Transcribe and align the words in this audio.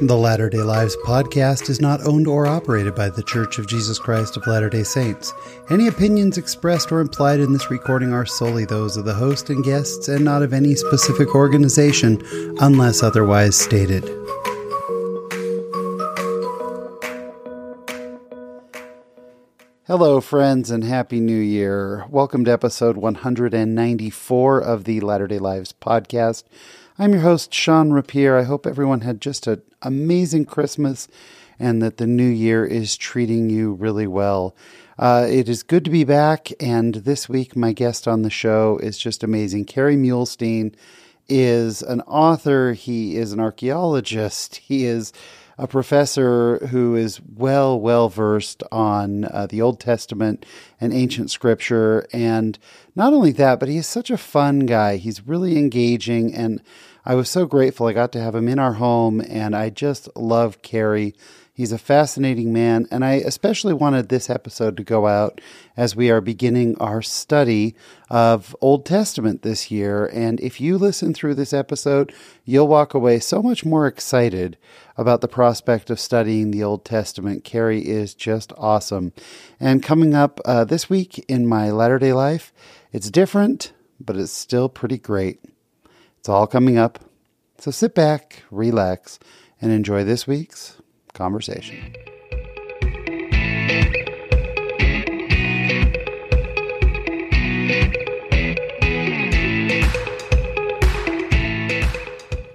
The 0.00 0.16
Latter 0.16 0.48
day 0.48 0.62
Lives 0.62 0.96
podcast 1.04 1.68
is 1.68 1.80
not 1.80 2.06
owned 2.06 2.28
or 2.28 2.46
operated 2.46 2.94
by 2.94 3.10
The 3.10 3.24
Church 3.24 3.58
of 3.58 3.66
Jesus 3.66 3.98
Christ 3.98 4.36
of 4.36 4.46
Latter 4.46 4.70
day 4.70 4.84
Saints. 4.84 5.34
Any 5.70 5.88
opinions 5.88 6.38
expressed 6.38 6.92
or 6.92 7.00
implied 7.00 7.40
in 7.40 7.52
this 7.52 7.68
recording 7.68 8.12
are 8.12 8.24
solely 8.24 8.64
those 8.64 8.96
of 8.96 9.04
the 9.04 9.14
host 9.14 9.50
and 9.50 9.64
guests 9.64 10.06
and 10.06 10.24
not 10.24 10.44
of 10.44 10.52
any 10.52 10.76
specific 10.76 11.34
organization 11.34 12.22
unless 12.60 13.02
otherwise 13.02 13.58
stated. 13.58 14.04
Hello, 19.88 20.20
friends, 20.20 20.70
and 20.70 20.84
Happy 20.84 21.18
New 21.18 21.40
Year. 21.40 22.06
Welcome 22.08 22.44
to 22.44 22.52
episode 22.52 22.96
194 22.96 24.60
of 24.60 24.84
the 24.84 25.00
Latter 25.00 25.26
day 25.26 25.40
Lives 25.40 25.72
podcast. 25.72 26.44
I'm 27.00 27.12
your 27.12 27.22
host, 27.22 27.54
Sean 27.54 27.92
Rapier. 27.92 28.36
I 28.36 28.42
hope 28.42 28.66
everyone 28.66 29.02
had 29.02 29.20
just 29.20 29.46
an 29.46 29.62
amazing 29.82 30.46
Christmas 30.46 31.06
and 31.56 31.80
that 31.80 31.98
the 31.98 32.08
new 32.08 32.26
year 32.26 32.66
is 32.66 32.96
treating 32.96 33.48
you 33.48 33.74
really 33.74 34.08
well. 34.08 34.56
Uh, 34.98 35.24
it 35.30 35.48
is 35.48 35.62
good 35.62 35.84
to 35.84 35.92
be 35.92 36.02
back, 36.02 36.48
and 36.58 36.96
this 36.96 37.28
week 37.28 37.54
my 37.54 37.72
guest 37.72 38.08
on 38.08 38.22
the 38.22 38.30
show 38.30 38.78
is 38.78 38.98
just 38.98 39.22
amazing. 39.22 39.64
Kerry 39.64 39.94
Muhlestein 39.94 40.74
is 41.28 41.82
an 41.82 42.00
author, 42.00 42.72
he 42.72 43.16
is 43.16 43.32
an 43.32 43.38
archaeologist, 43.38 44.56
he 44.56 44.84
is 44.84 45.12
a 45.56 45.68
professor 45.68 46.58
who 46.68 46.96
is 46.96 47.20
well, 47.20 47.78
well 47.78 48.08
versed 48.08 48.62
on 48.72 49.24
uh, 49.24 49.46
the 49.46 49.60
Old 49.60 49.78
Testament 49.78 50.46
and 50.80 50.92
ancient 50.92 51.30
scripture. 51.30 52.06
And 52.12 52.58
not 52.94 53.12
only 53.12 53.32
that, 53.32 53.58
but 53.58 53.68
he 53.68 53.76
is 53.76 53.86
such 53.86 54.10
a 54.10 54.16
fun 54.16 54.60
guy. 54.60 54.96
He's 54.96 55.26
really 55.26 55.58
engaging 55.58 56.32
and 56.32 56.62
I 57.08 57.14
was 57.14 57.30
so 57.30 57.46
grateful 57.46 57.86
I 57.86 57.94
got 57.94 58.12
to 58.12 58.20
have 58.20 58.34
him 58.34 58.48
in 58.48 58.58
our 58.58 58.74
home, 58.74 59.22
and 59.22 59.56
I 59.56 59.70
just 59.70 60.14
love 60.14 60.60
Kerry. 60.60 61.14
He's 61.54 61.72
a 61.72 61.78
fascinating 61.78 62.52
man, 62.52 62.86
and 62.90 63.02
I 63.02 63.14
especially 63.14 63.72
wanted 63.72 64.10
this 64.10 64.28
episode 64.28 64.76
to 64.76 64.84
go 64.84 65.06
out 65.06 65.40
as 65.74 65.96
we 65.96 66.10
are 66.10 66.20
beginning 66.20 66.76
our 66.76 67.00
study 67.00 67.74
of 68.10 68.54
Old 68.60 68.84
Testament 68.84 69.40
this 69.40 69.70
year. 69.70 70.04
And 70.12 70.38
if 70.40 70.60
you 70.60 70.76
listen 70.76 71.14
through 71.14 71.36
this 71.36 71.54
episode, 71.54 72.12
you'll 72.44 72.68
walk 72.68 72.92
away 72.92 73.20
so 73.20 73.42
much 73.42 73.64
more 73.64 73.86
excited 73.86 74.58
about 74.98 75.22
the 75.22 75.28
prospect 75.28 75.88
of 75.88 75.98
studying 75.98 76.50
the 76.50 76.62
Old 76.62 76.84
Testament. 76.84 77.42
Kerry 77.42 77.88
is 77.88 78.12
just 78.12 78.52
awesome. 78.58 79.14
And 79.58 79.82
coming 79.82 80.12
up 80.12 80.42
uh, 80.44 80.64
this 80.64 80.90
week 80.90 81.24
in 81.26 81.46
my 81.46 81.70
latter 81.70 81.98
day 81.98 82.12
life, 82.12 82.52
it's 82.92 83.10
different, 83.10 83.72
but 83.98 84.16
it's 84.16 84.30
still 84.30 84.68
pretty 84.68 84.98
great. 84.98 85.40
It's 86.18 86.28
all 86.28 86.46
coming 86.46 86.78
up. 86.78 86.98
So 87.58 87.70
sit 87.70 87.94
back, 87.94 88.42
relax, 88.50 89.18
and 89.60 89.72
enjoy 89.72 90.04
this 90.04 90.26
week's 90.26 90.76
conversation. 91.14 91.94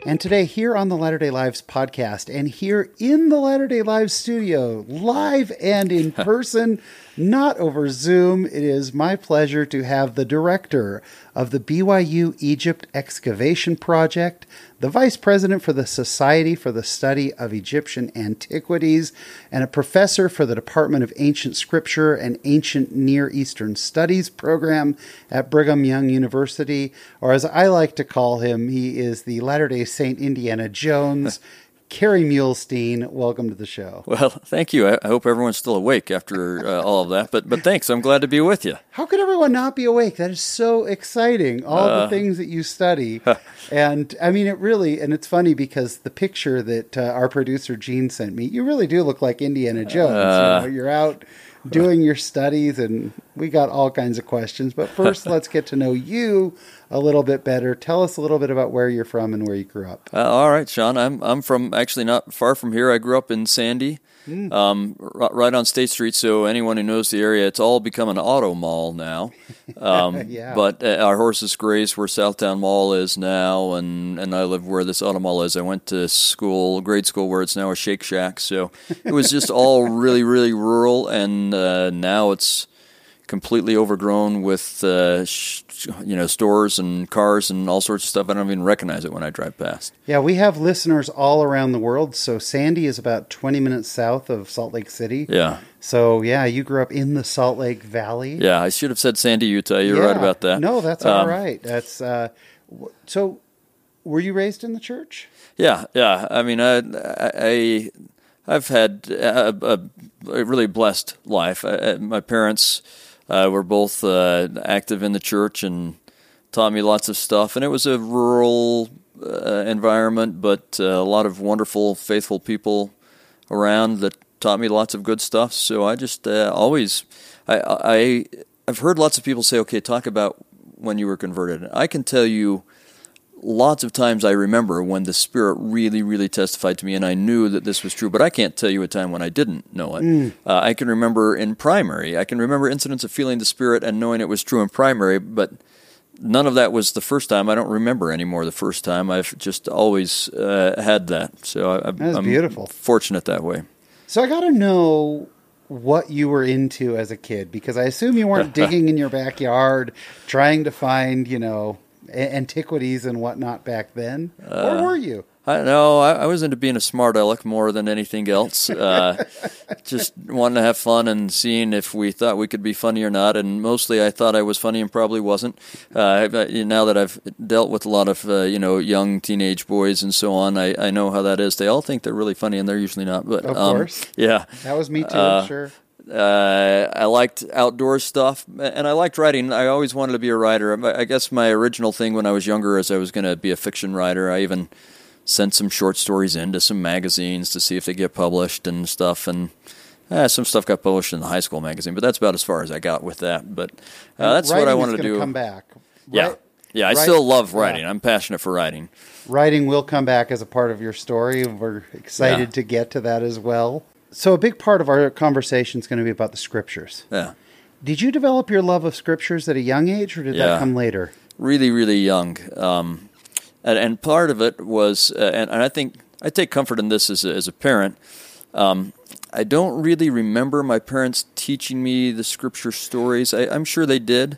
And 0.06 0.19
today, 0.19 0.44
here 0.45 0.75
on 0.75 0.89
the 0.89 0.97
Latter 0.97 1.17
day 1.17 1.31
Lives 1.31 1.61
podcast, 1.61 2.31
and 2.31 2.47
here 2.47 2.91
in 3.00 3.30
the 3.30 3.39
Latter 3.39 3.67
day 3.67 3.81
Lives 3.81 4.14
studio, 4.14 4.86
live 4.88 5.52
and 5.61 5.91
in 5.91 6.11
person, 6.11 6.81
not 7.16 7.58
over 7.58 7.89
Zoom, 7.89 8.45
it 8.45 8.53
is 8.53 8.94
my 8.94 9.16
pleasure 9.16 9.66
to 9.66 9.83
have 9.83 10.16
the 10.16 10.25
director 10.25 11.03
of 11.36 11.52
the 11.52 11.59
BYU 11.59 12.36
Egypt 12.39 12.88
Excavation 12.94 13.75
Project, 13.75 14.45
the 14.80 14.89
vice 14.89 15.16
president 15.16 15.61
for 15.61 15.73
the 15.73 15.86
Society 15.86 16.56
for 16.56 16.72
the 16.72 16.84
Study 16.84 17.34
of 17.34 17.53
Egyptian 17.53 18.12
Antiquities, 18.16 19.13
and 19.52 19.63
a 19.63 19.68
professor 19.68 20.28
for 20.28 20.46
the 20.46 20.56
Department 20.56 21.03
of 21.03 21.13
Ancient 21.18 21.56
Scripture 21.56 22.16
and 22.16 22.40
Ancient 22.44 22.96
Near 22.96 23.29
Eastern 23.29 23.75
Studies 23.75 24.29
program 24.29 24.97
at 25.29 25.50
Brigham 25.52 25.85
Young 25.85 26.09
University, 26.09 26.94
or 27.22 27.31
as 27.31 27.46
I 27.46 27.68
like 27.68 27.96
to 27.97 28.03
call 28.03 28.40
him, 28.40 28.69
he 28.69 29.00
is 29.00 29.23
the 29.23 29.40
Latter 29.41 29.68
day 29.68 29.85
Saint 29.85 30.19
Indiana 30.19 30.68
Jones. 30.68 31.40
Kerry 31.94 32.24
Muhlestein, 32.24 33.08
welcome 33.12 33.50
to 33.50 33.56
the 33.56 33.68
show. 33.68 34.04
Well, 34.08 34.31
thank 34.31 34.74
you. 34.74 34.88
I 34.90 34.98
hope 35.06 35.28
everyone's 35.28 35.58
still 35.58 35.76
awake 35.76 36.09
after 36.09 36.68
uh, 36.68 36.81
all 36.81 37.04
of 37.04 37.09
that. 37.09 37.30
But 37.30 37.48
but 37.48 37.62
thanks. 37.62 37.88
I'm 37.88 38.02
glad 38.02 38.22
to 38.22 38.28
be 38.28 38.42
with 38.42 38.66
you. 38.66 38.78
How 38.92 39.06
could 39.06 39.20
everyone 39.20 39.52
not 39.52 39.76
be 39.76 39.86
awake? 39.86 40.16
That 40.16 40.32
is 40.32 40.42
so 40.42 40.86
exciting. 40.86 41.64
All 41.64 41.88
uh, 41.88 42.02
the 42.06 42.09
things 42.09 42.38
that 42.40 42.48
you 42.48 42.64
study, 42.64 43.22
and 43.72 44.16
I 44.20 44.32
mean 44.32 44.48
it 44.48 44.58
really. 44.58 45.00
And 45.02 45.14
it's 45.14 45.28
funny 45.28 45.53
because 45.53 45.98
the 45.98 46.09
picture 46.09 46.64
that 46.64 46.98
uh, 46.98 47.02
our 47.03 47.30
producer 47.30 47.76
Gene 47.78 48.09
sent 48.09 48.36
me, 48.36 48.46
you 48.46 48.64
really 48.64 48.88
do 48.88 49.03
look 49.03 49.22
like 49.22 49.40
Indiana 49.40 49.86
Jones. 49.86 50.14
you 50.16 50.20
Uh. 50.20 50.59
know, 50.62 50.66
you're 50.66 50.90
out 50.90 51.24
doing 51.68 52.01
your 52.01 52.16
studies, 52.16 52.79
and 52.79 53.12
we 53.35 53.50
got 53.50 53.69
all 53.69 53.91
kinds 53.91 54.18
of 54.18 54.25
questions. 54.25 54.74
But 54.74 54.90
first, 54.90 55.25
let's 55.28 55.47
get 55.47 55.66
to 55.68 55.75
know 55.75 55.94
you 55.94 56.56
a 56.90 57.00
little 57.00 57.24
bit 57.24 57.44
better. 57.44 57.75
Tell 57.75 58.03
us 58.03 58.18
a 58.18 58.22
little 58.22 58.40
bit 58.40 58.50
about 58.50 58.72
where 58.72 58.90
you're 58.90 59.06
from 59.06 59.34
and 59.34 59.47
where 59.47 59.56
you 59.56 59.63
grew 59.63 59.88
up. 59.88 60.09
Uh, 60.13 60.29
all 60.29 60.52
right, 60.52 60.68
Sean. 60.69 60.97
I'm 60.97 61.22
I'm 61.23 61.41
from 61.41 61.73
actually 61.73 62.06
not 62.06 62.34
far 62.34 62.56
from 62.56 62.73
here. 62.73 62.91
I 62.91 62.97
grew 62.97 63.18
up 63.18 63.31
in 63.31 63.46
Sandy, 63.46 64.00
um, 64.51 64.95
r- 65.00 65.29
right 65.34 65.53
on 65.53 65.66
State 65.66 65.89
Street. 65.89 66.16
So 66.16 66.45
anyone 66.45 66.78
who 66.78 66.84
knows 66.84 67.09
the 67.09 67.22
area, 67.22 67.47
it's 67.47 67.59
all 67.59 67.79
become 67.79 68.09
an 68.09 68.17
auto 68.17 68.53
mall 68.53 68.94
now. 68.94 69.31
Um, 69.78 70.28
Yeah. 70.29 70.56
But 70.56 70.84
uh, 70.84 70.97
our 71.06 71.16
horses 71.16 71.56
graze 71.56 71.95
where 71.95 72.07
Southtown 72.07 72.59
Mall 72.59 72.94
is 72.94 73.17
now, 73.17 73.73
and 73.73 74.19
and 74.19 74.35
I 74.35 74.44
live 74.44 74.67
where 74.67 74.84
this 74.84 75.01
auto 75.01 75.19
mall 75.19 75.41
is. 75.44 75.56
I 75.56 75.61
went 75.61 75.85
to 75.88 76.07
school, 76.09 76.81
grade 76.81 77.06
school, 77.06 77.29
where 77.29 77.41
it's 77.41 77.56
now 77.56 77.72
a 77.72 77.75
Shake 77.75 78.03
Shack. 78.03 78.39
So 78.41 78.72
it 79.06 79.13
was 79.13 79.29
just 79.31 79.50
all 79.50 79.88
really 80.03 80.23
really 80.23 80.53
rural, 80.53 81.07
and 81.07 81.53
uh, 81.53 81.90
now 81.91 82.31
it's 82.31 82.67
completely 83.28 83.75
overgrown 83.78 84.41
with 84.41 84.84
uh, 84.84 85.23
sh- 85.25 85.62
you 86.06 86.16
know 86.16 86.28
stores 86.28 86.79
and 86.79 87.09
cars 87.09 87.50
and 87.50 87.69
all 87.69 87.81
sorts 87.81 88.03
of 88.06 88.09
stuff. 88.09 88.29
I 88.29 88.34
don't 88.34 88.47
even 88.47 88.63
recognize 88.63 89.06
it 89.06 89.13
when 89.13 89.23
I 89.23 89.29
drive 89.29 89.57
past. 89.57 89.94
Yeah, 90.06 90.19
we 90.19 90.35
have 90.35 90.57
listeners 90.57 91.09
all 91.09 91.44
around 91.44 91.72
the 91.72 91.79
world. 91.79 92.16
So 92.16 92.39
Sandy 92.39 92.85
is 92.85 92.97
about 93.00 93.29
20 93.29 93.59
minutes 93.59 93.89
south 93.89 94.29
of 94.29 94.50
Salt 94.50 94.73
Lake 94.73 94.89
City. 94.89 95.25
Yeah, 95.29 95.59
So 95.79 96.22
yeah, 96.22 96.45
you 96.45 96.63
grew 96.63 96.81
up 96.81 96.91
in 96.91 97.13
the 97.13 97.23
Salt 97.23 97.57
Lake 97.57 97.84
Valley. 97.84 98.35
yeah. 98.35 98.61
I 98.61 98.69
should 98.69 98.89
have 98.89 99.00
said 99.00 99.17
Sandy, 99.17 99.47
Utah. 99.47 99.79
You're 99.79 100.06
right 100.06 100.17
about 100.17 100.41
that. 100.41 100.59
No, 100.59 100.81
that's 100.81 101.06
all 101.06 101.22
Um, 101.22 101.28
right. 101.29 101.61
That's 101.61 102.01
uh, 102.01 102.29
so. 103.05 103.40
Were 104.05 104.19
you 104.19 104.34
raised 104.34 104.66
in 104.66 104.73
the 104.73 104.81
church? 104.81 105.29
Yeah, 105.55 105.85
yeah. 105.94 106.28
I 106.29 106.44
mean, 106.44 106.59
I, 106.59 106.81
I 107.34 107.90
I've 108.45 108.67
had 108.67 109.07
a, 109.09 109.55
a, 110.29 110.44
really 110.44 110.67
blessed 110.67 111.16
life. 111.25 111.63
I- 111.63 111.94
my 111.95 112.19
parents 112.19 112.81
uh, 113.29 113.50
were 113.51 113.63
both 113.63 114.03
uh, 114.03 114.47
active 114.66 115.03
in 115.03 115.13
the 115.13 115.19
church 115.19 115.63
and 115.63 115.95
taught 116.51 116.73
me 116.73 116.81
lots 116.81 117.09
of 117.09 117.17
stuff. 117.17 117.56
And 117.56 117.63
it 117.66 117.69
was 117.69 117.85
a 117.85 117.97
rural 117.97 118.89
uh, 119.22 119.63
environment, 119.67 120.41
but 120.41 120.78
uh, 120.79 120.84
a 120.84 121.03
lot 121.03 121.25
of 121.25 121.39
wonderful, 121.39 121.95
faithful 121.95 122.39
people 122.39 122.94
around 123.50 124.00
that 124.00 124.16
taught 124.39 124.59
me 124.59 124.67
lots 124.67 124.94
of 124.94 125.03
good 125.03 125.22
stuff. 125.22 125.53
So 125.53 125.85
I 125.85 125.95
just 125.95 126.28
uh, 126.28 126.51
always 126.53 127.06
I, 127.47 127.61
I 127.66 128.25
I've 128.67 128.79
heard 128.79 129.00
lots 129.00 129.17
of 129.17 129.23
people 129.23 129.44
say, 129.44 129.57
"Okay, 129.59 129.79
talk 129.79 130.05
about 130.05 130.38
when 130.75 130.97
you 130.97 131.07
were 131.07 131.17
converted." 131.17 131.69
I 131.73 131.88
can 131.88 132.03
tell 132.03 132.25
you 132.25 132.63
lots 133.44 133.84
of 133.84 133.92
times 133.92 134.24
I 134.24 134.31
remember 134.31 134.81
when 134.81 135.04
the 135.04 135.14
Spirit 135.14 135.58
really, 135.59 136.02
really 136.02 136.30
testified 136.30 136.78
to 136.80 136.86
me, 136.86 136.96
and 136.96 137.06
I 137.06 137.14
knew 137.14 137.50
that 137.50 137.64
this 137.64 137.84
was 137.84 137.94
true. 137.94 138.09
But 138.09 138.22
I 138.22 138.30
can't 138.30 138.56
tell 138.56 138.70
you 138.70 138.81
a 138.84 138.88
time 138.88 139.12
when 139.12 139.22
I 139.22 139.30
didn't 139.30 139.74
know 139.76 139.96
it. 139.98 140.34
Uh, 140.46 140.59
I 140.64 140.74
can 140.74 140.88
remember 140.88 141.36
in 141.36 141.56
primary. 141.56 142.18
I 142.18 142.26
can 142.26 142.40
remember 142.40 142.70
incidents 142.70 143.03
of 143.03 143.12
feeling 143.12 143.38
the 143.38 143.46
Spirit 143.46 143.84
and 143.84 144.00
knowing 144.00 144.22
it 144.22 144.30
was 144.30 144.44
true 144.44 144.62
in 144.62 144.70
primary, 144.70 145.20
but 145.20 145.52
none 146.20 146.47
of 146.47 146.56
that 146.56 146.72
was 146.72 146.94
the 146.94 147.02
first 147.02 147.29
time. 147.29 147.50
I 147.50 147.56
don't 147.56 147.70
remember 147.70 148.12
anymore 148.12 148.46
the 148.46 148.52
first 148.52 148.84
time. 148.84 149.12
I've 149.12 149.38
just 149.38 149.67
always 149.67 150.29
uh, 150.29 150.82
had 150.82 151.08
that. 151.08 151.46
So 151.46 151.72
I, 151.72 151.90
I'm 151.90 152.23
beautiful. 152.23 152.67
fortunate 152.67 153.26
that 153.26 153.44
way. 153.44 153.64
So 154.08 154.23
I 154.23 154.28
got 154.28 154.41
to 154.41 154.52
know 154.52 155.28
what 155.67 156.09
you 156.09 156.29
were 156.29 156.44
into 156.44 156.97
as 156.97 157.09
a 157.09 157.17
kid 157.17 157.52
because 157.52 157.78
I 157.78 157.84
assume 157.84 158.17
you 158.17 158.28
weren't 158.28 158.53
digging 158.62 158.90
in 158.90 158.97
your 158.97 159.09
backyard 159.09 159.94
trying 160.28 160.66
to 160.66 160.72
find, 160.72 161.28
you 161.28 161.40
know, 161.40 161.78
antiquities 162.14 163.06
and 163.06 163.20
whatnot 163.22 163.64
back 163.66 163.94
then, 163.94 164.32
Uh, 164.46 164.78
or 164.80 164.84
were 164.84 164.96
you? 164.96 165.26
I 165.46 165.62
know 165.62 166.00
I, 166.00 166.12
I 166.14 166.26
was 166.26 166.42
into 166.42 166.56
being 166.56 166.78
a 166.78 166.80
smart 166.80 167.18
aleck 167.18 167.44
more 167.44 167.74
than 167.74 167.90
anything 167.90 168.30
else. 168.30 168.70
Uh, 168.84 169.24
just 169.84 170.14
wanting 170.28 170.56
to 170.56 170.62
have 170.62 170.78
fun 170.78 171.08
and 171.08 171.32
seeing 171.34 171.74
if 171.74 171.94
we 171.94 172.12
thought 172.14 172.38
we 172.38 172.48
could 172.48 172.64
be 172.64 172.74
funny 172.74 173.04
or 173.04 173.10
not. 173.10 173.36
And 173.36 173.62
mostly, 173.62 174.04
I 174.04 174.10
thought 174.12 174.36
I 174.36 174.42
was 174.42 174.58
funny 174.58 174.80
and 174.82 174.90
probably 174.92 175.20
wasn't. 175.20 175.58
Uh, 175.94 176.28
now 176.66 176.86
that 176.86 176.98
I've 176.98 177.20
dealt 177.46 177.70
with 177.70 177.86
a 177.86 177.90
lot 177.90 178.08
of 178.08 178.28
uh, 178.30 178.44
you 178.44 178.60
know 178.60 178.78
young 178.78 179.20
teenage 179.20 179.68
boys 179.68 180.02
and 180.04 180.14
so 180.16 180.34
on, 180.34 180.58
I, 180.58 180.76
I 180.78 180.92
know 180.92 181.12
how 181.12 181.22
that 181.24 181.40
is. 181.40 181.56
They 181.58 181.68
all 181.68 181.82
think 181.82 182.04
they're 182.04 182.14
really 182.14 182.34
funny, 182.34 182.58
and 182.58 182.68
they're 182.68 182.78
usually 182.80 183.06
not. 183.06 183.28
But 183.28 183.46
Of 183.46 183.58
um, 183.58 183.76
course. 183.78 184.06
yeah. 184.16 184.46
That 184.64 184.78
was 184.78 184.90
me 184.90 185.02
too. 185.04 185.18
uh, 185.18 185.46
sure. 185.46 185.72
Uh, 186.11 186.90
I 186.94 187.05
liked 187.05 187.46
outdoor 187.53 188.00
stuff, 188.00 188.46
and 188.59 188.88
I 188.88 188.91
liked 188.91 189.17
writing. 189.17 189.53
I 189.53 189.67
always 189.67 189.96
wanted 189.96 190.14
to 190.14 190.20
be 190.20 190.29
a 190.29 190.35
writer. 190.35 190.85
I 190.85 191.00
I 191.02 191.03
guess 191.05 191.32
my 191.32 191.50
original 191.50 191.94
thing 191.94 192.14
when 192.14 192.26
I 192.26 192.32
was 192.32 192.46
younger 192.46 192.78
is 192.78 192.91
I 192.91 192.97
was 192.97 193.11
going 193.11 193.23
to 193.23 193.35
be 193.38 193.52
a 193.52 193.55
fiction 193.55 193.94
writer. 193.94 194.29
I 194.29 194.41
even 194.41 194.67
sent 195.26 195.53
some 195.53 195.70
short 195.70 195.97
stories 195.97 196.35
into 196.35 196.59
some 196.59 196.82
magazines 196.82 197.50
to 197.52 197.59
see 197.59 197.78
if 197.78 197.85
they 197.85 197.94
get 197.94 198.14
published 198.14 198.67
and 198.67 198.88
stuff. 198.90 199.28
And 199.28 199.50
uh, 200.11 200.28
some 200.28 200.46
stuff 200.46 200.66
got 200.66 200.84
published 200.84 201.14
in 201.14 201.22
the 201.22 201.28
high 201.28 201.40
school 201.40 201.61
magazine, 201.61 201.94
but 201.94 202.02
that's 202.02 202.17
about 202.17 202.35
as 202.35 202.44
far 202.44 202.61
as 202.64 202.72
I 202.72 202.79
got 202.79 203.03
with 203.03 203.20
that. 203.20 203.55
But 203.55 203.72
uh, 204.20 204.34
that's 204.34 204.52
what 204.52 204.67
I 204.67 204.73
wanted 204.73 204.97
to 204.97 205.03
do. 205.03 205.20
Come 205.20 205.34
back. 205.34 205.66
Yeah, 206.11 206.28
right, 206.28 206.40
yeah. 206.73 206.90
I 206.90 206.96
still 206.96 207.26
love 207.26 207.53
writing. 207.53 207.82
Yeah. 207.82 207.90
I'm 207.90 208.02
passionate 208.02 208.40
for 208.40 208.52
writing. 208.52 208.90
Writing 209.28 209.67
will 209.67 209.84
come 209.84 210.03
back 210.03 210.32
as 210.32 210.41
a 210.41 210.46
part 210.46 210.70
of 210.70 210.82
your 210.82 210.91
story. 210.91 211.46
We're 211.46 211.84
excited 211.94 212.50
yeah. 212.50 212.53
to 212.53 212.64
get 212.64 212.91
to 212.91 213.02
that 213.02 213.23
as 213.23 213.40
well. 213.40 213.84
So, 214.14 214.34
a 214.34 214.38
big 214.38 214.60
part 214.60 214.80
of 214.80 214.90
our 214.90 215.10
conversation 215.10 215.80
is 215.80 215.88
going 215.88 215.98
to 215.98 216.06
be 216.06 216.12
about 216.12 216.32
the 216.32 216.38
scriptures. 216.38 217.04
Yeah. 217.12 217.34
Did 217.84 218.00
you 218.00 218.12
develop 218.12 218.50
your 218.50 218.62
love 218.62 218.86
of 218.86 218.96
scriptures 218.96 219.50
at 219.50 219.58
a 219.58 219.62
young 219.62 219.90
age, 219.90 220.18
or 220.18 220.24
did 220.24 220.36
yeah. 220.36 220.46
that 220.46 220.60
come 220.60 220.76
later? 220.76 221.12
Really, 221.38 221.72
really 221.72 221.98
young. 221.98 222.38
Um, 222.56 223.10
and, 223.64 223.78
and, 223.78 224.02
part 224.02 224.30
of 224.30 224.42
it 224.42 224.62
was, 224.62 225.12
uh, 225.12 225.32
and, 225.34 225.50
and, 225.50 225.64
I 225.64 225.68
think 225.68 225.96
I 226.22 226.30
take 226.30 226.52
comfort 226.52 226.80
in 226.80 226.90
this 226.90 227.10
as 227.10 227.26
a, 227.26 227.34
as 227.34 227.48
a 227.48 227.52
parent. 227.52 227.98
Um, 228.54 228.94
I 229.34 229.44
don't 229.44 229.82
really 229.82 230.10
remember 230.10 230.62
my 230.62 230.80
parents 230.80 231.26
teaching 231.36 231.82
me 231.82 232.12
the 232.12 232.24
scripture 232.24 232.72
stories. 232.72 233.34
I, 233.34 233.48
I'm 233.48 233.66
sure 233.66 233.86
they 233.86 234.00
did, 234.00 234.38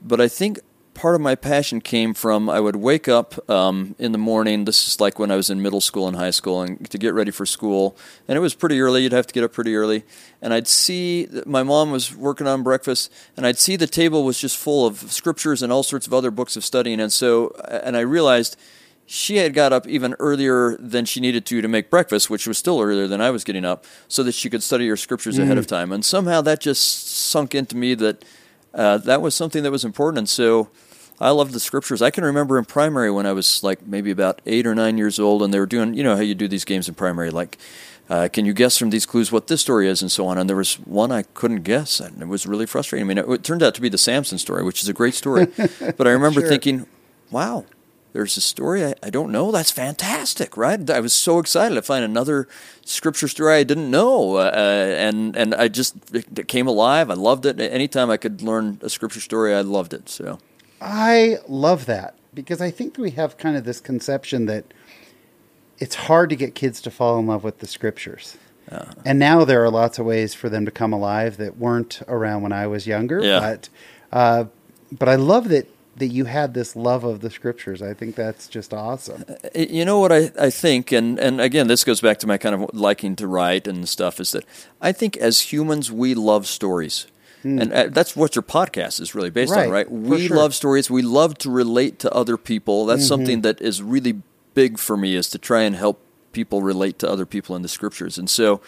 but 0.00 0.20
I 0.20 0.28
think 0.28 0.60
part 0.98 1.14
of 1.14 1.20
my 1.20 1.36
passion 1.36 1.80
came 1.80 2.12
from 2.12 2.50
I 2.50 2.58
would 2.58 2.74
wake 2.74 3.06
up 3.06 3.48
um, 3.48 3.94
in 4.00 4.10
the 4.10 4.18
morning. 4.18 4.64
This 4.64 4.88
is 4.88 5.00
like 5.00 5.16
when 5.16 5.30
I 5.30 5.36
was 5.36 5.48
in 5.48 5.62
middle 5.62 5.80
school 5.80 6.08
and 6.08 6.16
high 6.16 6.32
school, 6.32 6.60
and 6.60 6.90
to 6.90 6.98
get 6.98 7.14
ready 7.14 7.30
for 7.30 7.46
school. 7.46 7.96
And 8.26 8.36
it 8.36 8.40
was 8.40 8.52
pretty 8.52 8.80
early. 8.80 9.04
You'd 9.04 9.12
have 9.12 9.28
to 9.28 9.32
get 9.32 9.44
up 9.44 9.52
pretty 9.52 9.76
early. 9.76 10.02
And 10.42 10.52
I'd 10.52 10.66
see 10.66 11.28
my 11.46 11.62
mom 11.62 11.92
was 11.92 12.14
working 12.16 12.48
on 12.48 12.64
breakfast, 12.64 13.12
and 13.36 13.46
I'd 13.46 13.58
see 13.58 13.76
the 13.76 13.86
table 13.86 14.24
was 14.24 14.40
just 14.40 14.56
full 14.56 14.86
of 14.86 15.12
scriptures 15.12 15.62
and 15.62 15.72
all 15.72 15.84
sorts 15.84 16.08
of 16.08 16.12
other 16.12 16.32
books 16.32 16.56
of 16.56 16.64
studying. 16.64 16.98
And 16.98 17.12
so, 17.12 17.50
and 17.68 17.96
I 17.96 18.00
realized 18.00 18.56
she 19.06 19.36
had 19.36 19.54
got 19.54 19.72
up 19.72 19.86
even 19.86 20.16
earlier 20.18 20.76
than 20.80 21.04
she 21.04 21.20
needed 21.20 21.46
to 21.46 21.62
to 21.62 21.68
make 21.68 21.90
breakfast, 21.90 22.28
which 22.28 22.48
was 22.48 22.58
still 22.58 22.80
earlier 22.80 23.06
than 23.06 23.20
I 23.20 23.30
was 23.30 23.44
getting 23.44 23.64
up, 23.64 23.84
so 24.08 24.24
that 24.24 24.34
she 24.34 24.50
could 24.50 24.64
study 24.64 24.88
her 24.88 24.96
scriptures 24.96 25.38
mm. 25.38 25.44
ahead 25.44 25.58
of 25.58 25.68
time. 25.68 25.92
And 25.92 26.04
somehow 26.04 26.40
that 26.40 26.60
just 26.60 27.08
sunk 27.08 27.54
into 27.54 27.76
me 27.76 27.94
that 27.94 28.24
uh, 28.74 28.98
that 28.98 29.22
was 29.22 29.36
something 29.36 29.62
that 29.62 29.70
was 29.70 29.84
important. 29.84 30.18
And 30.18 30.28
so 30.28 30.70
I 31.20 31.30
love 31.30 31.52
the 31.52 31.60
scriptures. 31.60 32.00
I 32.00 32.10
can 32.10 32.24
remember 32.24 32.58
in 32.58 32.64
primary 32.64 33.10
when 33.10 33.26
I 33.26 33.32
was 33.32 33.62
like 33.64 33.86
maybe 33.86 34.10
about 34.10 34.40
eight 34.46 34.66
or 34.66 34.74
nine 34.74 34.98
years 34.98 35.18
old, 35.18 35.42
and 35.42 35.52
they 35.52 35.58
were 35.58 35.66
doing, 35.66 35.94
you 35.94 36.04
know, 36.04 36.14
how 36.14 36.22
you 36.22 36.34
do 36.34 36.46
these 36.46 36.64
games 36.64 36.88
in 36.88 36.94
primary, 36.94 37.30
like, 37.30 37.58
uh, 38.08 38.28
can 38.32 38.46
you 38.46 38.52
guess 38.52 38.78
from 38.78 38.90
these 38.90 39.04
clues 39.04 39.30
what 39.30 39.48
this 39.48 39.60
story 39.60 39.88
is, 39.88 40.00
and 40.00 40.10
so 40.10 40.26
on. 40.26 40.38
And 40.38 40.48
there 40.48 40.56
was 40.56 40.74
one 40.80 41.12
I 41.12 41.22
couldn't 41.22 41.62
guess, 41.62 42.00
and 42.00 42.22
it 42.22 42.28
was 42.28 42.46
really 42.46 42.66
frustrating. 42.66 43.04
I 43.04 43.08
mean, 43.08 43.18
it, 43.18 43.28
it 43.28 43.42
turned 43.42 43.62
out 43.62 43.74
to 43.74 43.80
be 43.80 43.88
the 43.88 43.98
Samson 43.98 44.38
story, 44.38 44.62
which 44.62 44.80
is 44.82 44.88
a 44.88 44.94
great 44.94 45.14
story. 45.14 45.46
but 45.96 46.06
I 46.06 46.10
remember 46.10 46.40
sure. 46.40 46.48
thinking, 46.48 46.86
wow, 47.30 47.66
there's 48.12 48.36
a 48.36 48.40
story 48.40 48.84
I, 48.84 48.94
I, 49.02 49.10
don't 49.10 49.30
know. 49.30 49.50
That's 49.52 49.70
fantastic, 49.70 50.56
right? 50.56 50.88
I 50.88 51.00
was 51.00 51.12
so 51.12 51.38
excited 51.38 51.74
to 51.74 51.82
find 51.82 52.02
another 52.02 52.48
scripture 52.84 53.28
story 53.28 53.56
I 53.56 53.64
didn't 53.64 53.90
know, 53.90 54.36
uh, 54.36 54.50
and 54.54 55.36
and 55.36 55.54
I 55.54 55.68
just 55.68 55.94
it 56.14 56.48
came 56.48 56.66
alive. 56.66 57.10
I 57.10 57.14
loved 57.14 57.44
it. 57.44 57.60
Anytime 57.60 58.08
I 58.08 58.16
could 58.16 58.40
learn 58.40 58.78
a 58.82 58.88
scripture 58.88 59.20
story, 59.20 59.54
I 59.54 59.60
loved 59.60 59.92
it. 59.92 60.08
So 60.08 60.38
I 60.80 61.38
love 61.48 61.86
that 61.86 62.14
because 62.34 62.60
I 62.60 62.70
think 62.70 62.98
we 62.98 63.10
have 63.12 63.36
kind 63.36 63.56
of 63.56 63.64
this 63.64 63.80
conception 63.80 64.46
that 64.46 64.64
it's 65.78 65.94
hard 65.94 66.30
to 66.30 66.36
get 66.36 66.54
kids 66.54 66.80
to 66.82 66.90
fall 66.90 67.18
in 67.18 67.26
love 67.26 67.44
with 67.44 67.58
the 67.58 67.66
scriptures. 67.66 68.36
Uh, 68.70 68.84
and 69.04 69.18
now 69.18 69.44
there 69.44 69.64
are 69.64 69.70
lots 69.70 69.98
of 69.98 70.06
ways 70.06 70.34
for 70.34 70.48
them 70.48 70.64
to 70.64 70.70
come 70.70 70.92
alive 70.92 71.38
that 71.38 71.56
weren't 71.56 72.02
around 72.06 72.42
when 72.42 72.52
I 72.52 72.66
was 72.66 72.86
younger. 72.86 73.20
Yeah. 73.22 73.40
But 73.40 73.68
uh, 74.12 74.44
but 74.92 75.08
I 75.08 75.16
love 75.16 75.48
that 75.48 75.66
that 75.96 76.08
you 76.08 76.26
had 76.26 76.54
this 76.54 76.76
love 76.76 77.04
of 77.04 77.20
the 77.20 77.30
scriptures. 77.30 77.82
I 77.82 77.92
think 77.94 78.14
that's 78.14 78.46
just 78.46 78.72
awesome. 78.72 79.24
Uh, 79.28 79.48
you 79.58 79.84
know 79.84 79.98
what 79.98 80.12
I, 80.12 80.30
I 80.38 80.50
think, 80.50 80.92
and, 80.92 81.18
and 81.18 81.40
again, 81.40 81.66
this 81.66 81.82
goes 81.82 82.00
back 82.00 82.18
to 82.20 82.26
my 82.26 82.38
kind 82.38 82.54
of 82.54 82.70
liking 82.72 83.16
to 83.16 83.26
write 83.26 83.66
and 83.66 83.88
stuff, 83.88 84.20
is 84.20 84.32
that 84.32 84.44
I 84.80 84.92
think 84.92 85.16
as 85.16 85.52
humans, 85.52 85.90
we 85.90 86.14
love 86.14 86.46
stories. 86.46 87.06
Mm. 87.44 87.62
And 87.62 87.72
uh, 87.72 87.86
that's 87.90 88.16
what 88.16 88.34
your 88.34 88.42
podcast 88.42 89.00
is 89.00 89.14
really 89.14 89.30
based 89.30 89.52
right, 89.52 89.66
on, 89.66 89.72
right? 89.72 89.90
We 89.90 90.26
sure. 90.26 90.36
love 90.36 90.54
stories. 90.54 90.90
We 90.90 91.02
love 91.02 91.38
to 91.38 91.50
relate 91.50 91.98
to 92.00 92.12
other 92.12 92.36
people. 92.36 92.86
That's 92.86 93.02
mm-hmm. 93.02 93.08
something 93.08 93.40
that 93.42 93.60
is 93.60 93.82
really 93.82 94.22
big 94.54 94.78
for 94.78 94.96
me 94.96 95.14
is 95.14 95.30
to 95.30 95.38
try 95.38 95.62
and 95.62 95.76
help 95.76 96.00
people 96.32 96.62
relate 96.62 96.98
to 97.00 97.10
other 97.10 97.26
people 97.26 97.54
in 97.54 97.62
the 97.62 97.68
scriptures. 97.68 98.18
And 98.18 98.28
so 98.28 98.60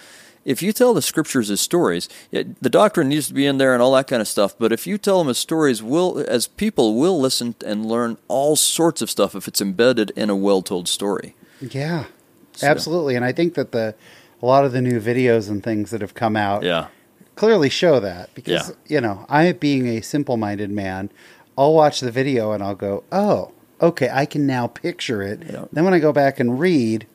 if 0.45 0.63
you 0.63 0.73
tell 0.73 0.95
the 0.95 1.03
scriptures 1.03 1.51
as 1.51 1.61
stories, 1.61 2.09
it, 2.31 2.63
the 2.63 2.71
doctrine 2.71 3.09
needs 3.09 3.29
to 3.29 3.35
be 3.35 3.45
in 3.45 3.59
there 3.59 3.75
and 3.75 3.83
all 3.83 3.93
that 3.93 4.07
kind 4.07 4.23
of 4.23 4.29
stuff. 4.29 4.57
But 4.59 4.73
if 4.73 4.87
you 4.87 4.99
tell 4.99 5.19
them 5.19 5.29
as 5.29 5.39
stories, 5.39 5.83
will 5.83 6.25
as 6.29 6.47
people 6.47 6.95
will 6.95 7.21
listen 7.21 7.57
and 7.67 7.85
learn 7.85 8.19
all 8.29 8.57
sorts 8.57 9.03
of 9.03 9.11
stuff 9.11 9.35
if 9.35 9.49
it's 9.49 9.61
embedded 9.61 10.11
in 10.17 10.31
a 10.31 10.37
well-told 10.37 10.89
story. 10.89 11.35
Yeah, 11.61 12.07
so. 12.53 12.67
absolutely. 12.67 13.17
And 13.17 13.25
I 13.25 13.33
think 13.33 13.55
that 13.55 13.73
the 13.73 13.95
a 14.43 14.47
lot 14.47 14.65
of 14.65 14.73
the 14.73 14.81
new 14.81 15.01
videos 15.01 15.51
and 15.51 15.63
things 15.63 15.91
that 15.91 16.01
have 16.01 16.15
come 16.15 16.35
out, 16.35 16.63
yeah 16.63 16.87
clearly 17.37 17.69
show 17.69 18.01
that 18.01 18.35
because 18.35 18.71
yeah. 18.71 18.97
you 18.97 19.01
know 19.01 19.27
I 19.29 19.53
being 19.53 19.87
a 19.87 20.01
simple-minded 20.01 20.71
man, 20.71 21.11
I'll 21.57 21.75
watch 21.75 22.01
the 22.01 22.11
video 22.11 22.53
and 22.53 22.63
I'll 22.63 22.75
go, 22.75 23.05
"Oh, 23.13 23.53
okay, 23.81 24.09
I 24.13 24.27
can 24.27 24.47
now 24.47 24.67
picture 24.67 25.23
it." 25.23 25.43
Yeah. 25.51 25.65
Then 25.73 25.85
when 25.85 25.95
I 25.95 25.99
go 25.99 26.13
back 26.13 26.41
and 26.41 26.59
read, 26.59 27.07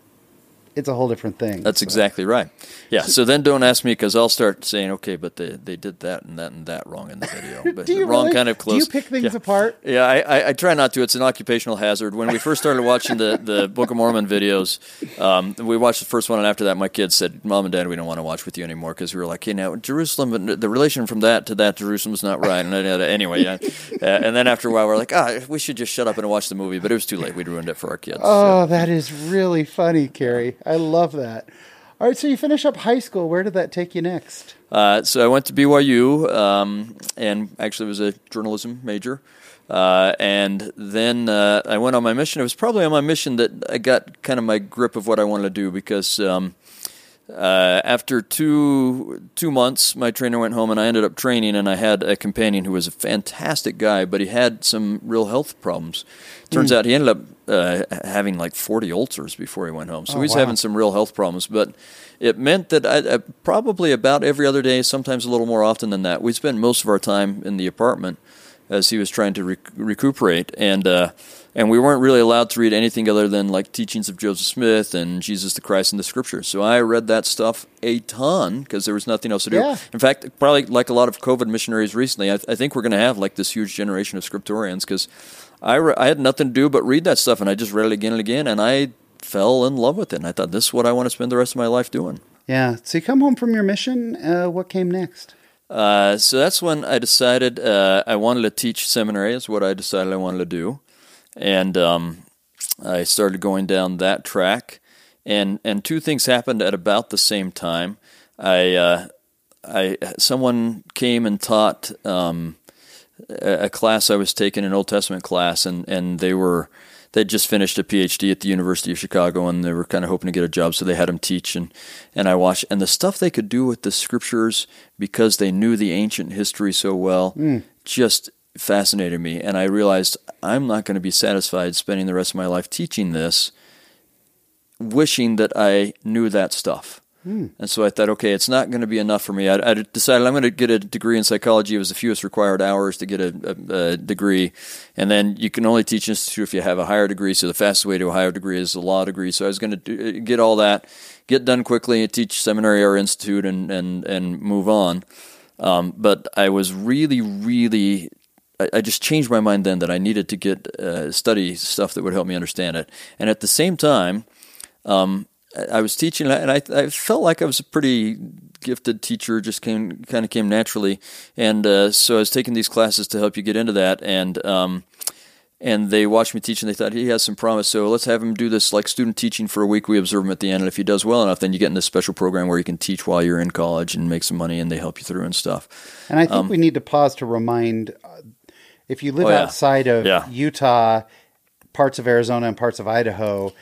it's 0.75 0.89
a 0.89 0.93
whole 0.93 1.07
different 1.07 1.39
thing. 1.39 1.63
That's 1.63 1.79
so. 1.79 1.83
exactly 1.83 2.25
right. 2.25 2.49
Yeah. 2.89 3.01
So, 3.03 3.25
then 3.25 3.41
don't 3.41 3.63
ask 3.63 3.83
me 3.83 3.91
because 3.91 4.15
I'll 4.15 4.29
start 4.29 4.65
saying, 4.65 4.91
okay, 4.91 5.15
but 5.15 5.37
they, 5.37 5.51
they 5.51 5.75
did 5.75 6.01
that 6.01 6.23
and 6.23 6.37
that 6.37 6.51
and 6.51 6.65
that 6.65 6.85
wrong 6.85 7.11
in 7.11 7.19
the 7.19 7.27
video. 7.27 7.63
But 7.75 7.87
Do 7.87 7.93
you 7.93 8.05
wrong 8.05 8.25
really? 8.25 8.35
kind 8.35 8.49
of 8.49 8.57
close. 8.57 8.87
Do 8.87 8.97
you 8.97 9.01
pick 9.01 9.09
things 9.09 9.33
yeah. 9.33 9.37
apart? 9.37 9.77
Yeah, 9.83 10.05
I, 10.05 10.19
I, 10.19 10.47
I, 10.49 10.53
try 10.53 10.73
not 10.73 10.93
to. 10.93 11.01
It's 11.01 11.15
an 11.15 11.21
occupational 11.21 11.77
hazard. 11.77 12.15
When 12.15 12.29
we 12.29 12.37
first 12.37 12.61
started 12.61 12.83
watching 12.83 13.17
the, 13.17 13.39
the 13.41 13.67
Book 13.67 13.91
of 13.91 13.97
Mormon 13.97 14.27
videos, 14.27 14.79
um, 15.19 15.55
we 15.57 15.75
watched 15.77 15.99
the 15.99 16.05
first 16.05 16.29
one, 16.29 16.39
and 16.39 16.47
after 16.47 16.65
that, 16.65 16.77
my 16.77 16.87
kids 16.87 17.15
said, 17.15 17.43
"Mom 17.43 17.65
and 17.65 17.71
Dad, 17.71 17.87
we 17.87 17.95
don't 17.95 18.05
want 18.05 18.19
to 18.19 18.23
watch 18.23 18.45
with 18.45 18.57
you 18.57 18.63
anymore," 18.63 18.93
because 18.93 19.13
we 19.13 19.19
were 19.19 19.25
like, 19.25 19.43
"Hey, 19.43 19.53
now 19.53 19.75
Jerusalem, 19.75 20.45
the 20.45 20.69
relation 20.69 21.07
from 21.07 21.21
that 21.21 21.45
to 21.47 21.55
that 21.55 21.75
Jerusalem 21.75 22.13
is 22.13 22.23
not 22.23 22.39
right." 22.39 22.65
And 22.65 22.73
anyway, 22.73 23.43
yeah. 23.43 23.57
Uh, 24.01 24.05
and 24.05 24.35
then 24.35 24.47
after 24.47 24.69
a 24.69 24.71
while, 24.71 24.87
we're 24.87 24.97
like, 24.97 25.13
"Ah, 25.13 25.39
we 25.47 25.59
should 25.59 25.77
just 25.77 25.91
shut 25.91 26.07
up 26.07 26.17
and 26.17 26.29
watch 26.29 26.49
the 26.49 26.55
movie." 26.55 26.79
But 26.79 26.91
it 26.91 26.95
was 26.95 27.05
too 27.05 27.17
late. 27.17 27.35
We'd 27.35 27.47
ruined 27.47 27.69
it 27.69 27.77
for 27.77 27.89
our 27.89 27.97
kids. 27.97 28.19
Oh, 28.21 28.63
so. 28.63 28.67
that 28.67 28.89
is 28.89 29.11
really 29.11 29.63
funny, 29.63 30.07
Kerry. 30.07 30.55
I 30.65 30.75
love 30.75 31.11
that. 31.13 31.49
All 31.99 32.07
right, 32.07 32.17
so 32.17 32.27
you 32.27 32.35
finish 32.35 32.65
up 32.65 32.77
high 32.77 32.99
school. 32.99 33.29
Where 33.29 33.43
did 33.43 33.53
that 33.53 33.71
take 33.71 33.95
you 33.95 34.01
next? 34.01 34.55
Uh, 34.69 35.03
so 35.03 35.23
I 35.23 35.27
went 35.27 35.45
to 35.45 35.53
BYU 35.53 36.29
um, 36.33 36.97
and 37.15 37.55
actually 37.57 37.87
was 37.87 38.01
a 38.01 38.13
journalism 38.29 38.81
major. 38.83 39.21
Uh, 39.69 40.13
and 40.19 40.73
then 40.75 41.29
uh, 41.29 41.61
I 41.65 41.77
went 41.77 41.95
on 41.95 42.03
my 42.03 42.13
mission. 42.13 42.41
It 42.41 42.43
was 42.43 42.53
probably 42.53 42.83
on 42.83 42.91
my 42.91 43.01
mission 43.01 43.37
that 43.37 43.63
I 43.69 43.77
got 43.77 44.21
kind 44.21 44.37
of 44.37 44.45
my 44.45 44.59
grip 44.59 44.95
of 44.95 45.07
what 45.07 45.19
I 45.19 45.23
wanted 45.23 45.43
to 45.43 45.49
do 45.49 45.71
because 45.71 46.19
um, 46.19 46.53
uh, 47.29 47.81
after 47.83 48.21
two 48.21 49.29
two 49.35 49.49
months, 49.49 49.95
my 49.95 50.11
trainer 50.11 50.37
went 50.37 50.53
home 50.53 50.69
and 50.69 50.79
I 50.79 50.85
ended 50.85 51.03
up 51.03 51.15
training. 51.15 51.55
And 51.55 51.67
I 51.67 51.75
had 51.75 52.03
a 52.03 52.15
companion 52.15 52.65
who 52.65 52.71
was 52.71 52.87
a 52.87 52.91
fantastic 52.91 53.77
guy, 53.77 54.05
but 54.05 54.21
he 54.21 54.27
had 54.27 54.63
some 54.63 54.99
real 55.03 55.25
health 55.25 55.59
problems. 55.61 56.05
Turns 56.51 56.71
mm. 56.71 56.75
out 56.75 56.85
he 56.85 56.93
ended 56.93 57.09
up 57.09 57.17
uh, 57.47 57.83
having 58.03 58.37
like 58.37 58.53
40 58.53 58.91
ulcers 58.91 59.35
before 59.35 59.65
he 59.65 59.71
went 59.71 59.89
home. 59.89 60.05
So 60.05 60.19
oh, 60.19 60.21
he's 60.21 60.31
wow. 60.31 60.39
having 60.39 60.55
some 60.55 60.77
real 60.77 60.91
health 60.91 61.15
problems. 61.15 61.47
But 61.47 61.73
it 62.19 62.37
meant 62.37 62.69
that 62.69 62.85
I, 62.85 63.15
I, 63.15 63.17
probably 63.43 63.91
about 63.91 64.23
every 64.23 64.45
other 64.45 64.61
day, 64.61 64.81
sometimes 64.83 65.25
a 65.25 65.29
little 65.29 65.47
more 65.47 65.63
often 65.63 65.89
than 65.89 66.03
that, 66.03 66.21
we 66.21 66.31
spent 66.31 66.57
most 66.59 66.83
of 66.83 66.89
our 66.89 66.99
time 66.99 67.41
in 67.43 67.57
the 67.57 67.67
apartment 67.67 68.19
as 68.69 68.89
he 68.89 68.97
was 68.97 69.09
trying 69.09 69.33
to 69.33 69.43
rec- 69.43 69.71
recuperate. 69.75 70.51
And 70.57 70.87
uh, 70.87 71.11
and 71.55 71.69
we 71.69 71.79
weren't 71.79 72.01
really 72.01 72.19
allowed 72.19 72.49
to 72.49 72.59
read 72.59 72.73
anything 72.73 73.07
other 73.07 73.29
than 73.29 73.47
like 73.47 73.71
teachings 73.71 74.09
of 74.09 74.17
Joseph 74.17 74.45
Smith 74.45 74.93
and 74.93 75.21
Jesus 75.21 75.53
the 75.53 75.61
Christ 75.61 75.93
in 75.93 75.97
the 75.97 76.03
Scriptures. 76.03 76.49
So 76.49 76.61
I 76.61 76.81
read 76.81 77.07
that 77.07 77.25
stuff 77.25 77.65
a 77.81 77.99
ton 77.99 78.63
because 78.63 78.83
there 78.83 78.93
was 78.93 79.07
nothing 79.07 79.31
else 79.31 79.45
to 79.45 79.51
do. 79.51 79.57
Yeah. 79.57 79.77
In 79.93 79.99
fact, 79.99 80.37
probably 80.37 80.65
like 80.65 80.89
a 80.89 80.93
lot 80.93 81.07
of 81.07 81.19
COVID 81.19 81.47
missionaries 81.47 81.95
recently, 81.95 82.29
I, 82.29 82.37
th- 82.37 82.49
I 82.49 82.55
think 82.55 82.75
we're 82.75 82.81
going 82.81 82.91
to 82.91 82.97
have 82.97 83.17
like 83.17 83.35
this 83.35 83.51
huge 83.51 83.73
generation 83.73 84.17
of 84.17 84.25
scriptorians 84.25 84.81
because 84.81 85.07
I, 85.61 85.75
re- 85.75 85.93
I 85.97 86.07
had 86.07 86.19
nothing 86.19 86.47
to 86.47 86.53
do 86.53 86.69
but 86.69 86.83
read 86.83 87.05
that 87.05 87.17
stuff, 87.17 87.39
and 87.39 87.49
I 87.49 87.55
just 87.55 87.71
read 87.71 87.85
it 87.85 87.91
again 87.93 88.11
and 88.11 88.19
again, 88.19 88.47
and 88.47 88.59
I 88.59 88.89
fell 89.19 89.65
in 89.65 89.77
love 89.77 89.95
with 89.95 90.11
it. 90.11 90.17
And 90.17 90.27
I 90.27 90.33
thought 90.33 90.51
this 90.51 90.67
is 90.67 90.73
what 90.73 90.85
I 90.85 90.91
want 90.91 91.05
to 91.05 91.09
spend 91.09 91.31
the 91.31 91.37
rest 91.37 91.53
of 91.53 91.57
my 91.57 91.67
life 91.67 91.89
doing. 91.89 92.19
Yeah. 92.47 92.75
So 92.83 92.97
you 92.97 93.01
come 93.01 93.21
home 93.21 93.35
from 93.35 93.53
your 93.53 93.63
mission. 93.63 94.17
Uh, 94.17 94.49
what 94.49 94.67
came 94.67 94.91
next? 94.91 95.35
Uh, 95.69 96.17
so 96.17 96.37
that's 96.37 96.61
when 96.61 96.85
I 96.85 96.99
decided 96.99 97.59
uh, 97.59 98.03
I 98.05 98.17
wanted 98.17 98.43
to 98.43 98.51
teach 98.51 98.87
seminary. 98.87 99.33
Is 99.33 99.49
what 99.49 99.63
I 99.63 99.73
decided 99.73 100.13
I 100.13 100.17
wanted 100.17 100.39
to 100.39 100.45
do 100.45 100.79
and 101.35 101.77
um, 101.77 102.23
I 102.83 103.03
started 103.03 103.39
going 103.39 103.65
down 103.65 103.97
that 103.97 104.23
track. 104.23 104.79
And 105.25 105.59
and 105.63 105.83
two 105.83 105.99
things 105.99 106.27
happened 106.27 106.61
at 106.61 106.73
about 106.73 107.09
the 107.09 107.17
same 107.17 107.51
time. 107.51 107.97
I 108.37 108.75
uh, 108.75 109.07
I 109.63 109.97
someone 110.19 110.83
came 110.93 111.25
and 111.25 111.41
taught 111.41 111.91
um, 112.05 112.57
a, 113.29 113.69
class 113.69 114.09
I 114.09 114.15
was 114.15 114.33
taking, 114.33 114.63
an 114.63 114.73
Old 114.73 114.87
Testament 114.87 115.23
class, 115.23 115.65
and 115.65 115.87
and 115.87 116.19
they 116.19 116.33
were 116.33 116.69
they'd 117.13 117.29
just 117.29 117.47
finished 117.47 117.79
a 117.79 117.83
PhD 117.83 118.29
at 118.29 118.41
the 118.41 118.49
University 118.49 118.91
of 118.91 118.99
Chicago, 118.99 119.47
and 119.47 119.63
they 119.63 119.73
were 119.73 119.85
kind 119.85 120.03
of 120.03 120.09
hoping 120.09 120.27
to 120.27 120.31
get 120.31 120.43
a 120.43 120.49
job, 120.49 120.75
so 120.75 120.85
they 120.85 120.95
had 120.95 121.09
him 121.09 121.17
teach. 121.17 121.55
and 121.55 121.73
And 122.13 122.27
I 122.27 122.35
watched, 122.35 122.65
and 122.69 122.81
the 122.81 122.87
stuff 122.87 123.17
they 123.17 123.31
could 123.31 123.49
do 123.49 123.65
with 123.65 123.81
the 123.81 123.91
scriptures 123.91 124.67
because 124.99 125.37
they 125.37 125.51
knew 125.51 125.75
the 125.75 125.91
ancient 125.91 126.33
history 126.33 126.73
so 126.73 126.93
well, 126.93 127.33
mm. 127.35 127.63
just 127.83 128.29
fascinated 128.57 129.19
me, 129.19 129.41
and 129.41 129.57
I 129.57 129.63
realized 129.63 130.17
I'm 130.41 130.67
not 130.67 130.85
going 130.85 130.95
to 130.95 131.01
be 131.01 131.11
satisfied 131.11 131.75
spending 131.75 132.05
the 132.05 132.13
rest 132.13 132.31
of 132.31 132.35
my 132.35 132.47
life 132.47 132.69
teaching 132.69 133.11
this 133.11 133.51
wishing 134.79 135.37
that 135.37 135.51
I 135.55 135.93
knew 136.03 136.29
that 136.29 136.53
stuff. 136.53 137.01
And 137.57 137.67
so 137.67 137.83
I 137.83 137.89
thought, 137.89 138.09
okay, 138.09 138.33
it's 138.33 138.47
not 138.47 138.69
going 138.69 138.81
to 138.81 138.87
be 138.87 138.99
enough 138.99 139.23
for 139.23 139.33
me. 139.33 139.49
I, 139.49 139.55
I 139.55 139.73
decided 139.73 140.27
I'm 140.27 140.33
going 140.33 140.43
to 140.43 140.51
get 140.51 140.69
a 140.69 140.77
degree 140.77 141.17
in 141.17 141.23
psychology. 141.23 141.73
It 141.73 141.79
was 141.79 141.89
the 141.89 141.95
fewest 141.95 142.23
required 142.23 142.61
hours 142.61 142.97
to 142.97 143.07
get 143.07 143.19
a, 143.19 143.33
a, 143.43 143.75
a 143.93 143.97
degree. 143.97 144.51
And 144.95 145.09
then 145.09 145.35
you 145.39 145.49
can 145.49 145.65
only 145.65 145.83
teach 145.83 146.07
institute 146.07 146.43
if 146.43 146.53
you 146.53 146.61
have 146.61 146.77
a 146.77 146.85
higher 146.85 147.07
degree. 147.07 147.33
So 147.33 147.47
the 147.47 147.55
fastest 147.55 147.87
way 147.87 147.97
to 147.97 148.09
a 148.09 148.11
higher 148.11 148.31
degree 148.31 148.59
is 148.59 148.75
a 148.75 148.79
law 148.79 149.05
degree. 149.05 149.31
So 149.31 149.45
I 149.45 149.47
was 149.47 149.57
going 149.57 149.71
to 149.71 149.77
do, 149.77 150.19
get 150.19 150.39
all 150.39 150.57
that, 150.57 150.85
get 151.25 151.45
done 151.45 151.63
quickly, 151.63 152.07
teach 152.07 152.39
seminary 152.39 152.83
or 152.83 152.95
institute, 152.95 153.43
and 153.43 153.71
and 153.71 154.05
and 154.05 154.39
move 154.39 154.69
on. 154.69 155.03
Um, 155.57 155.93
but 155.97 156.27
I 156.37 156.49
was 156.49 156.73
really, 156.73 157.21
really 157.21 158.11
I, 158.59 158.69
I 158.73 158.81
just 158.81 159.01
changed 159.01 159.29
my 159.29 159.39
mind 159.39 159.65
then 159.65 159.79
that 159.79 159.91
I 159.91 159.97
needed 159.97 160.29
to 160.29 160.37
get 160.37 160.67
uh, 160.79 161.11
study 161.11 161.55
stuff 161.55 161.93
that 161.93 162.03
would 162.03 162.13
help 162.13 162.27
me 162.27 162.35
understand 162.35 162.77
it. 162.77 162.89
And 163.19 163.29
at 163.29 163.39
the 163.39 163.47
same 163.47 163.77
time, 163.77 164.25
um, 164.85 165.27
I 165.71 165.81
was 165.81 165.95
teaching, 165.95 166.27
and 166.27 166.51
I, 166.51 166.61
I, 166.73 166.89
felt 166.89 167.21
like 167.21 167.41
I 167.41 167.45
was 167.45 167.59
a 167.59 167.63
pretty 167.63 168.17
gifted 168.61 169.01
teacher. 169.01 169.39
Just 169.39 169.61
came 169.61 170.03
kind 170.03 170.25
of 170.25 170.29
came 170.29 170.49
naturally, 170.49 170.99
and 171.37 171.65
uh, 171.65 171.91
so 171.91 172.15
I 172.15 172.19
was 172.19 172.29
taking 172.29 172.53
these 172.53 172.67
classes 172.67 173.07
to 173.09 173.19
help 173.19 173.37
you 173.37 173.43
get 173.43 173.55
into 173.55 173.71
that. 173.71 174.03
And 174.03 174.45
um, 174.45 174.83
and 175.61 175.89
they 175.89 176.05
watched 176.05 176.35
me 176.35 176.41
teach, 176.41 176.61
and 176.61 176.69
they 176.69 176.73
thought 176.73 176.91
he 176.91 177.07
has 177.07 177.23
some 177.23 177.35
promise. 177.35 177.69
So 177.69 177.87
let's 177.87 178.05
have 178.05 178.21
him 178.21 178.33
do 178.33 178.49
this 178.49 178.73
like 178.73 178.87
student 178.89 179.15
teaching 179.15 179.47
for 179.47 179.63
a 179.63 179.67
week. 179.67 179.87
We 179.87 179.97
observe 179.97 180.25
him 180.25 180.31
at 180.31 180.41
the 180.41 180.51
end, 180.51 180.61
and 180.61 180.67
if 180.67 180.75
he 180.75 180.83
does 180.83 181.05
well 181.05 181.23
enough, 181.23 181.39
then 181.39 181.53
you 181.53 181.59
get 181.59 181.67
in 181.67 181.73
this 181.73 181.85
special 181.85 182.13
program 182.13 182.47
where 182.47 182.57
you 182.57 182.63
can 182.63 182.77
teach 182.77 183.07
while 183.07 183.23
you're 183.23 183.39
in 183.39 183.51
college 183.51 183.95
and 183.95 184.09
make 184.09 184.23
some 184.23 184.37
money, 184.37 184.59
and 184.59 184.69
they 184.69 184.77
help 184.77 184.99
you 184.99 185.05
through 185.05 185.23
and 185.23 185.33
stuff. 185.33 186.05
And 186.09 186.19
I 186.19 186.23
think 186.25 186.35
um, 186.35 186.49
we 186.49 186.57
need 186.57 186.73
to 186.73 186.81
pause 186.81 187.15
to 187.15 187.25
remind 187.25 187.91
uh, 188.03 188.21
if 188.87 189.03
you 189.03 189.11
live 189.11 189.27
oh, 189.27 189.29
yeah. 189.29 189.43
outside 189.43 189.87
of 189.87 190.05
yeah. 190.05 190.27
Utah, 190.29 191.01
parts 191.73 191.99
of 191.99 192.07
Arizona, 192.07 192.47
and 192.47 192.57
parts 192.57 192.79
of 192.79 192.87
Idaho 192.87 193.53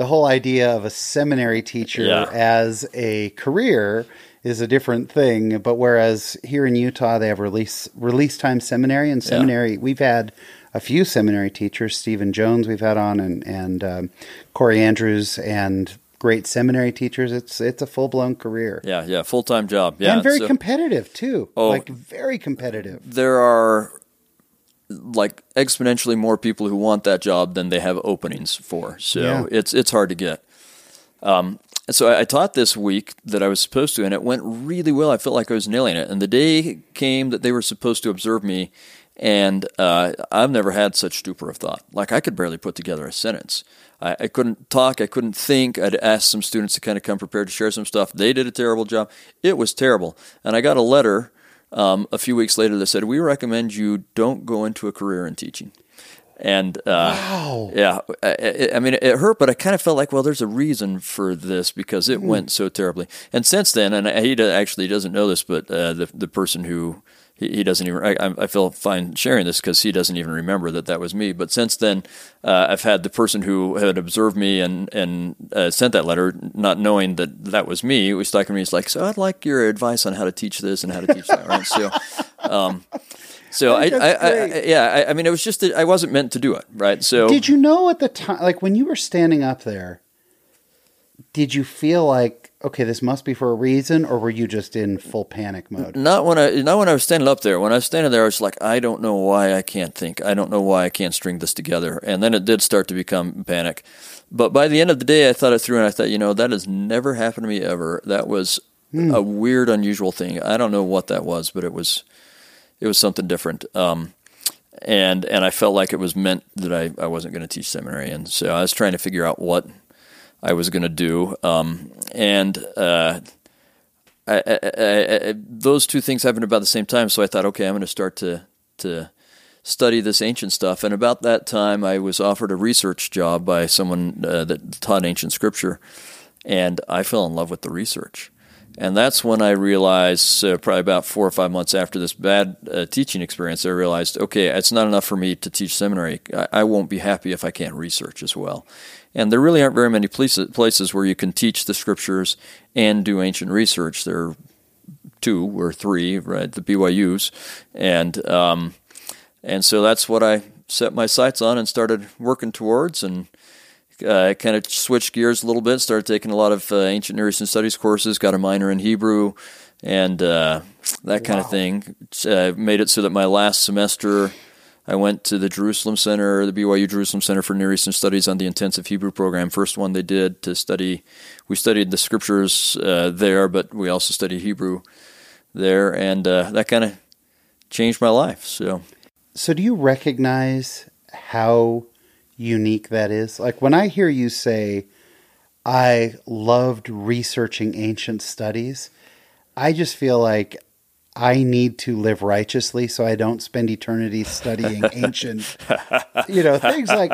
the 0.00 0.06
whole 0.06 0.24
idea 0.24 0.74
of 0.74 0.86
a 0.86 0.88
seminary 0.88 1.60
teacher 1.60 2.04
yeah. 2.04 2.24
as 2.32 2.88
a 2.94 3.28
career 3.36 4.06
is 4.42 4.62
a 4.62 4.66
different 4.66 5.12
thing. 5.12 5.58
But 5.58 5.74
whereas 5.74 6.38
here 6.42 6.64
in 6.64 6.74
Utah, 6.74 7.18
they 7.18 7.28
have 7.28 7.38
release 7.38 7.86
release 7.94 8.38
time 8.38 8.60
seminary 8.60 9.10
and 9.10 9.22
seminary. 9.22 9.72
Yeah. 9.72 9.78
We've 9.80 9.98
had 9.98 10.32
a 10.72 10.80
few 10.80 11.04
seminary 11.04 11.50
teachers, 11.50 11.98
Stephen 11.98 12.32
Jones, 12.32 12.66
we've 12.66 12.80
had 12.80 12.96
on, 12.96 13.20
and 13.20 13.46
and 13.46 13.84
um, 13.84 14.10
Corey 14.54 14.80
Andrews, 14.80 15.38
and 15.38 15.92
great 16.18 16.46
seminary 16.46 16.92
teachers. 16.92 17.30
It's 17.30 17.60
it's 17.60 17.82
a 17.82 17.86
full 17.86 18.08
blown 18.08 18.36
career. 18.36 18.80
Yeah, 18.82 19.04
yeah, 19.04 19.22
full 19.22 19.42
time 19.42 19.68
job. 19.68 19.96
Yeah, 19.98 20.14
and 20.14 20.22
very 20.22 20.38
so, 20.38 20.46
competitive 20.46 21.12
too. 21.12 21.50
Oh, 21.58 21.68
like 21.68 21.90
very 21.90 22.38
competitive. 22.38 23.02
There 23.04 23.38
are 23.38 23.99
like 24.90 25.42
exponentially 25.54 26.16
more 26.16 26.36
people 26.36 26.68
who 26.68 26.76
want 26.76 27.04
that 27.04 27.22
job 27.22 27.54
than 27.54 27.68
they 27.68 27.80
have 27.80 28.00
openings 28.04 28.56
for. 28.56 28.98
So 28.98 29.20
yeah. 29.20 29.46
it's 29.50 29.72
it's 29.72 29.90
hard 29.90 30.08
to 30.08 30.14
get. 30.14 30.44
Um, 31.22 31.60
so 31.90 32.08
I, 32.08 32.20
I, 32.20 32.24
taught 32.24 32.54
this 32.54 32.76
week 32.76 33.12
that 33.24 33.42
I 33.42 33.48
was 33.48 33.60
supposed 33.60 33.94
to, 33.96 34.04
and 34.04 34.14
it 34.14 34.22
went 34.22 34.42
really 34.42 34.92
well. 34.92 35.10
I 35.10 35.18
felt 35.18 35.36
like 35.36 35.50
I 35.50 35.54
was 35.54 35.68
nailing 35.68 35.96
it. 35.96 36.08
And 36.08 36.20
the 36.20 36.26
day 36.26 36.78
came 36.94 37.28
that 37.28 37.42
they 37.42 37.52
were 37.52 37.60
supposed 37.60 38.02
to 38.04 38.10
observe 38.10 38.42
me, 38.42 38.72
and 39.16 39.68
uh, 39.78 40.14
I've 40.32 40.50
never 40.50 40.70
had 40.70 40.96
such 40.96 41.18
stupor 41.18 41.50
of 41.50 41.58
thought. 41.58 41.82
Like 41.92 42.10
I 42.10 42.20
could 42.20 42.36
barely 42.36 42.56
put 42.56 42.74
together 42.74 43.06
a 43.06 43.12
sentence. 43.12 43.64
I, 44.00 44.16
I 44.18 44.28
couldn't 44.28 44.70
talk. 44.70 45.00
I 45.00 45.06
couldn't 45.06 45.36
think. 45.36 45.78
I'd 45.78 45.96
asked 45.96 46.30
some 46.30 46.42
students 46.42 46.74
to 46.74 46.80
kind 46.80 46.96
of 46.96 47.02
come 47.02 47.18
prepared 47.18 47.48
to 47.48 47.52
share 47.52 47.70
some 47.70 47.86
stuff. 47.86 48.12
They 48.12 48.32
did 48.32 48.46
a 48.46 48.52
terrible 48.52 48.86
job. 48.86 49.10
It 49.42 49.58
was 49.58 49.74
terrible. 49.74 50.16
And 50.42 50.56
I 50.56 50.62
got 50.62 50.78
a 50.78 50.82
letter 50.82 51.32
um, 51.72 52.06
a 52.12 52.18
few 52.18 52.36
weeks 52.36 52.58
later, 52.58 52.76
they 52.78 52.84
said, 52.84 53.04
We 53.04 53.18
recommend 53.18 53.74
you 53.74 54.04
don't 54.14 54.44
go 54.44 54.64
into 54.64 54.88
a 54.88 54.92
career 54.92 55.26
in 55.26 55.34
teaching. 55.34 55.72
And 56.42 56.78
uh, 56.78 57.14
wow. 57.14 57.70
yeah, 57.74 57.98
I, 58.22 58.70
I, 58.74 58.78
mean, 58.80 58.94
it 58.94 59.18
hurt, 59.18 59.38
but 59.38 59.50
I 59.50 59.54
kind 59.54 59.74
of 59.74 59.82
felt 59.82 59.98
like, 59.98 60.10
well, 60.10 60.22
there's 60.22 60.40
a 60.40 60.46
reason 60.46 60.98
for 60.98 61.34
this 61.34 61.70
because 61.70 62.08
it 62.08 62.20
mm. 62.20 62.24
went 62.24 62.50
so 62.50 62.70
terribly. 62.70 63.06
And 63.30 63.44
since 63.44 63.72
then, 63.72 63.92
and 63.92 64.08
he 64.24 64.42
actually 64.42 64.88
doesn't 64.88 65.12
know 65.12 65.28
this, 65.28 65.42
but 65.42 65.70
uh, 65.70 65.92
the 65.92 66.08
the 66.14 66.28
person 66.28 66.64
who 66.64 67.02
he, 67.40 67.48
he 67.56 67.64
doesn't 67.64 67.86
even. 67.86 68.04
I, 68.04 68.34
I, 68.36 68.46
feel 68.46 68.70
fine 68.70 69.14
sharing 69.14 69.46
this 69.46 69.60
because 69.60 69.80
he 69.80 69.90
doesn't 69.90 70.16
even 70.16 70.30
remember 70.30 70.70
that 70.70 70.84
that 70.86 71.00
was 71.00 71.14
me. 71.14 71.32
But 71.32 71.50
since 71.50 71.74
then, 71.74 72.04
uh, 72.44 72.66
I've 72.68 72.82
had 72.82 73.02
the 73.02 73.08
person 73.08 73.42
who 73.42 73.76
had 73.76 73.96
observed 73.96 74.36
me 74.36 74.60
and 74.60 74.92
and 74.94 75.34
uh, 75.52 75.70
sent 75.70 75.94
that 75.94 76.04
letter, 76.04 76.34
not 76.54 76.78
knowing 76.78 77.16
that 77.16 77.46
that 77.46 77.66
was 77.66 77.82
me, 77.82 78.10
It 78.10 78.14
was 78.14 78.30
talking 78.30 78.48
to 78.48 78.52
me. 78.52 78.60
He's 78.60 78.74
like, 78.74 78.90
"So 78.90 79.06
I'd 79.06 79.16
like 79.16 79.46
your 79.46 79.66
advice 79.68 80.04
on 80.04 80.12
how 80.12 80.24
to 80.24 80.32
teach 80.32 80.58
this 80.58 80.84
and 80.84 80.92
how 80.92 81.00
to 81.00 81.12
teach 81.12 81.26
that." 81.28 81.46
Right? 81.46 81.66
So. 81.66 81.90
Um, 82.40 82.84
so 83.52 83.74
I, 83.74 83.86
I, 83.86 84.10
I, 84.12 84.62
yeah, 84.62 85.04
I, 85.06 85.10
I 85.10 85.12
mean, 85.12 85.26
it 85.26 85.30
was 85.30 85.42
just 85.42 85.60
that 85.60 85.74
I 85.74 85.84
wasn't 85.84 86.12
meant 86.12 86.30
to 86.32 86.38
do 86.38 86.54
it, 86.54 86.64
right? 86.72 87.02
So 87.02 87.28
did 87.28 87.48
you 87.48 87.56
know 87.56 87.90
at 87.90 87.98
the 87.98 88.08
time, 88.08 88.40
like 88.40 88.62
when 88.62 88.76
you 88.76 88.86
were 88.86 88.96
standing 88.96 89.42
up 89.42 89.64
there, 89.64 90.00
did 91.32 91.52
you 91.52 91.64
feel 91.64 92.06
like 92.06 92.39
okay, 92.62 92.84
this 92.84 93.02
must 93.02 93.24
be 93.24 93.34
for 93.34 93.50
a 93.50 93.54
reason, 93.54 94.04
or 94.04 94.18
were 94.18 94.30
you 94.30 94.46
just 94.46 94.76
in 94.76 94.98
full 94.98 95.24
panic 95.24 95.70
mode? 95.70 95.96
Not 95.96 96.24
when 96.24 96.38
I 96.38 96.50
not 96.62 96.78
when 96.78 96.88
I 96.88 96.92
was 96.92 97.02
standing 97.02 97.28
up 97.28 97.40
there. 97.40 97.58
When 97.58 97.72
I 97.72 97.76
was 97.76 97.86
standing 97.86 98.12
there, 98.12 98.22
I 98.22 98.26
was 98.26 98.40
like, 98.40 98.62
I 98.62 98.80
don't 98.80 99.00
know 99.00 99.14
why 99.14 99.54
I 99.54 99.62
can't 99.62 99.94
think. 99.94 100.24
I 100.24 100.34
don't 100.34 100.50
know 100.50 100.60
why 100.60 100.84
I 100.84 100.90
can't 100.90 101.14
string 101.14 101.38
this 101.38 101.54
together. 101.54 101.98
And 102.02 102.22
then 102.22 102.34
it 102.34 102.44
did 102.44 102.62
start 102.62 102.88
to 102.88 102.94
become 102.94 103.44
panic. 103.44 103.82
But 104.30 104.52
by 104.52 104.68
the 104.68 104.80
end 104.80 104.90
of 104.90 104.98
the 104.98 105.04
day, 105.04 105.28
I 105.28 105.32
thought 105.32 105.52
it 105.52 105.60
through, 105.60 105.78
and 105.78 105.86
I 105.86 105.90
thought, 105.90 106.10
you 106.10 106.18
know, 106.18 106.34
that 106.34 106.50
has 106.50 106.68
never 106.68 107.14
happened 107.14 107.44
to 107.44 107.48
me 107.48 107.60
ever. 107.60 108.00
That 108.04 108.28
was 108.28 108.60
hmm. 108.92 109.12
a 109.12 109.20
weird, 109.20 109.68
unusual 109.68 110.12
thing. 110.12 110.40
I 110.42 110.56
don't 110.56 110.70
know 110.70 110.84
what 110.84 111.08
that 111.08 111.24
was, 111.24 111.50
but 111.50 111.64
it 111.64 111.72
was 111.72 112.04
it 112.80 112.86
was 112.86 112.98
something 112.98 113.26
different. 113.26 113.64
Um, 113.74 114.14
and 114.82 115.24
and 115.24 115.44
I 115.44 115.50
felt 115.50 115.74
like 115.74 115.92
it 115.92 115.98
was 115.98 116.14
meant 116.14 116.44
that 116.56 116.72
I, 116.72 117.02
I 117.02 117.06
wasn't 117.06 117.34
going 117.34 117.46
to 117.46 117.48
teach 117.48 117.68
seminary, 117.68 118.10
and 118.10 118.28
so 118.28 118.54
I 118.54 118.62
was 118.62 118.72
trying 118.72 118.92
to 118.92 118.98
figure 118.98 119.24
out 119.24 119.40
what 119.40 119.66
I 120.42 120.52
was 120.52 120.70
going 120.70 120.82
to 120.82 120.88
do. 120.88 121.36
Um, 121.42 121.92
and 122.12 122.58
uh, 122.76 123.20
I, 124.26 124.42
I, 124.46 124.58
I, 125.28 125.34
those 125.36 125.86
two 125.86 126.00
things 126.00 126.22
happened 126.22 126.44
about 126.44 126.60
the 126.60 126.66
same 126.66 126.86
time. 126.86 127.08
So 127.08 127.22
I 127.22 127.26
thought, 127.26 127.46
okay, 127.46 127.66
I'm 127.66 127.72
going 127.72 127.80
to 127.80 127.86
start 127.86 128.16
to 128.16 128.46
to 128.78 129.10
study 129.62 130.00
this 130.00 130.22
ancient 130.22 130.52
stuff. 130.52 130.84
And 130.84 130.94
about 130.94 131.22
that 131.22 131.46
time, 131.46 131.84
I 131.84 131.98
was 131.98 132.20
offered 132.20 132.50
a 132.50 132.56
research 132.56 133.10
job 133.10 133.44
by 133.44 133.66
someone 133.66 134.24
uh, 134.26 134.44
that 134.46 134.80
taught 134.80 135.04
ancient 135.04 135.32
scripture, 135.32 135.80
and 136.44 136.80
I 136.88 137.02
fell 137.02 137.26
in 137.26 137.34
love 137.34 137.50
with 137.50 137.62
the 137.62 137.70
research. 137.70 138.32
And 138.78 138.96
that's 138.96 139.24
when 139.24 139.42
I 139.42 139.50
realized, 139.50 140.44
uh, 140.44 140.56
probably 140.56 140.80
about 140.80 141.04
four 141.04 141.26
or 141.26 141.30
five 141.30 141.50
months 141.50 141.74
after 141.74 141.98
this 141.98 142.12
bad 142.12 142.56
uh, 142.70 142.86
teaching 142.86 143.20
experience, 143.20 143.66
I 143.66 143.70
realized, 143.70 144.16
okay, 144.16 144.46
it's 144.46 144.72
not 144.72 144.86
enough 144.86 145.04
for 145.04 145.16
me 145.16 145.34
to 145.36 145.50
teach 145.50 145.74
seminary. 145.74 146.20
I, 146.32 146.46
I, 146.52 146.64
won't 146.64 146.88
be 146.88 146.98
happy 146.98 147.32
if 147.32 147.44
I 147.44 147.50
can't 147.50 147.74
research 147.74 148.22
as 148.22 148.36
well. 148.36 148.64
And 149.14 149.32
there 149.32 149.40
really 149.40 149.62
aren't 149.62 149.74
very 149.74 149.90
many 149.90 150.06
places, 150.06 150.94
where 150.94 151.04
you 151.04 151.16
can 151.16 151.32
teach 151.32 151.64
the 151.64 151.74
scriptures 151.74 152.36
and 152.76 153.04
do 153.04 153.20
ancient 153.20 153.50
research. 153.50 154.04
There 154.04 154.28
are 154.28 154.36
two 155.20 155.46
or 155.58 155.72
three, 155.72 156.18
right? 156.18 156.50
The 156.50 156.60
BYU's, 156.60 157.32
and 157.74 158.24
um, 158.28 158.74
and 159.42 159.64
so 159.64 159.82
that's 159.82 160.08
what 160.08 160.22
I 160.22 160.42
set 160.68 160.94
my 160.94 161.06
sights 161.06 161.42
on 161.42 161.58
and 161.58 161.68
started 161.68 162.06
working 162.18 162.52
towards 162.52 163.02
and 163.02 163.26
uh, 164.06 164.34
kind 164.38 164.56
of 164.56 164.66
switched 164.66 165.12
gears 165.12 165.42
a 165.42 165.46
little 165.46 165.62
bit, 165.62 165.80
started 165.80 166.06
taking 166.06 166.30
a 166.30 166.36
lot 166.36 166.52
of 166.52 166.70
uh, 166.72 166.76
ancient 166.76 167.16
Near 167.16 167.28
Eastern 167.28 167.46
studies 167.46 167.76
courses, 167.76 168.18
got 168.18 168.34
a 168.34 168.38
minor 168.38 168.70
in 168.70 168.78
Hebrew, 168.78 169.34
and 169.82 170.22
uh, 170.22 170.60
that 171.04 171.24
kind 171.24 171.38
wow. 171.38 171.44
of 171.44 171.50
thing. 171.50 171.96
Uh, 172.24 172.52
made 172.56 172.80
it 172.80 172.90
so 172.90 173.02
that 173.02 173.10
my 173.10 173.24
last 173.24 173.62
semester, 173.62 174.32
I 174.86 174.96
went 174.96 175.24
to 175.24 175.38
the 175.38 175.48
Jerusalem 175.48 175.96
Center, 175.96 176.46
the 176.46 176.52
BYU 176.52 176.88
Jerusalem 176.88 177.20
Center 177.20 177.42
for 177.42 177.54
Near 177.54 177.72
Eastern 177.72 177.92
Studies 177.92 178.26
on 178.26 178.38
the 178.38 178.46
intensive 178.46 178.86
Hebrew 178.86 179.10
program. 179.10 179.50
First 179.50 179.78
one 179.78 179.92
they 179.92 180.02
did 180.02 180.42
to 180.42 180.54
study. 180.54 181.04
We 181.48 181.56
studied 181.56 181.90
the 181.90 181.98
scriptures 181.98 182.76
uh, 182.82 183.10
there, 183.10 183.48
but 183.48 183.72
we 183.74 183.88
also 183.88 184.12
studied 184.12 184.40
Hebrew 184.40 184.82
there, 185.54 185.94
and 185.94 186.26
uh, 186.26 186.50
that 186.50 186.68
kind 186.68 186.84
of 186.84 186.98
changed 187.68 188.00
my 188.00 188.08
life. 188.08 188.44
So, 188.44 188.82
so 189.34 189.54
do 189.54 189.62
you 189.62 189.74
recognize 189.74 190.88
how 191.12 191.86
unique 192.40 192.88
that 192.88 193.10
is. 193.10 193.38
Like 193.38 193.60
when 193.60 193.74
I 193.74 193.88
hear 193.88 194.08
you 194.08 194.30
say, 194.30 194.86
I 195.64 196.14
loved 196.26 196.88
researching 196.88 197.74
ancient 197.74 198.22
studies, 198.22 198.90
I 199.56 199.72
just 199.72 199.94
feel 199.94 200.18
like 200.18 200.56
I 201.16 201.42
need 201.42 201.78
to 201.80 201.96
live 201.96 202.22
righteously 202.22 202.86
so 202.86 203.04
I 203.04 203.16
don't 203.16 203.42
spend 203.42 203.68
eternity 203.68 204.22
studying 204.24 204.84
ancient, 204.92 205.56
you 206.28 206.42
know, 206.42 206.58
things 206.58 206.88
like 206.88 207.12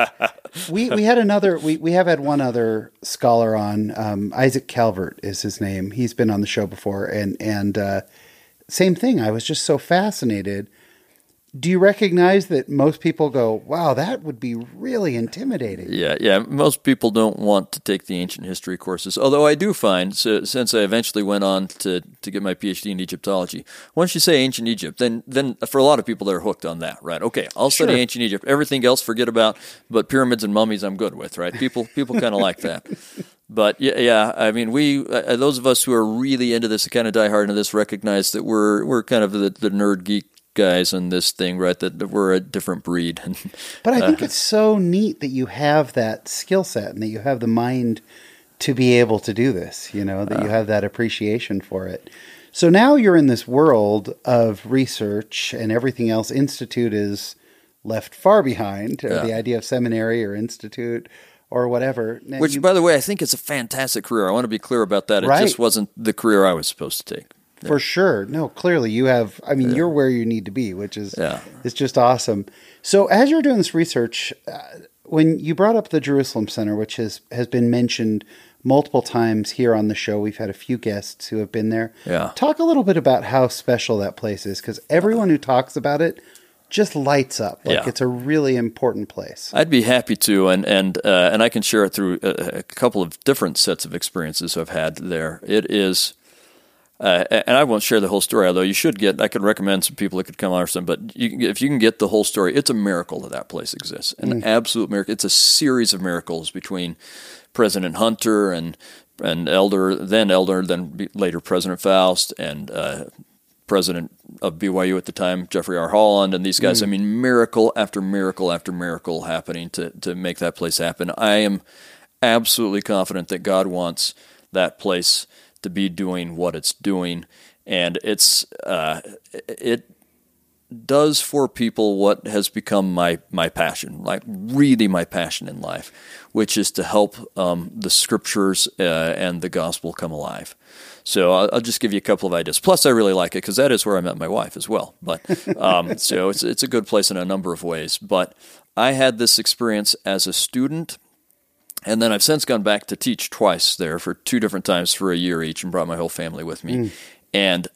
we, 0.69 0.89
we 0.89 1.03
had 1.03 1.17
another, 1.17 1.57
we, 1.57 1.77
we 1.77 1.93
have 1.93 2.05
had 2.07 2.19
one 2.19 2.39
other 2.39 2.91
scholar 3.01 3.55
on, 3.55 3.97
um, 3.97 4.31
Isaac 4.35 4.67
Calvert 4.67 5.19
is 5.23 5.41
his 5.41 5.59
name. 5.59 5.91
He's 5.91 6.13
been 6.13 6.29
on 6.29 6.41
the 6.41 6.47
show 6.47 6.67
before 6.67 7.05
and, 7.05 7.35
and, 7.39 7.77
uh, 7.77 8.01
same 8.69 8.95
thing. 8.95 9.19
I 9.19 9.31
was 9.31 9.45
just 9.45 9.63
so 9.63 9.77
fascinated 9.77 10.69
do 11.57 11.69
you 11.69 11.79
recognize 11.79 12.47
that 12.47 12.67
most 12.69 12.99
people 12.99 13.29
go, 13.29 13.53
wow, 13.65 13.93
that 13.93 14.21
would 14.21 14.39
be 14.39 14.55
really 14.55 15.15
intimidating? 15.15 15.87
Yeah, 15.89 16.17
yeah. 16.19 16.39
Most 16.39 16.83
people 16.83 17.09
don't 17.09 17.39
want 17.39 17.71
to 17.71 17.79
take 17.79 18.05
the 18.05 18.17
ancient 18.19 18.45
history 18.45 18.77
courses. 18.77 19.17
Although 19.17 19.45
I 19.45 19.55
do 19.55 19.73
find, 19.73 20.15
so, 20.15 20.43
since 20.43 20.73
I 20.73 20.79
eventually 20.79 21.23
went 21.23 21.43
on 21.43 21.67
to, 21.79 22.01
to 22.21 22.31
get 22.31 22.43
my 22.43 22.53
PhD 22.53 22.91
in 22.91 22.99
Egyptology, 22.99 23.65
once 23.95 24.13
you 24.13 24.19
say 24.19 24.37
ancient 24.37 24.67
Egypt, 24.67 24.99
then 24.99 25.23
then 25.25 25.55
for 25.67 25.77
a 25.77 25.83
lot 25.83 25.99
of 25.99 26.05
people 26.05 26.27
they're 26.27 26.41
hooked 26.41 26.65
on 26.65 26.79
that, 26.79 26.99
right? 27.01 27.21
Okay, 27.21 27.47
I'll 27.55 27.71
study 27.71 27.93
Sure. 27.93 27.99
ancient 28.01 28.23
Egypt. 28.23 28.43
Everything 28.45 28.83
else, 28.85 29.01
forget 29.01 29.29
about. 29.29 29.57
But 29.89 30.09
pyramids 30.09 30.43
and 30.43 30.53
mummies, 30.53 30.83
I'm 30.83 30.97
good 30.97 31.15
with, 31.15 31.37
right? 31.37 31.53
People 31.53 31.85
people 31.95 32.19
kind 32.19 32.35
of 32.35 32.41
like 32.41 32.57
that. 32.59 32.85
But 33.49 33.79
yeah, 33.79 33.97
yeah, 33.97 34.33
I 34.35 34.51
mean, 34.51 34.71
we 34.71 35.05
uh, 35.07 35.37
those 35.37 35.57
of 35.57 35.65
us 35.65 35.81
who 35.85 35.93
are 35.93 36.05
really 36.05 36.53
into 36.53 36.67
this, 36.67 36.85
kind 36.89 37.07
of 37.07 37.13
die 37.13 37.29
hard 37.29 37.43
into 37.43 37.53
this, 37.53 37.73
recognize 37.73 38.33
that 38.33 38.43
we're 38.43 38.83
we're 38.83 39.03
kind 39.03 39.23
of 39.23 39.31
the, 39.31 39.49
the 39.49 39.69
nerd 39.69 40.03
geek 40.03 40.25
guys 40.57 40.93
on 40.93 41.09
this 41.09 41.31
thing, 41.31 41.57
right? 41.57 41.79
That, 41.79 42.09
we're 42.09 42.33
a 42.33 42.41
different 42.41 42.83
breed. 42.83 43.21
But 43.83 43.93
I 43.93 44.01
think 44.01 44.21
uh, 44.21 44.25
it's 44.25 44.35
so 44.35 44.77
neat 44.77 45.21
that 45.21 45.27
you 45.29 45.45
have 45.45 45.93
that 45.93 46.27
skill 46.27 46.65
set 46.65 46.93
and 46.93 47.01
that 47.01 47.07
you 47.07 47.19
have 47.19 47.39
the 47.39 47.47
mind 47.47 48.01
to 48.59 48.73
be 48.73 48.99
able 48.99 49.19
to 49.19 49.33
do 49.33 49.53
this, 49.53 49.93
you 49.93 50.03
know, 50.03 50.25
that 50.25 50.41
you 50.41 50.47
uh. 50.47 50.51
have 50.51 50.67
that 50.67 50.83
appreciation 50.83 51.61
for 51.61 51.87
it. 51.87 52.09
So 52.51 52.69
now 52.69 52.95
you're 52.95 53.15
in 53.15 53.27
this 53.27 53.47
world 53.47 54.15
of 54.25 54.65
research 54.65 55.53
and 55.53 55.71
everything 55.71 56.09
else. 56.09 56.31
Institute 56.31 56.93
is 56.93 57.35
left 57.83 58.15
far 58.15 58.41
behind, 58.43 59.01
Yeah. 59.03 59.23
the 59.23 59.33
idea 59.33 59.57
of 59.57 59.63
seminary 59.63 60.25
or 60.25 60.35
institute 60.35 61.07
or 61.49 61.67
whatever. 61.69 62.19
Which, 62.27 62.55
you- 62.55 62.61
by 62.61 62.73
the 62.73 62.81
way, 62.81 62.95
I 62.95 62.99
think 62.99 63.21
is 63.21 63.33
a 63.33 63.37
fantastic 63.37 64.03
career. 64.03 64.27
I 64.27 64.31
want 64.31 64.43
to 64.45 64.49
be 64.49 64.59
clear 64.59 64.81
about 64.81 65.07
that. 65.07 65.23
It 65.23 65.27
Right. 65.27 65.41
just 65.43 65.59
wasn't 65.59 65.89
the 65.95 66.13
career 66.13 66.45
I 66.45 66.53
was 66.53 66.67
supposed 66.67 67.05
to 67.07 67.15
take. 67.15 67.27
For 67.65 67.79
sure. 67.79 68.25
No, 68.25 68.49
clearly 68.49 68.91
you 68.91 69.05
have 69.05 69.39
I 69.47 69.55
mean 69.55 69.73
you're 69.73 69.89
where 69.89 70.09
you 70.09 70.25
need 70.25 70.45
to 70.45 70.51
be, 70.51 70.73
which 70.73 70.97
is 70.97 71.15
Yeah. 71.17 71.39
is 71.63 71.73
just 71.73 71.97
awesome. 71.97 72.45
So 72.81 73.07
as 73.07 73.29
you're 73.29 73.41
doing 73.41 73.57
this 73.57 73.73
research, 73.73 74.33
uh, 74.47 74.59
when 75.03 75.39
you 75.39 75.55
brought 75.55 75.75
up 75.75 75.89
the 75.89 75.99
Jerusalem 76.01 76.47
Center, 76.47 76.75
which 76.75 76.97
has 76.97 77.21
has 77.31 77.47
been 77.47 77.69
mentioned 77.69 78.23
multiple 78.63 79.01
times 79.01 79.51
here 79.51 79.73
on 79.73 79.87
the 79.87 79.95
show, 79.95 80.19
we've 80.19 80.37
had 80.37 80.49
a 80.49 80.53
few 80.53 80.77
guests 80.77 81.27
who 81.27 81.37
have 81.37 81.51
been 81.51 81.69
there. 81.69 81.93
Yeah. 82.05 82.31
Talk 82.35 82.59
a 82.59 82.63
little 82.63 82.83
bit 82.83 82.97
about 82.97 83.23
how 83.25 83.47
special 83.47 83.97
that 83.99 84.15
place 84.17 84.45
is 84.45 84.61
cuz 84.61 84.79
everyone 84.89 85.29
who 85.29 85.37
talks 85.37 85.75
about 85.75 86.01
it 86.01 86.19
just 86.69 86.97
lights 86.97 87.39
up. 87.39 87.61
Like 87.63 87.75
Yeah. 87.77 87.87
it's 87.87 88.01
a 88.01 88.07
really 88.07 88.57
important 88.57 89.07
place. 89.07 89.51
I'd 89.53 89.69
be 89.69 89.83
happy 89.83 90.17
to, 90.17 90.49
and 90.49 90.65
and 90.65 90.97
uh, 91.05 91.29
and 91.31 91.41
I 91.41 91.47
can 91.47 91.61
share 91.61 91.85
it 91.85 91.93
through 91.93 92.19
a, 92.21 92.57
a 92.59 92.63
couple 92.63 93.01
of 93.01 93.17
different 93.23 93.57
sets 93.57 93.85
of 93.85 93.95
experiences 93.95 94.57
I've 94.57 94.67
had 94.69 94.97
there. 94.97 95.39
It 95.47 95.71
is, 95.71 96.13
uh, 96.99 97.25
and 97.29 97.55
I 97.55 97.63
won't 97.63 97.83
share 97.83 97.99
the 97.99 98.07
whole 98.07 98.21
story. 98.21 98.47
Although 98.47 98.61
you 98.61 98.73
should 98.73 98.97
get, 98.97 99.21
I 99.21 99.27
could 99.27 99.43
recommend 99.43 99.85
some 99.85 99.95
people 99.95 100.17
that 100.17 100.23
could 100.23 100.37
come 100.39 100.51
on 100.51 100.63
or 100.63 100.67
something. 100.67 100.95
But 100.95 101.15
you, 101.15 101.47
if 101.47 101.61
you 101.61 101.69
can 101.69 101.77
get 101.77 101.99
the 101.99 102.07
whole 102.07 102.23
story, 102.23 102.55
it's 102.55 102.71
a 102.71 102.73
miracle 102.73 103.19
that 103.21 103.31
that 103.31 103.49
place 103.49 103.73
exists. 103.73 104.13
An 104.13 104.43
absolute 104.43 104.89
miracle. 104.89 105.11
It's 105.11 105.23
a 105.23 105.29
series 105.29 105.93
of 105.93 106.01
miracles 106.01 106.49
between 106.49 106.95
President 107.53 107.97
Hunter 107.97 108.51
and 108.51 108.77
and 109.23 109.49
Elder, 109.49 109.95
then 109.95 110.29
Elder, 110.29 110.61
then 110.61 111.09
later 111.13 111.39
President 111.39 111.81
Faust 111.81 112.33
and. 112.37 112.71
Uh, 112.71 113.05
president 113.67 114.09
of 114.41 114.53
BYU 114.53 114.97
at 114.97 115.05
the 115.05 115.11
time, 115.11 115.45
Jeffrey 115.49 115.77
R. 115.77 115.89
Holland, 115.89 116.33
and 116.33 116.45
these 116.45 116.57
guys. 116.57 116.81
I 116.81 116.85
mean, 116.85 117.19
miracle 117.19 117.73
after 117.75 118.01
miracle 118.01 118.49
after 118.49 118.71
miracle 118.71 119.23
happening 119.23 119.69
to, 119.71 119.89
to 119.99 120.15
make 120.15 120.37
that 120.37 120.55
place 120.55 120.77
happen. 120.77 121.11
I 121.17 121.35
am 121.35 121.61
absolutely 122.21 122.81
confident 122.81 123.27
that 123.27 123.39
God 123.39 123.67
wants 123.67 124.13
that 124.53 124.79
place 124.79 125.27
to 125.67 125.73
be 125.73 125.89
doing 125.89 126.35
what 126.35 126.55
it's 126.55 126.73
doing, 126.73 127.25
and 127.65 127.99
it's 128.03 128.45
uh, 128.63 129.01
it 129.47 129.89
does 130.85 131.21
for 131.21 131.47
people 131.47 131.97
what 131.97 132.27
has 132.27 132.49
become 132.49 132.93
my 132.93 133.19
my 133.31 133.49
passion, 133.49 134.03
like 134.03 134.23
really 134.27 134.87
my 134.87 135.05
passion 135.05 135.47
in 135.47 135.61
life, 135.61 135.91
which 136.31 136.57
is 136.57 136.71
to 136.71 136.83
help 136.83 137.15
um, 137.37 137.71
the 137.73 137.89
scriptures 137.89 138.67
uh, 138.79 139.13
and 139.17 139.41
the 139.41 139.49
gospel 139.49 139.93
come 139.93 140.11
alive. 140.11 140.55
So 141.03 141.31
I'll, 141.31 141.49
I'll 141.53 141.61
just 141.61 141.79
give 141.79 141.93
you 141.93 141.97
a 141.97 142.01
couple 142.01 142.27
of 142.27 142.33
ideas. 142.33 142.59
Plus, 142.59 142.85
I 142.85 142.89
really 142.89 143.13
like 143.13 143.33
it 143.33 143.39
because 143.39 143.55
that 143.55 143.71
is 143.71 143.85
where 143.85 143.97
I 143.97 144.01
met 144.01 144.17
my 144.17 144.27
wife 144.27 144.57
as 144.57 144.67
well. 144.67 144.95
But 145.01 145.21
um, 145.57 145.97
so 146.09 146.29
it's 146.29 146.43
it's 146.43 146.63
a 146.63 146.67
good 146.67 146.87
place 146.87 147.11
in 147.11 147.17
a 147.17 147.25
number 147.25 147.53
of 147.53 147.63
ways. 147.63 147.97
But 147.97 148.33
I 148.75 148.91
had 148.91 149.17
this 149.17 149.39
experience 149.39 149.95
as 150.05 150.27
a 150.27 150.33
student. 150.33 150.97
And 151.87 152.01
then 152.01 152.11
I've 152.11 152.21
since 152.21 152.45
gone 152.45 152.63
back 152.63 152.85
to 152.87 152.95
teach 152.95 153.29
twice 153.29 153.75
there 153.75 153.97
for 153.97 154.13
two 154.13 154.39
different 154.39 154.65
times 154.65 154.93
for 154.93 155.11
a 155.11 155.17
year 155.17 155.41
each 155.41 155.63
and 155.63 155.71
brought 155.71 155.87
my 155.87 155.95
whole 155.95 156.09
family 156.09 156.43
with 156.43 156.63
me. 156.63 156.73
And 157.33 157.67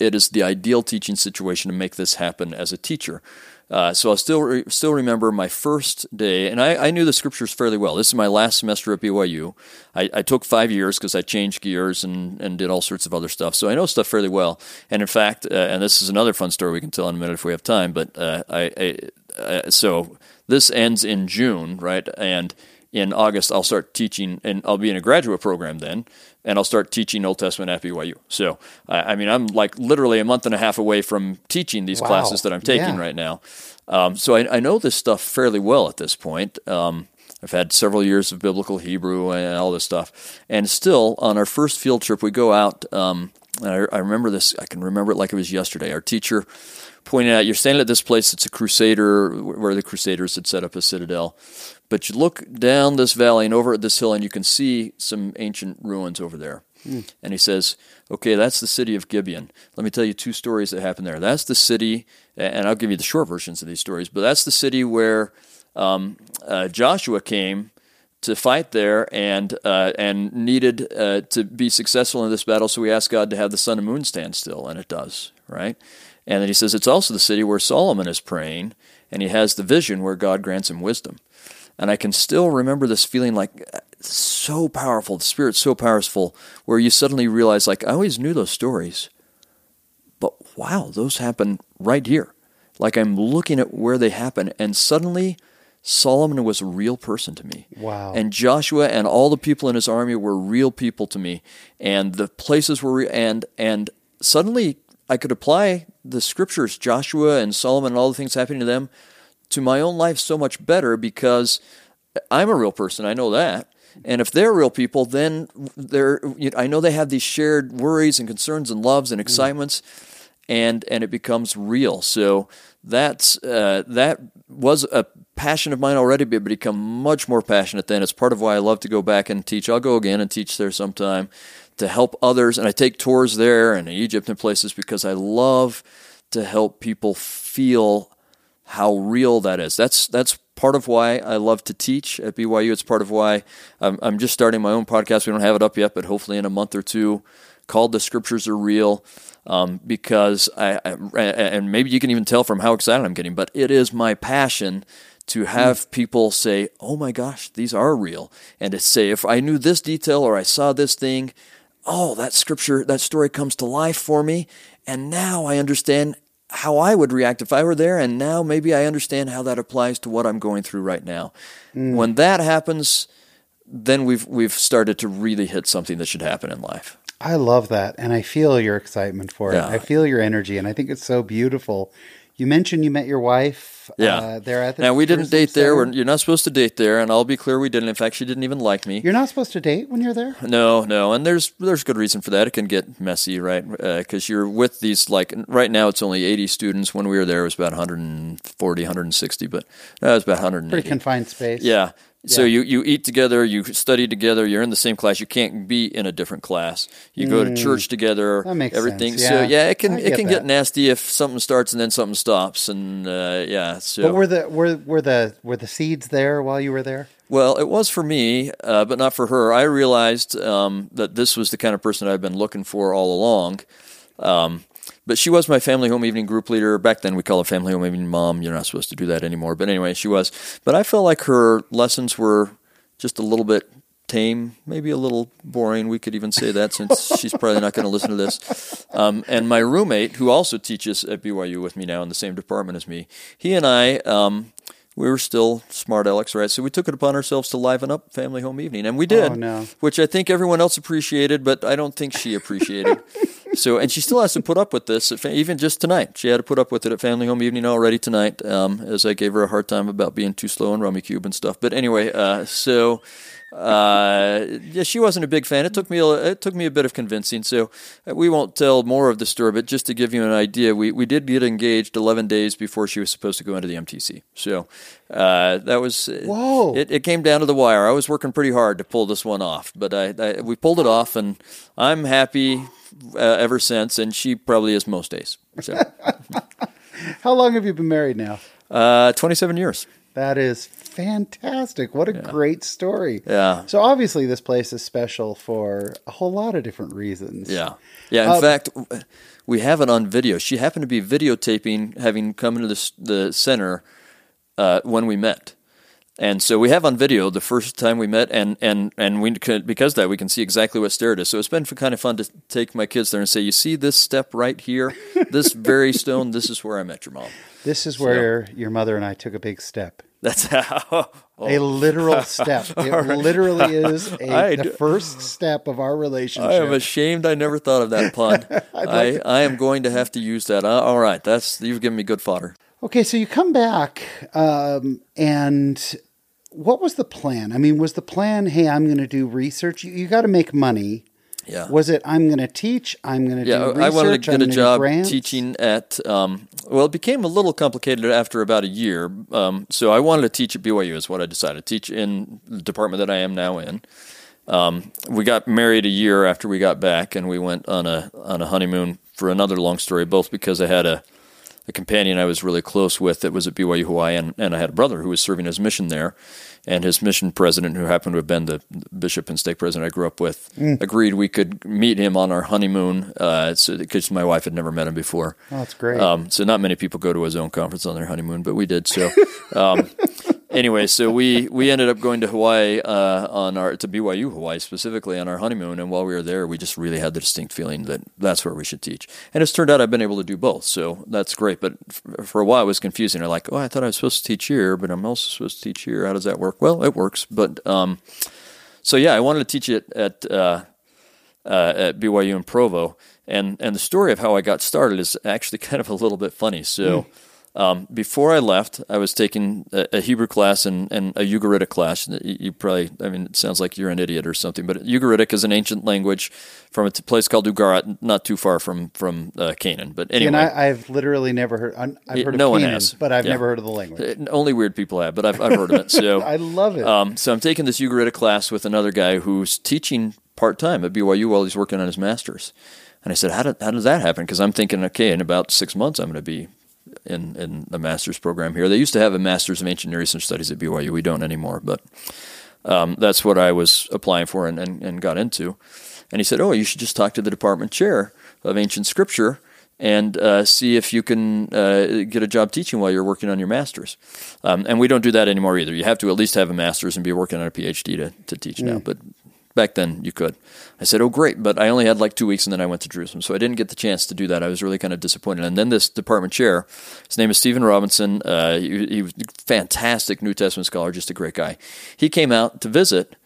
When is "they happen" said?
93.98-94.52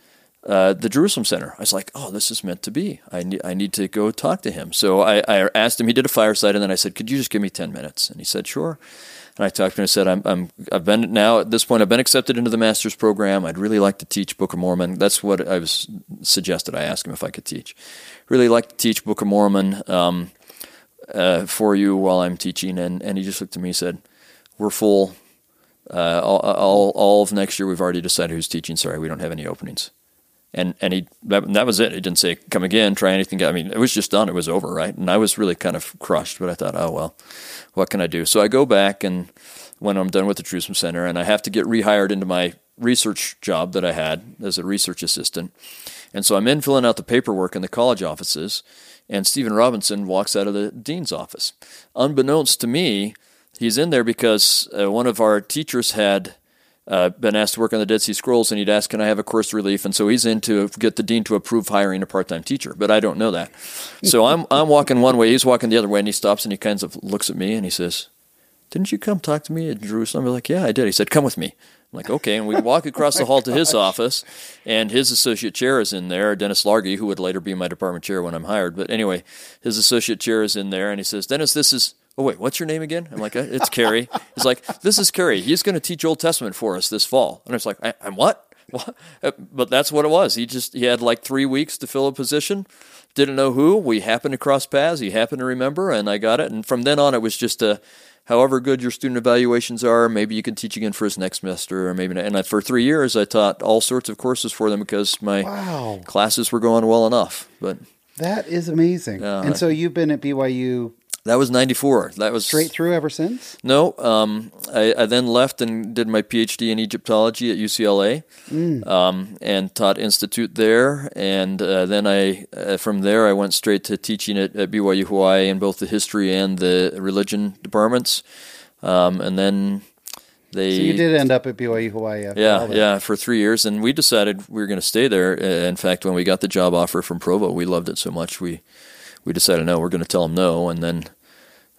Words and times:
Uh, 0.46 0.72
the 0.72 0.88
Jerusalem 0.88 1.24
Center. 1.24 1.54
I 1.58 1.62
was 1.62 1.72
like, 1.72 1.90
oh, 1.96 2.10
this 2.10 2.30
is 2.30 2.44
meant 2.44 2.62
to 2.62 2.70
be. 2.70 3.00
I 3.10 3.22
need, 3.22 3.40
I 3.44 3.54
need 3.54 3.72
to 3.74 3.88
go 3.88 4.10
talk 4.10 4.40
to 4.42 4.52
him. 4.52 4.72
So 4.72 5.02
I, 5.02 5.18
I 5.28 5.50
asked 5.54 5.80
him. 5.80 5.88
He 5.88 5.92
did 5.92 6.06
a 6.06 6.08
fireside, 6.08 6.54
and 6.54 6.62
then 6.62 6.70
I 6.70 6.76
said, 6.76 6.94
could 6.94 7.10
you 7.10 7.18
just 7.18 7.28
give 7.28 7.42
me 7.42 7.50
ten 7.50 7.72
minutes? 7.72 8.08
And 8.08 8.18
he 8.18 8.24
said, 8.24 8.46
sure. 8.46 8.78
And 9.38 9.44
I 9.46 9.48
talked 9.50 9.76
to 9.76 9.80
him 9.80 9.84
and 9.84 9.90
said, 9.90 10.08
I'm, 10.08 10.22
I'm, 10.24 10.50
I've 10.72 10.84
been 10.84 11.12
now 11.12 11.38
at 11.38 11.52
this 11.52 11.64
point, 11.64 11.80
I've 11.80 11.88
been 11.88 12.00
accepted 12.00 12.36
into 12.36 12.50
the 12.50 12.56
master's 12.56 12.96
program. 12.96 13.44
I'd 13.44 13.56
really 13.56 13.78
like 13.78 13.98
to 13.98 14.04
teach 14.04 14.36
Book 14.36 14.52
of 14.52 14.58
Mormon. 14.58 14.98
That's 14.98 15.22
what 15.22 15.46
I 15.46 15.60
was 15.60 15.86
suggested. 16.22 16.74
I 16.74 16.82
asked 16.82 17.06
him 17.06 17.12
if 17.12 17.22
I 17.22 17.30
could 17.30 17.44
teach. 17.44 17.76
Really 18.28 18.48
like 18.48 18.70
to 18.70 18.76
teach 18.76 19.04
Book 19.04 19.22
of 19.22 19.28
Mormon 19.28 19.82
um, 19.86 20.32
uh, 21.14 21.46
for 21.46 21.76
you 21.76 21.96
while 21.96 22.18
I'm 22.20 22.36
teaching. 22.36 22.78
And, 22.78 23.00
and 23.00 23.16
he 23.16 23.22
just 23.22 23.40
looked 23.40 23.56
at 23.56 23.62
me 23.62 23.68
and 23.68 23.76
said, 23.76 23.98
We're 24.58 24.70
full. 24.70 25.14
Uh, 25.88 26.20
all, 26.22 26.40
all, 26.40 26.90
all 26.96 27.22
of 27.22 27.32
next 27.32 27.58
year, 27.58 27.66
we've 27.66 27.80
already 27.80 28.00
decided 28.00 28.34
who's 28.34 28.48
teaching. 28.48 28.76
Sorry, 28.76 28.98
we 28.98 29.08
don't 29.08 29.20
have 29.20 29.32
any 29.32 29.46
openings 29.46 29.90
and 30.54 30.74
and 30.80 30.92
he 30.92 31.08
that, 31.24 31.52
that 31.52 31.66
was 31.66 31.80
it. 31.80 31.92
He 31.92 32.00
didn't 32.00 32.18
say 32.18 32.36
come 32.50 32.64
again, 32.64 32.94
try 32.94 33.12
anything. 33.12 33.42
I 33.42 33.52
mean, 33.52 33.70
it 33.70 33.78
was 33.78 33.92
just 33.92 34.10
done. 34.10 34.28
It 34.28 34.34
was 34.34 34.48
over, 34.48 34.72
right? 34.72 34.94
And 34.94 35.10
I 35.10 35.16
was 35.16 35.38
really 35.38 35.54
kind 35.54 35.76
of 35.76 35.98
crushed. 35.98 36.38
But 36.38 36.50
I 36.50 36.54
thought, 36.54 36.74
oh 36.74 36.90
well, 36.90 37.14
what 37.74 37.90
can 37.90 38.00
I 38.00 38.06
do? 38.06 38.24
So 38.24 38.40
I 38.40 38.48
go 38.48 38.64
back 38.66 39.04
and 39.04 39.28
when 39.78 39.96
I'm 39.96 40.10
done 40.10 40.26
with 40.26 40.36
the 40.36 40.42
Jerusalem 40.42 40.74
Center, 40.74 41.06
and 41.06 41.18
I 41.18 41.24
have 41.24 41.42
to 41.42 41.50
get 41.50 41.66
rehired 41.66 42.10
into 42.10 42.26
my 42.26 42.54
research 42.76 43.36
job 43.40 43.72
that 43.72 43.84
I 43.84 43.92
had 43.92 44.22
as 44.42 44.58
a 44.58 44.64
research 44.64 45.02
assistant. 45.02 45.52
And 46.12 46.24
so 46.24 46.36
I'm 46.36 46.48
in 46.48 46.60
filling 46.60 46.84
out 46.84 46.96
the 46.96 47.02
paperwork 47.02 47.54
in 47.54 47.62
the 47.62 47.68
college 47.68 48.02
offices, 48.02 48.62
and 49.08 49.26
Stephen 49.26 49.52
Robinson 49.52 50.06
walks 50.06 50.34
out 50.34 50.46
of 50.46 50.54
the 50.54 50.70
dean's 50.70 51.12
office. 51.12 51.52
Unbeknownst 51.94 52.60
to 52.60 52.66
me, 52.66 53.14
he's 53.58 53.78
in 53.78 53.90
there 53.90 54.04
because 54.04 54.68
uh, 54.78 54.90
one 54.90 55.06
of 55.06 55.20
our 55.20 55.40
teachers 55.40 55.92
had 55.92 56.34
uh, 56.88 57.10
been 57.10 57.36
asked 57.36 57.54
to 57.54 57.60
work 57.60 57.72
on 57.72 57.78
the 57.78 57.86
Dead 57.86 58.00
Sea 58.00 58.14
Scrolls, 58.14 58.50
and 58.50 58.58
he'd 58.58 58.68
asked, 58.68 58.90
"Can 58.90 59.00
I 59.00 59.06
have 59.06 59.18
a 59.18 59.22
course 59.22 59.52
relief?" 59.52 59.84
And 59.84 59.94
so 59.94 60.08
he's 60.08 60.24
in 60.24 60.40
to 60.42 60.68
get 60.78 60.96
the 60.96 61.02
dean 61.02 61.22
to 61.24 61.34
approve 61.34 61.68
hiring 61.68 62.02
a 62.02 62.06
part-time 62.06 62.42
teacher. 62.42 62.74
But 62.76 62.90
I 62.90 62.98
don't 62.98 63.18
know 63.18 63.30
that. 63.30 63.50
So 64.02 64.24
I'm 64.30 64.46
I'm 64.50 64.68
walking 64.68 65.00
one 65.00 65.16
way, 65.16 65.30
he's 65.30 65.44
walking 65.44 65.68
the 65.68 65.76
other 65.76 65.88
way, 65.88 66.00
and 66.00 66.08
he 66.08 66.12
stops 66.12 66.44
and 66.44 66.52
he 66.52 66.58
kind 66.58 66.82
of 66.82 66.96
looks 67.02 67.28
at 67.28 67.36
me 67.36 67.54
and 67.54 67.64
he 67.64 67.70
says, 67.70 68.08
"Didn't 68.70 68.90
you 68.90 68.98
come 68.98 69.20
talk 69.20 69.44
to 69.44 69.52
me 69.52 69.70
at 69.70 69.82
Jerusalem?" 69.82 70.26
I'm 70.26 70.32
like, 70.32 70.48
"Yeah, 70.48 70.64
I 70.64 70.72
did." 70.72 70.86
He 70.86 70.92
said, 70.92 71.10
"Come 71.10 71.24
with 71.24 71.36
me." 71.36 71.54
I'm 71.92 71.96
like, 71.96 72.10
okay. 72.10 72.36
And 72.36 72.46
we 72.46 72.56
walk 72.60 72.86
across 72.86 73.16
the 73.16 73.24
hall 73.24 73.40
to 73.42 73.52
his 73.52 73.74
office, 73.74 74.24
and 74.66 74.90
his 74.90 75.10
associate 75.10 75.54
chair 75.54 75.80
is 75.80 75.92
in 75.92 76.08
there, 76.08 76.36
Dennis 76.36 76.64
Largey, 76.64 76.98
who 76.98 77.06
would 77.06 77.18
later 77.18 77.40
be 77.40 77.54
my 77.54 77.68
department 77.68 78.04
chair 78.04 78.22
when 78.22 78.34
I'm 78.34 78.44
hired. 78.44 78.76
But 78.76 78.90
anyway, 78.90 79.24
his 79.62 79.78
associate 79.78 80.20
chair 80.20 80.42
is 80.42 80.54
in 80.54 80.70
there, 80.70 80.90
and 80.90 81.00
he 81.00 81.04
says, 81.04 81.26
Dennis, 81.26 81.54
this 81.54 81.72
is 81.72 81.94
oh 82.18 82.24
wait, 82.24 82.38
what's 82.38 82.58
your 82.58 82.66
name 82.66 82.82
again? 82.82 83.08
I'm 83.12 83.18
like, 83.18 83.36
uh, 83.36 83.46
it's 83.48 83.68
Kerry. 83.68 84.08
He's 84.34 84.44
like, 84.44 84.66
this 84.80 84.98
is 84.98 85.10
Kerry. 85.10 85.40
He's 85.40 85.62
going 85.62 85.74
to 85.74 85.80
teach 85.80 86.04
Old 86.04 86.18
Testament 86.18 86.56
for 86.56 86.76
us 86.76 86.90
this 86.90 87.06
fall. 87.06 87.42
And 87.46 87.54
I 87.54 87.56
was 87.56 87.64
like, 87.64 87.78
I, 87.82 87.94
am 88.02 88.16
what? 88.16 88.44
what? 88.70 88.94
Uh, 89.22 89.30
but 89.38 89.70
that's 89.70 89.92
what 89.92 90.04
it 90.04 90.08
was. 90.08 90.34
He 90.34 90.44
just 90.44 90.74
he 90.74 90.84
had 90.84 91.00
like 91.00 91.22
three 91.22 91.46
weeks 91.46 91.78
to 91.78 91.86
fill 91.86 92.08
a 92.08 92.12
position. 92.12 92.66
Didn't 93.14 93.36
know 93.36 93.52
who. 93.52 93.76
We 93.76 94.00
happened 94.00 94.32
to 94.32 94.38
cross 94.38 94.66
paths. 94.66 95.00
He 95.00 95.12
happened 95.12 95.38
to 95.38 95.44
remember, 95.44 95.90
and 95.90 96.10
I 96.10 96.18
got 96.18 96.40
it. 96.40 96.52
And 96.52 96.66
from 96.66 96.82
then 96.82 96.98
on, 96.98 97.14
it 97.14 97.22
was 97.22 97.36
just 97.36 97.62
a. 97.62 97.80
However 98.24 98.60
good 98.60 98.82
your 98.82 98.90
student 98.90 99.16
evaluations 99.16 99.82
are, 99.82 100.06
maybe 100.06 100.34
you 100.34 100.42
can 100.42 100.54
teach 100.54 100.76
again 100.76 100.92
for 100.92 101.06
his 101.06 101.16
next 101.16 101.40
semester, 101.40 101.88
or 101.88 101.94
maybe 101.94 102.12
not. 102.12 102.26
And 102.26 102.36
I, 102.36 102.42
for 102.42 102.60
three 102.60 102.84
years, 102.84 103.16
I 103.16 103.24
taught 103.24 103.62
all 103.62 103.80
sorts 103.80 104.10
of 104.10 104.18
courses 104.18 104.52
for 104.52 104.68
them 104.68 104.80
because 104.80 105.22
my 105.22 105.40
wow. 105.40 106.02
classes 106.04 106.52
were 106.52 106.60
going 106.60 106.84
well 106.84 107.06
enough. 107.06 107.48
But 107.58 107.78
that 108.18 108.46
is 108.46 108.68
amazing. 108.68 109.24
Uh, 109.24 109.44
and 109.46 109.56
so 109.56 109.68
you've 109.68 109.94
been 109.94 110.10
at 110.10 110.20
BYU 110.20 110.92
that 111.24 111.36
was 111.36 111.50
94. 111.50 112.12
That 112.16 112.32
was 112.32 112.46
straight 112.46 112.70
through 112.70 112.94
ever 112.94 113.10
since? 113.10 113.58
No. 113.62 113.94
Um, 113.98 114.52
I, 114.72 114.94
I, 114.96 115.06
then 115.06 115.26
left 115.26 115.60
and 115.60 115.94
did 115.94 116.08
my 116.08 116.22
PhD 116.22 116.70
in 116.70 116.78
Egyptology 116.78 117.50
at 117.50 117.58
UCLA 117.58 118.22
mm. 118.48 118.86
um, 118.86 119.36
and 119.42 119.74
taught 119.74 119.98
Institute 119.98 120.54
there. 120.54 121.10
And 121.14 121.60
uh, 121.60 121.86
then 121.86 122.06
I, 122.06 122.46
uh, 122.56 122.76
from 122.76 123.00
there, 123.00 123.26
I 123.26 123.32
went 123.32 123.52
straight 123.52 123.84
to 123.84 123.96
teaching 123.96 124.38
at, 124.38 124.54
at, 124.56 124.70
BYU 124.70 125.04
Hawaii 125.04 125.48
in 125.48 125.58
both 125.58 125.78
the 125.78 125.86
history 125.86 126.34
and 126.34 126.58
the 126.58 126.94
religion 126.96 127.54
departments. 127.62 128.22
Um, 128.82 129.20
and 129.20 129.38
then 129.38 129.82
they. 130.52 130.76
So 130.76 130.82
you 130.82 130.92
did 130.94 131.14
end 131.14 131.32
up 131.32 131.46
at 131.46 131.56
BYU 131.56 131.90
Hawaii 131.90 132.22
Yeah, 132.36 132.68
yeah, 132.68 132.98
for 133.00 133.16
three 133.16 133.38
years. 133.38 133.66
And 133.66 133.82
we 133.82 133.92
decided 133.92 134.48
we 134.48 134.62
were 134.62 134.66
going 134.68 134.80
to 134.80 134.86
stay 134.86 135.08
there. 135.08 135.32
Uh, 135.32 135.68
in 135.68 135.76
fact, 135.76 136.04
when 136.04 136.14
we 136.14 136.24
got 136.24 136.40
the 136.40 136.48
job 136.48 136.74
offer 136.74 137.02
from 137.02 137.18
Provo, 137.18 137.50
we 137.50 137.64
loved 137.64 137.88
it 137.88 137.98
so 137.98 138.10
much. 138.10 138.40
We, 138.40 138.62
we 139.24 139.32
decided, 139.32 139.66
no, 139.66 139.78
we're 139.78 139.88
going 139.88 140.02
to 140.02 140.08
tell 140.08 140.26
them 140.26 140.34
no. 140.34 140.68
And 140.68 140.82
then 140.82 141.04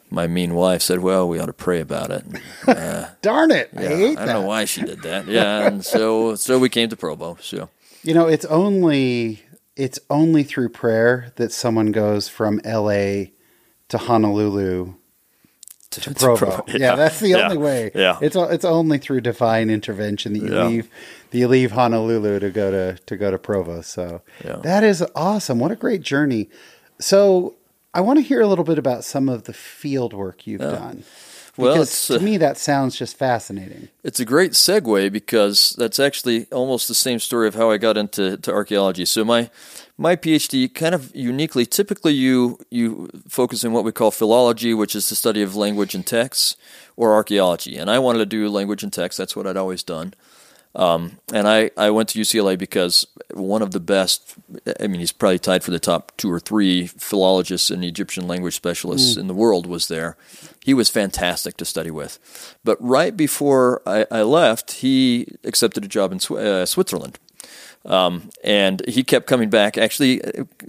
my 0.10 0.28
mean 0.28 0.56
wife 0.56 0.82
said, 0.82 1.00
"Well, 1.00 1.28
we 1.28 1.40
ought 1.40 1.48
to 1.48 1.54
pray 1.54 1.80
about 1.80 2.12
it." 2.12 2.26
Uh, 2.68 3.10
Darn 3.24 3.50
it! 3.50 3.70
Yeah, 3.74 3.82
I 3.82 3.88
hate 3.88 4.18
I 4.20 4.26
don't 4.26 4.42
know 4.42 4.48
why 4.48 4.66
she 4.66 4.84
did 4.84 5.02
that. 5.02 5.28
Yeah, 5.28 5.66
and 5.66 5.84
so 5.96 6.36
so 6.36 6.60
we 6.60 6.70
came 6.70 6.90
to 6.90 6.96
Provo. 6.96 7.38
So 7.42 7.70
you 8.04 8.14
know, 8.14 8.28
it's 8.28 8.46
only 8.46 9.42
it's 9.76 10.00
only 10.10 10.44
through 10.44 10.70
prayer 10.70 11.34
that 11.38 11.52
someone 11.52 11.92
goes 11.92 12.28
from 12.28 12.62
L.A. 12.64 13.34
to 13.88 13.98
Honolulu 13.98 14.94
to, 15.92 16.02
to 16.02 16.14
Provo. 16.14 16.38
Provo. 16.38 16.64
Yeah. 16.68 16.78
yeah. 16.78 16.96
that's 16.96 17.20
the 17.20 17.30
yeah. 17.30 17.38
only 17.46 17.58
way. 17.58 17.92
Yeah, 17.96 18.20
it's 18.22 18.36
it's 18.36 18.66
only 18.66 19.00
through 19.00 19.22
divine 19.22 19.70
intervention 19.70 20.34
that 20.34 20.40
you 20.40 20.54
yeah. 20.54 20.66
leave 20.66 20.90
that 21.32 21.38
you 21.38 21.48
leave 21.48 21.72
Honolulu 21.72 22.40
to 22.40 22.52
go 22.52 22.70
to 22.70 22.98
to 23.04 23.18
go 23.18 23.32
to 23.32 23.40
Provo. 23.40 23.82
So 23.82 24.22
that 24.44 24.84
is 24.84 25.04
awesome. 25.16 25.60
What 25.60 25.72
a 25.72 25.76
great 25.76 26.02
journey. 26.02 26.50
So 27.00 27.56
I 27.94 28.02
want 28.02 28.18
to 28.18 28.24
hear 28.24 28.42
a 28.42 28.48
little 28.48 28.66
bit 28.66 28.78
about 28.78 29.04
some 29.04 29.30
of 29.30 29.46
the 29.46 29.54
field 29.54 30.14
work 30.14 30.46
you've 30.46 30.62
done. 30.62 31.04
Well, 31.60 31.86
to 31.86 32.16
uh, 32.16 32.20
me, 32.20 32.38
that 32.38 32.58
sounds 32.58 32.96
just 32.96 33.18
fascinating. 33.18 33.90
It's 34.02 34.22
a 34.22 34.26
great 34.26 34.54
segue 34.54 35.12
because 35.12 35.76
that's 35.78 36.00
actually 36.00 36.48
almost 36.54 36.88
the 36.88 36.96
same 36.96 37.20
story 37.20 37.50
of 37.50 37.56
how 37.56 37.70
I 37.70 37.78
got 37.78 37.98
into 37.98 38.38
to 38.38 38.54
archaeology. 38.54 39.04
So 39.04 39.26
my 39.26 39.50
my 39.98 40.16
PhD 40.16 40.74
kind 40.74 40.96
of 40.96 41.14
uniquely, 41.14 41.66
typically 41.66 42.14
you 42.14 42.60
you 42.70 43.10
focus 43.28 43.66
in 43.66 43.74
what 43.74 43.84
we 43.84 43.92
call 43.92 44.10
philology, 44.10 44.74
which 44.74 44.96
is 44.96 45.10
the 45.10 45.16
study 45.16 45.42
of 45.42 45.54
language 45.54 45.94
and 45.94 46.06
texts, 46.08 46.56
or 46.96 47.14
archaeology. 47.14 47.78
And 47.78 47.90
I 47.90 48.00
wanted 48.00 48.20
to 48.20 48.26
do 48.26 48.48
language 48.48 48.82
and 48.82 48.94
text. 48.94 49.18
That's 49.18 49.36
what 49.36 49.46
I'd 49.46 49.58
always 49.58 49.84
done. 49.84 50.14
Um, 50.80 51.18
and 51.34 51.46
I, 51.46 51.72
I 51.76 51.90
went 51.90 52.08
to 52.10 52.20
UCLA 52.20 52.58
because 52.58 53.06
one 53.34 53.62
of 53.62 53.72
the 53.72 53.82
best, 53.82 54.36
I 54.80 54.88
mean, 54.88 55.02
he's 55.02 55.12
probably 55.12 55.38
tied 55.38 55.62
for 55.62 55.72
the 55.72 55.80
top 55.80 56.14
two 56.16 56.32
or 56.32 56.40
three 56.40 56.88
philologists 56.88 57.70
and 57.70 57.84
Egyptian 57.84 58.30
language 58.30 58.56
specialists 58.56 59.18
mm. 59.18 59.20
in 59.20 59.28
the 59.28 59.34
world 59.34 59.68
was 59.68 59.90
there. 59.90 60.16
He 60.64 60.74
was 60.74 60.90
fantastic 60.90 61.58
to 61.58 61.66
study 61.66 61.92
with. 61.92 62.56
But 62.64 62.78
right 62.80 63.18
before 63.18 63.82
I, 63.86 64.06
I 64.10 64.22
left, 64.22 64.72
he 64.76 65.28
accepted 65.44 65.84
a 65.84 65.90
job 65.90 66.14
in 66.14 66.38
uh, 66.38 66.66
Switzerland. 66.66 67.20
Um, 67.84 68.30
and 68.42 68.82
he 68.88 69.04
kept 69.04 69.28
coming 69.28 69.50
back, 69.50 69.78
actually, 69.78 70.22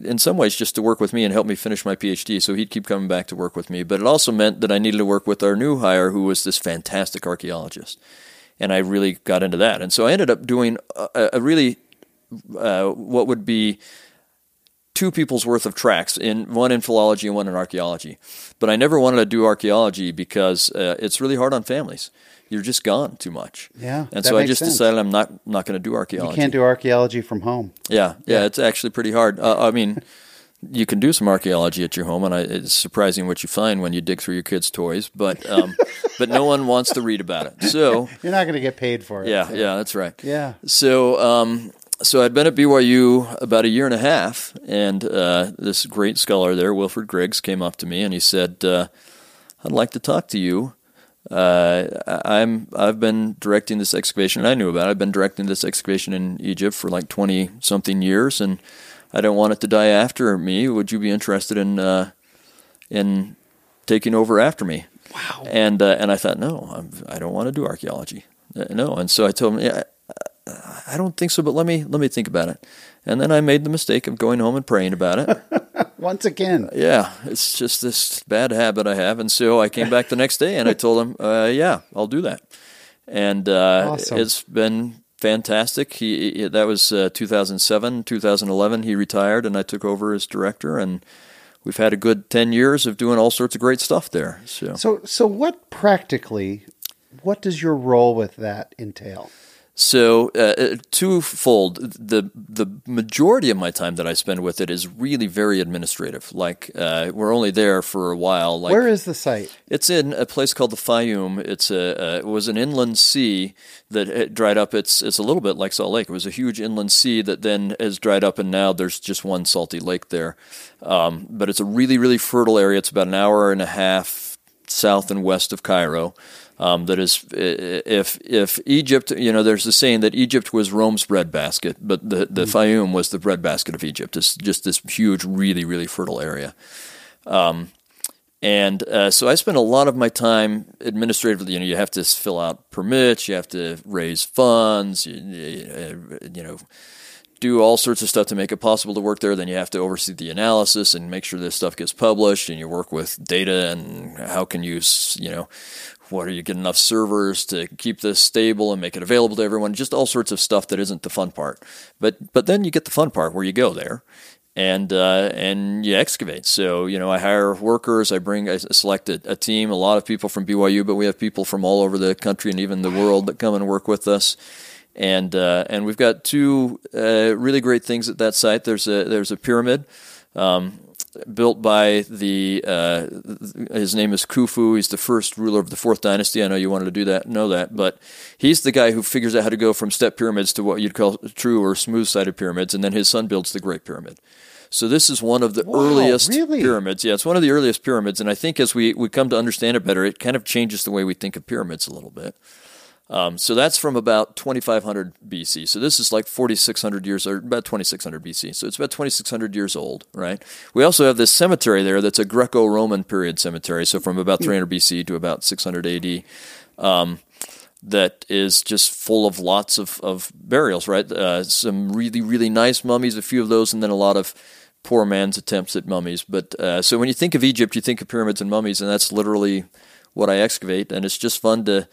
in 0.02 0.18
some 0.18 0.36
ways, 0.36 0.56
just 0.56 0.74
to 0.74 0.82
work 0.82 0.98
with 0.98 1.12
me 1.12 1.22
and 1.22 1.32
help 1.32 1.46
me 1.46 1.54
finish 1.54 1.84
my 1.84 1.94
PhD. 1.94 2.42
So 2.42 2.54
he'd 2.54 2.70
keep 2.70 2.86
coming 2.86 3.06
back 3.06 3.28
to 3.28 3.36
work 3.36 3.54
with 3.54 3.70
me. 3.70 3.84
But 3.84 4.00
it 4.00 4.06
also 4.06 4.32
meant 4.32 4.60
that 4.60 4.72
I 4.72 4.78
needed 4.78 4.98
to 4.98 5.04
work 5.04 5.28
with 5.28 5.40
our 5.44 5.54
new 5.54 5.78
hire, 5.78 6.10
who 6.10 6.24
was 6.24 6.42
this 6.42 6.58
fantastic 6.58 7.28
archaeologist 7.28 7.96
and 8.60 8.72
I 8.72 8.78
really 8.78 9.14
got 9.24 9.42
into 9.42 9.56
that. 9.56 9.82
And 9.82 9.92
so 9.92 10.06
I 10.06 10.12
ended 10.12 10.30
up 10.30 10.46
doing 10.46 10.76
a, 10.94 11.30
a 11.32 11.40
really 11.40 11.78
uh, 12.56 12.90
what 12.90 13.26
would 13.26 13.44
be 13.44 13.78
two 14.94 15.10
people's 15.10 15.46
worth 15.46 15.64
of 15.66 15.74
tracks 15.74 16.16
in 16.16 16.52
one 16.52 16.70
in 16.70 16.80
philology 16.80 17.26
and 17.26 17.34
one 17.34 17.48
in 17.48 17.54
archaeology. 17.54 18.18
But 18.58 18.70
I 18.70 18.76
never 18.76 19.00
wanted 19.00 19.16
to 19.16 19.26
do 19.26 19.46
archaeology 19.46 20.12
because 20.12 20.70
uh, 20.72 20.96
it's 20.98 21.20
really 21.20 21.36
hard 21.36 21.54
on 21.54 21.62
families. 21.62 22.10
You're 22.50 22.62
just 22.62 22.82
gone 22.84 23.16
too 23.16 23.30
much. 23.30 23.70
Yeah, 23.78 24.06
and 24.12 24.24
so 24.24 24.36
I 24.36 24.44
just 24.44 24.58
sense. 24.58 24.72
decided 24.72 24.98
I'm 24.98 25.10
not 25.10 25.46
not 25.46 25.66
going 25.66 25.74
to 25.74 25.82
do 25.82 25.94
archaeology. 25.94 26.34
You 26.34 26.42
can't 26.42 26.52
do 26.52 26.62
archaeology 26.62 27.20
from 27.20 27.42
home. 27.42 27.72
Yeah, 27.88 28.14
yeah, 28.26 28.40
yeah. 28.40 28.44
it's 28.44 28.58
actually 28.58 28.90
pretty 28.90 29.12
hard. 29.12 29.38
Uh, 29.38 29.64
I 29.64 29.70
mean 29.70 30.02
you 30.70 30.84
can 30.84 31.00
do 31.00 31.12
some 31.12 31.28
archaeology 31.28 31.84
at 31.84 31.96
your 31.96 32.06
home, 32.06 32.24
and 32.24 32.34
I, 32.34 32.40
it's 32.40 32.72
surprising 32.72 33.26
what 33.26 33.42
you 33.42 33.48
find 33.48 33.80
when 33.80 33.92
you 33.92 34.00
dig 34.00 34.20
through 34.20 34.34
your 34.34 34.42
kids' 34.42 34.70
toys. 34.70 35.10
But 35.14 35.48
um, 35.48 35.74
but 36.18 36.28
no 36.28 36.44
one 36.44 36.66
wants 36.66 36.92
to 36.92 37.02
read 37.02 37.20
about 37.20 37.46
it. 37.46 37.62
So 37.64 38.08
you're 38.22 38.32
not 38.32 38.44
going 38.44 38.54
to 38.54 38.60
get 38.60 38.76
paid 38.76 39.04
for 39.04 39.24
it. 39.24 39.28
Yeah, 39.28 39.48
so. 39.48 39.54
yeah, 39.54 39.76
that's 39.76 39.94
right. 39.94 40.14
Yeah. 40.22 40.54
So 40.66 41.18
um, 41.20 41.72
so 42.02 42.22
I'd 42.22 42.34
been 42.34 42.46
at 42.46 42.54
BYU 42.54 43.40
about 43.40 43.64
a 43.64 43.68
year 43.68 43.86
and 43.86 43.94
a 43.94 43.98
half, 43.98 44.54
and 44.66 45.04
uh, 45.04 45.52
this 45.58 45.86
great 45.86 46.18
scholar 46.18 46.54
there, 46.54 46.74
Wilfred 46.74 47.06
Griggs, 47.06 47.40
came 47.40 47.62
up 47.62 47.76
to 47.76 47.86
me 47.86 48.02
and 48.02 48.12
he 48.12 48.20
said, 48.20 48.64
uh, 48.64 48.88
"I'd 49.64 49.72
like 49.72 49.90
to 49.92 50.00
talk 50.00 50.28
to 50.28 50.38
you." 50.38 50.74
Uh, 51.30 51.88
I'm 52.24 52.68
I've 52.74 52.98
been 52.98 53.36
directing 53.38 53.78
this 53.78 53.94
excavation, 53.94 54.40
and 54.40 54.48
I 54.48 54.54
knew 54.54 54.68
about 54.68 54.88
it. 54.88 54.90
I've 54.90 54.98
been 54.98 55.12
directing 55.12 55.46
this 55.46 55.64
excavation 55.64 56.12
in 56.12 56.40
Egypt 56.40 56.74
for 56.74 56.88
like 56.88 57.08
twenty 57.08 57.50
something 57.60 58.02
years, 58.02 58.40
and 58.40 58.58
I 59.12 59.20
don't 59.20 59.36
want 59.36 59.52
it 59.52 59.60
to 59.60 59.66
die 59.66 59.86
after 59.88 60.36
me. 60.38 60.68
Would 60.68 60.92
you 60.92 60.98
be 60.98 61.10
interested 61.10 61.56
in 61.56 61.78
uh, 61.78 62.10
in 62.90 63.36
taking 63.86 64.14
over 64.14 64.38
after 64.40 64.64
me?" 64.64 64.86
Wow. 65.14 65.44
And 65.46 65.82
uh, 65.82 65.96
and 65.98 66.12
I 66.12 66.16
thought, 66.16 66.38
no, 66.38 66.68
I'm, 66.72 66.90
I 67.08 67.18
don't 67.18 67.32
want 67.32 67.48
to 67.48 67.52
do 67.52 67.66
archaeology. 67.66 68.24
Uh, 68.56 68.64
no. 68.70 68.94
And 68.94 69.10
so 69.10 69.26
I 69.26 69.32
told 69.32 69.54
him, 69.54 69.60
yeah, 69.60 69.82
I 70.86 70.96
don't 70.96 71.16
think 71.16 71.30
so, 71.30 71.42
but 71.42 71.54
let 71.54 71.66
me 71.66 71.84
let 71.84 72.00
me 72.00 72.08
think 72.08 72.28
about 72.28 72.48
it. 72.48 72.64
And 73.06 73.20
then 73.20 73.32
I 73.32 73.40
made 73.40 73.64
the 73.64 73.70
mistake 73.70 74.06
of 74.06 74.18
going 74.18 74.40
home 74.40 74.56
and 74.56 74.66
praying 74.66 74.92
about 74.92 75.18
it. 75.18 75.42
Once 75.98 76.24
again. 76.24 76.68
yeah, 76.74 77.12
it's 77.24 77.58
just 77.58 77.82
this 77.82 78.22
bad 78.24 78.52
habit 78.52 78.86
I 78.86 78.94
have. 78.94 79.18
And 79.18 79.30
so 79.32 79.60
I 79.60 79.68
came 79.68 79.90
back 79.90 80.08
the 80.08 80.16
next 80.16 80.38
day 80.38 80.56
and 80.56 80.68
I 80.68 80.72
told 80.72 81.00
him, 81.06 81.16
uh, 81.20 81.50
yeah, 81.52 81.80
I'll 81.94 82.06
do 82.06 82.20
that. 82.22 82.40
And 83.08 83.48
uh, 83.48 83.90
Awesome. 83.92 84.18
it's 84.18 84.42
been 84.42 84.99
fantastic. 85.20 85.94
He, 85.94 86.32
he 86.32 86.48
that 86.48 86.66
was 86.66 86.92
uh, 86.92 87.10
2007, 87.12 88.04
2011. 88.04 88.82
He 88.82 88.94
retired, 88.94 89.46
and 89.46 89.56
I 89.56 89.62
took 89.62 89.84
over 89.84 90.12
as 90.12 90.26
director, 90.26 90.78
and 90.78 91.04
we've 91.64 91.76
had 91.76 91.92
a 91.92 91.96
good 91.96 92.30
10 92.30 92.52
years 92.52 92.86
of 92.86 92.96
doing 92.96 93.18
all 93.18 93.30
sorts 93.30 93.54
of 93.54 93.60
great 93.60 93.80
stuff 93.80 94.10
there. 94.10 94.40
So. 94.44 94.74
So, 94.74 95.00
so 95.04 95.26
what 95.26 95.70
practically, 95.70 96.66
what 97.22 97.42
does 97.42 97.62
your 97.62 97.76
role 97.76 98.14
with 98.14 98.36
that 98.36 98.74
entail? 98.78 99.30
So 99.80 100.30
uh, 100.34 100.54
uh, 100.58 100.76
twofold. 100.90 101.76
The 101.76 102.30
the 102.34 102.66
majority 102.86 103.48
of 103.48 103.56
my 103.56 103.70
time 103.70 103.94
that 103.94 104.06
I 104.06 104.12
spend 104.12 104.40
with 104.40 104.60
it 104.60 104.68
is 104.68 104.86
really 104.86 105.26
very 105.26 105.58
administrative. 105.58 106.34
Like 106.34 106.70
uh, 106.74 107.12
we're 107.14 107.34
only 107.34 107.50
there 107.50 107.80
for 107.80 108.12
a 108.12 108.16
while. 108.16 108.60
Like 108.60 108.72
Where 108.72 108.86
is 108.86 109.06
the 109.06 109.14
site? 109.14 109.56
it's 109.70 109.88
in 109.88 110.12
a 110.12 110.26
place 110.26 110.52
called 110.52 110.72
the 110.72 110.76
Fayum. 110.76 111.38
It's 111.38 111.70
a 111.70 111.98
uh, 111.98 112.18
it 112.18 112.26
was 112.26 112.46
an 112.46 112.58
inland 112.58 112.98
sea 112.98 113.54
that 113.90 114.06
had 114.08 114.34
dried 114.34 114.58
up. 114.58 114.74
It's 114.74 115.00
it's 115.00 115.16
a 115.16 115.22
little 115.22 115.40
bit 115.40 115.56
like 115.56 115.72
Salt 115.72 115.92
Lake. 115.92 116.10
It 116.10 116.12
was 116.12 116.26
a 116.26 116.30
huge 116.30 116.60
inland 116.60 116.92
sea 116.92 117.22
that 117.22 117.40
then 117.40 117.74
has 117.80 117.98
dried 117.98 118.22
up, 118.22 118.38
and 118.38 118.50
now 118.50 118.74
there's 118.74 119.00
just 119.00 119.24
one 119.24 119.46
salty 119.46 119.80
lake 119.80 120.10
there. 120.10 120.36
Um, 120.82 121.26
but 121.30 121.48
it's 121.48 121.60
a 121.60 121.64
really 121.64 121.96
really 121.96 122.18
fertile 122.18 122.58
area. 122.58 122.78
It's 122.78 122.90
about 122.90 123.06
an 123.06 123.14
hour 123.14 123.50
and 123.50 123.62
a 123.62 123.66
half 123.66 124.36
south 124.66 125.10
and 125.10 125.22
west 125.24 125.54
of 125.54 125.62
Cairo. 125.62 126.14
Um, 126.60 126.86
that 126.86 126.98
is, 126.98 127.24
if 127.32 128.18
if 128.24 128.60
Egypt, 128.66 129.10
you 129.12 129.32
know, 129.32 129.42
there's 129.42 129.64
the 129.64 129.72
saying 129.72 130.00
that 130.00 130.14
Egypt 130.14 130.52
was 130.52 130.70
Rome's 130.72 131.06
breadbasket, 131.06 131.78
but 131.80 132.08
the 132.08 132.26
the 132.26 132.44
Fayum 132.44 132.92
was 132.92 133.08
the 133.08 133.18
breadbasket 133.18 133.74
of 133.74 133.82
Egypt. 133.82 134.16
It's 134.16 134.36
just 134.36 134.64
this 134.64 134.78
huge, 134.78 135.24
really 135.24 135.64
really 135.64 135.86
fertile 135.86 136.20
area. 136.20 136.54
And 138.42 138.82
uh, 138.88 139.10
so 139.10 139.28
I 139.28 139.34
spend 139.34 139.58
a 139.58 139.60
lot 139.60 139.88
of 139.88 139.96
my 139.96 140.08
time 140.08 140.66
administratively. 140.80 141.52
You 141.52 141.58
know, 141.60 141.66
you 141.66 141.76
have 141.76 141.90
to 141.92 142.04
fill 142.04 142.40
out 142.40 142.70
permits, 142.70 143.28
you 143.28 143.34
have 143.34 143.48
to 143.48 143.78
raise 143.84 144.24
funds, 144.24 145.06
you, 145.06 145.16
you, 145.16 146.18
you 146.34 146.42
know, 146.42 146.58
do 147.40 147.60
all 147.60 147.76
sorts 147.76 148.02
of 148.02 148.08
stuff 148.08 148.26
to 148.28 148.34
make 148.34 148.52
it 148.52 148.58
possible 148.58 148.94
to 148.94 149.00
work 149.00 149.20
there. 149.20 149.36
Then 149.36 149.48
you 149.48 149.56
have 149.56 149.70
to 149.70 149.78
oversee 149.78 150.14
the 150.14 150.30
analysis 150.30 150.94
and 150.94 151.10
make 151.10 151.24
sure 151.24 151.38
this 151.38 151.54
stuff 151.56 151.76
gets 151.76 151.92
published. 151.92 152.48
And 152.48 152.58
you 152.58 152.68
work 152.68 152.92
with 152.92 153.22
data 153.22 153.70
and 153.70 154.16
how 154.18 154.46
can 154.46 154.62
you, 154.62 154.80
you 155.18 155.30
know, 155.30 155.48
what 156.10 156.26
are 156.26 156.30
you 156.30 156.42
get 156.42 156.56
enough 156.56 156.76
servers 156.76 157.44
to 157.46 157.66
keep 157.66 158.00
this 158.00 158.18
stable 158.18 158.72
and 158.72 158.80
make 158.80 158.96
it 158.96 159.02
available 159.02 159.36
to 159.36 159.42
everyone? 159.42 159.74
Just 159.74 159.94
all 159.94 160.06
sorts 160.06 160.32
of 160.32 160.40
stuff 160.40 160.66
that 160.68 160.80
isn't 160.80 161.02
the 161.02 161.10
fun 161.10 161.32
part. 161.32 161.60
But 162.00 162.32
but 162.32 162.46
then 162.46 162.64
you 162.64 162.70
get 162.70 162.84
the 162.84 162.90
fun 162.90 163.10
part 163.10 163.34
where 163.34 163.44
you 163.44 163.52
go 163.52 163.72
there 163.72 164.02
and 164.56 164.92
uh, 164.92 165.30
and 165.34 165.86
you 165.86 165.96
excavate. 165.96 166.46
So 166.46 166.86
you 166.86 166.98
know, 166.98 167.10
I 167.10 167.18
hire 167.18 167.54
workers. 167.54 168.12
I 168.12 168.18
bring, 168.18 168.48
I 168.48 168.56
select 168.56 169.08
a, 169.08 169.20
a 169.24 169.36
team. 169.36 169.70
A 169.70 169.74
lot 169.74 169.98
of 169.98 170.04
people 170.04 170.28
from 170.28 170.46
BYU, 170.46 170.86
but 170.86 170.96
we 170.96 171.06
have 171.06 171.18
people 171.18 171.44
from 171.44 171.64
all 171.64 171.82
over 171.82 171.98
the 171.98 172.14
country 172.14 172.50
and 172.50 172.60
even 172.60 172.82
the 172.82 172.90
world 172.90 173.26
that 173.26 173.38
come 173.38 173.54
and 173.54 173.66
work 173.66 173.88
with 173.88 174.08
us. 174.08 174.36
And 174.96 175.34
uh, 175.34 175.64
and 175.70 175.86
we've 175.86 175.96
got 175.96 176.24
two 176.24 176.80
uh, 176.94 177.36
really 177.36 177.60
great 177.60 177.84
things 177.84 178.08
at 178.08 178.18
that 178.18 178.34
site. 178.34 178.64
There's 178.64 178.86
a 178.86 179.04
there's 179.04 179.30
a 179.30 179.36
pyramid. 179.36 179.86
Um, 180.34 180.78
Built 181.34 181.60
by 181.60 182.04
the, 182.08 182.62
uh, 182.64 183.06
his 183.72 183.96
name 183.96 184.12
is 184.12 184.24
Khufu. 184.24 184.76
He's 184.76 184.86
the 184.86 184.96
first 184.96 185.36
ruler 185.36 185.58
of 185.58 185.70
the 185.70 185.76
fourth 185.76 186.00
dynasty. 186.00 186.40
I 186.40 186.46
know 186.46 186.54
you 186.54 186.70
wanted 186.70 186.84
to 186.84 186.92
do 186.92 187.04
that, 187.06 187.26
know 187.26 187.48
that, 187.48 187.74
but 187.74 187.98
he's 188.38 188.60
the 188.60 188.70
guy 188.70 188.92
who 188.92 189.02
figures 189.02 189.34
out 189.34 189.42
how 189.42 189.48
to 189.48 189.56
go 189.56 189.72
from 189.72 189.90
step 189.90 190.16
pyramids 190.16 190.52
to 190.52 190.62
what 190.62 190.80
you'd 190.80 190.94
call 190.94 191.18
true 191.34 191.60
or 191.64 191.74
smooth-sided 191.74 192.36
pyramids, 192.36 192.74
and 192.74 192.84
then 192.84 192.92
his 192.92 193.08
son 193.08 193.26
builds 193.26 193.52
the 193.52 193.58
Great 193.58 193.84
Pyramid. 193.84 194.20
So 194.70 194.86
this 194.86 195.10
is 195.10 195.20
one 195.20 195.42
of 195.42 195.54
the 195.54 195.64
Wow, 195.66 195.80
earliest 195.80 196.28
really? 196.28 196.62
pyramids. 196.62 197.02
Yeah, 197.02 197.14
it's 197.14 197.26
one 197.26 197.34
of 197.34 197.42
the 197.42 197.50
earliest 197.50 197.82
pyramids, 197.82 198.20
and 198.20 198.30
I 198.30 198.36
think 198.36 198.60
as 198.60 198.72
we, 198.72 198.94
we 198.94 199.08
come 199.08 199.28
to 199.30 199.36
understand 199.36 199.76
it 199.76 199.84
better, 199.84 200.04
it 200.04 200.20
kind 200.20 200.36
of 200.36 200.44
changes 200.44 200.84
the 200.84 200.92
way 200.92 201.02
we 201.02 201.14
think 201.14 201.34
of 201.34 201.44
pyramids 201.44 201.88
a 201.88 201.92
little 201.92 202.10
bit. 202.10 202.36
Um, 203.10 203.38
so 203.38 203.56
that's 203.56 203.76
from 203.76 203.96
about 203.96 204.36
2500 204.36 205.14
BC. 205.28 205.66
So 205.66 205.80
this 205.80 205.98
is 205.98 206.12
like 206.12 206.28
4600 206.28 207.04
years, 207.06 207.26
or 207.26 207.38
about 207.38 207.64
2600 207.64 208.24
BC. 208.24 208.54
So 208.54 208.68
it's 208.68 208.76
about 208.76 208.92
2600 208.92 209.56
years 209.56 209.74
old, 209.74 210.06
right? 210.14 210.40
We 210.74 210.84
also 210.84 211.06
have 211.06 211.16
this 211.16 211.32
cemetery 211.32 211.82
there 211.82 212.00
that's 212.00 212.20
a 212.20 212.24
Greco-Roman 212.24 213.02
period 213.02 213.40
cemetery. 213.40 213.84
So 213.84 213.98
from 213.98 214.16
about 214.16 214.40
300 214.40 214.70
BC 214.70 215.04
to 215.08 215.16
about 215.16 215.42
600 215.42 215.86
AD. 215.86 216.22
Um, 216.78 217.18
that 217.82 218.26
is 218.28 218.62
just 218.62 218.92
full 218.94 219.26
of 219.26 219.38
lots 219.38 219.78
of, 219.78 220.00
of 220.02 220.30
burials, 220.34 220.86
right? 220.86 221.10
Uh, 221.10 221.42
some 221.42 221.92
really, 221.92 222.20
really 222.20 222.50
nice 222.50 222.84
mummies, 222.84 223.16
a 223.16 223.22
few 223.22 223.42
of 223.42 223.48
those, 223.48 223.72
and 223.72 223.82
then 223.82 223.90
a 223.90 223.94
lot 223.94 224.16
of 224.16 224.34
poor 224.82 225.04
man's 225.04 225.38
attempts 225.38 225.74
at 225.76 225.86
mummies. 225.86 226.22
But 226.22 226.54
uh, 226.60 226.82
so 226.82 226.98
when 226.98 227.08
you 227.08 227.14
think 227.14 227.34
of 227.34 227.42
Egypt, 227.42 227.74
you 227.74 227.82
think 227.82 228.00
of 228.00 228.08
pyramids 228.08 228.40
and 228.40 228.50
mummies, 228.50 228.80
and 228.80 228.90
that's 228.90 229.12
literally 229.12 229.64
what 230.12 230.30
I 230.30 230.36
excavate. 230.36 230.92
And 230.92 231.04
it's 231.04 231.18
just 231.18 231.40
fun 231.40 231.64
to 231.64 231.88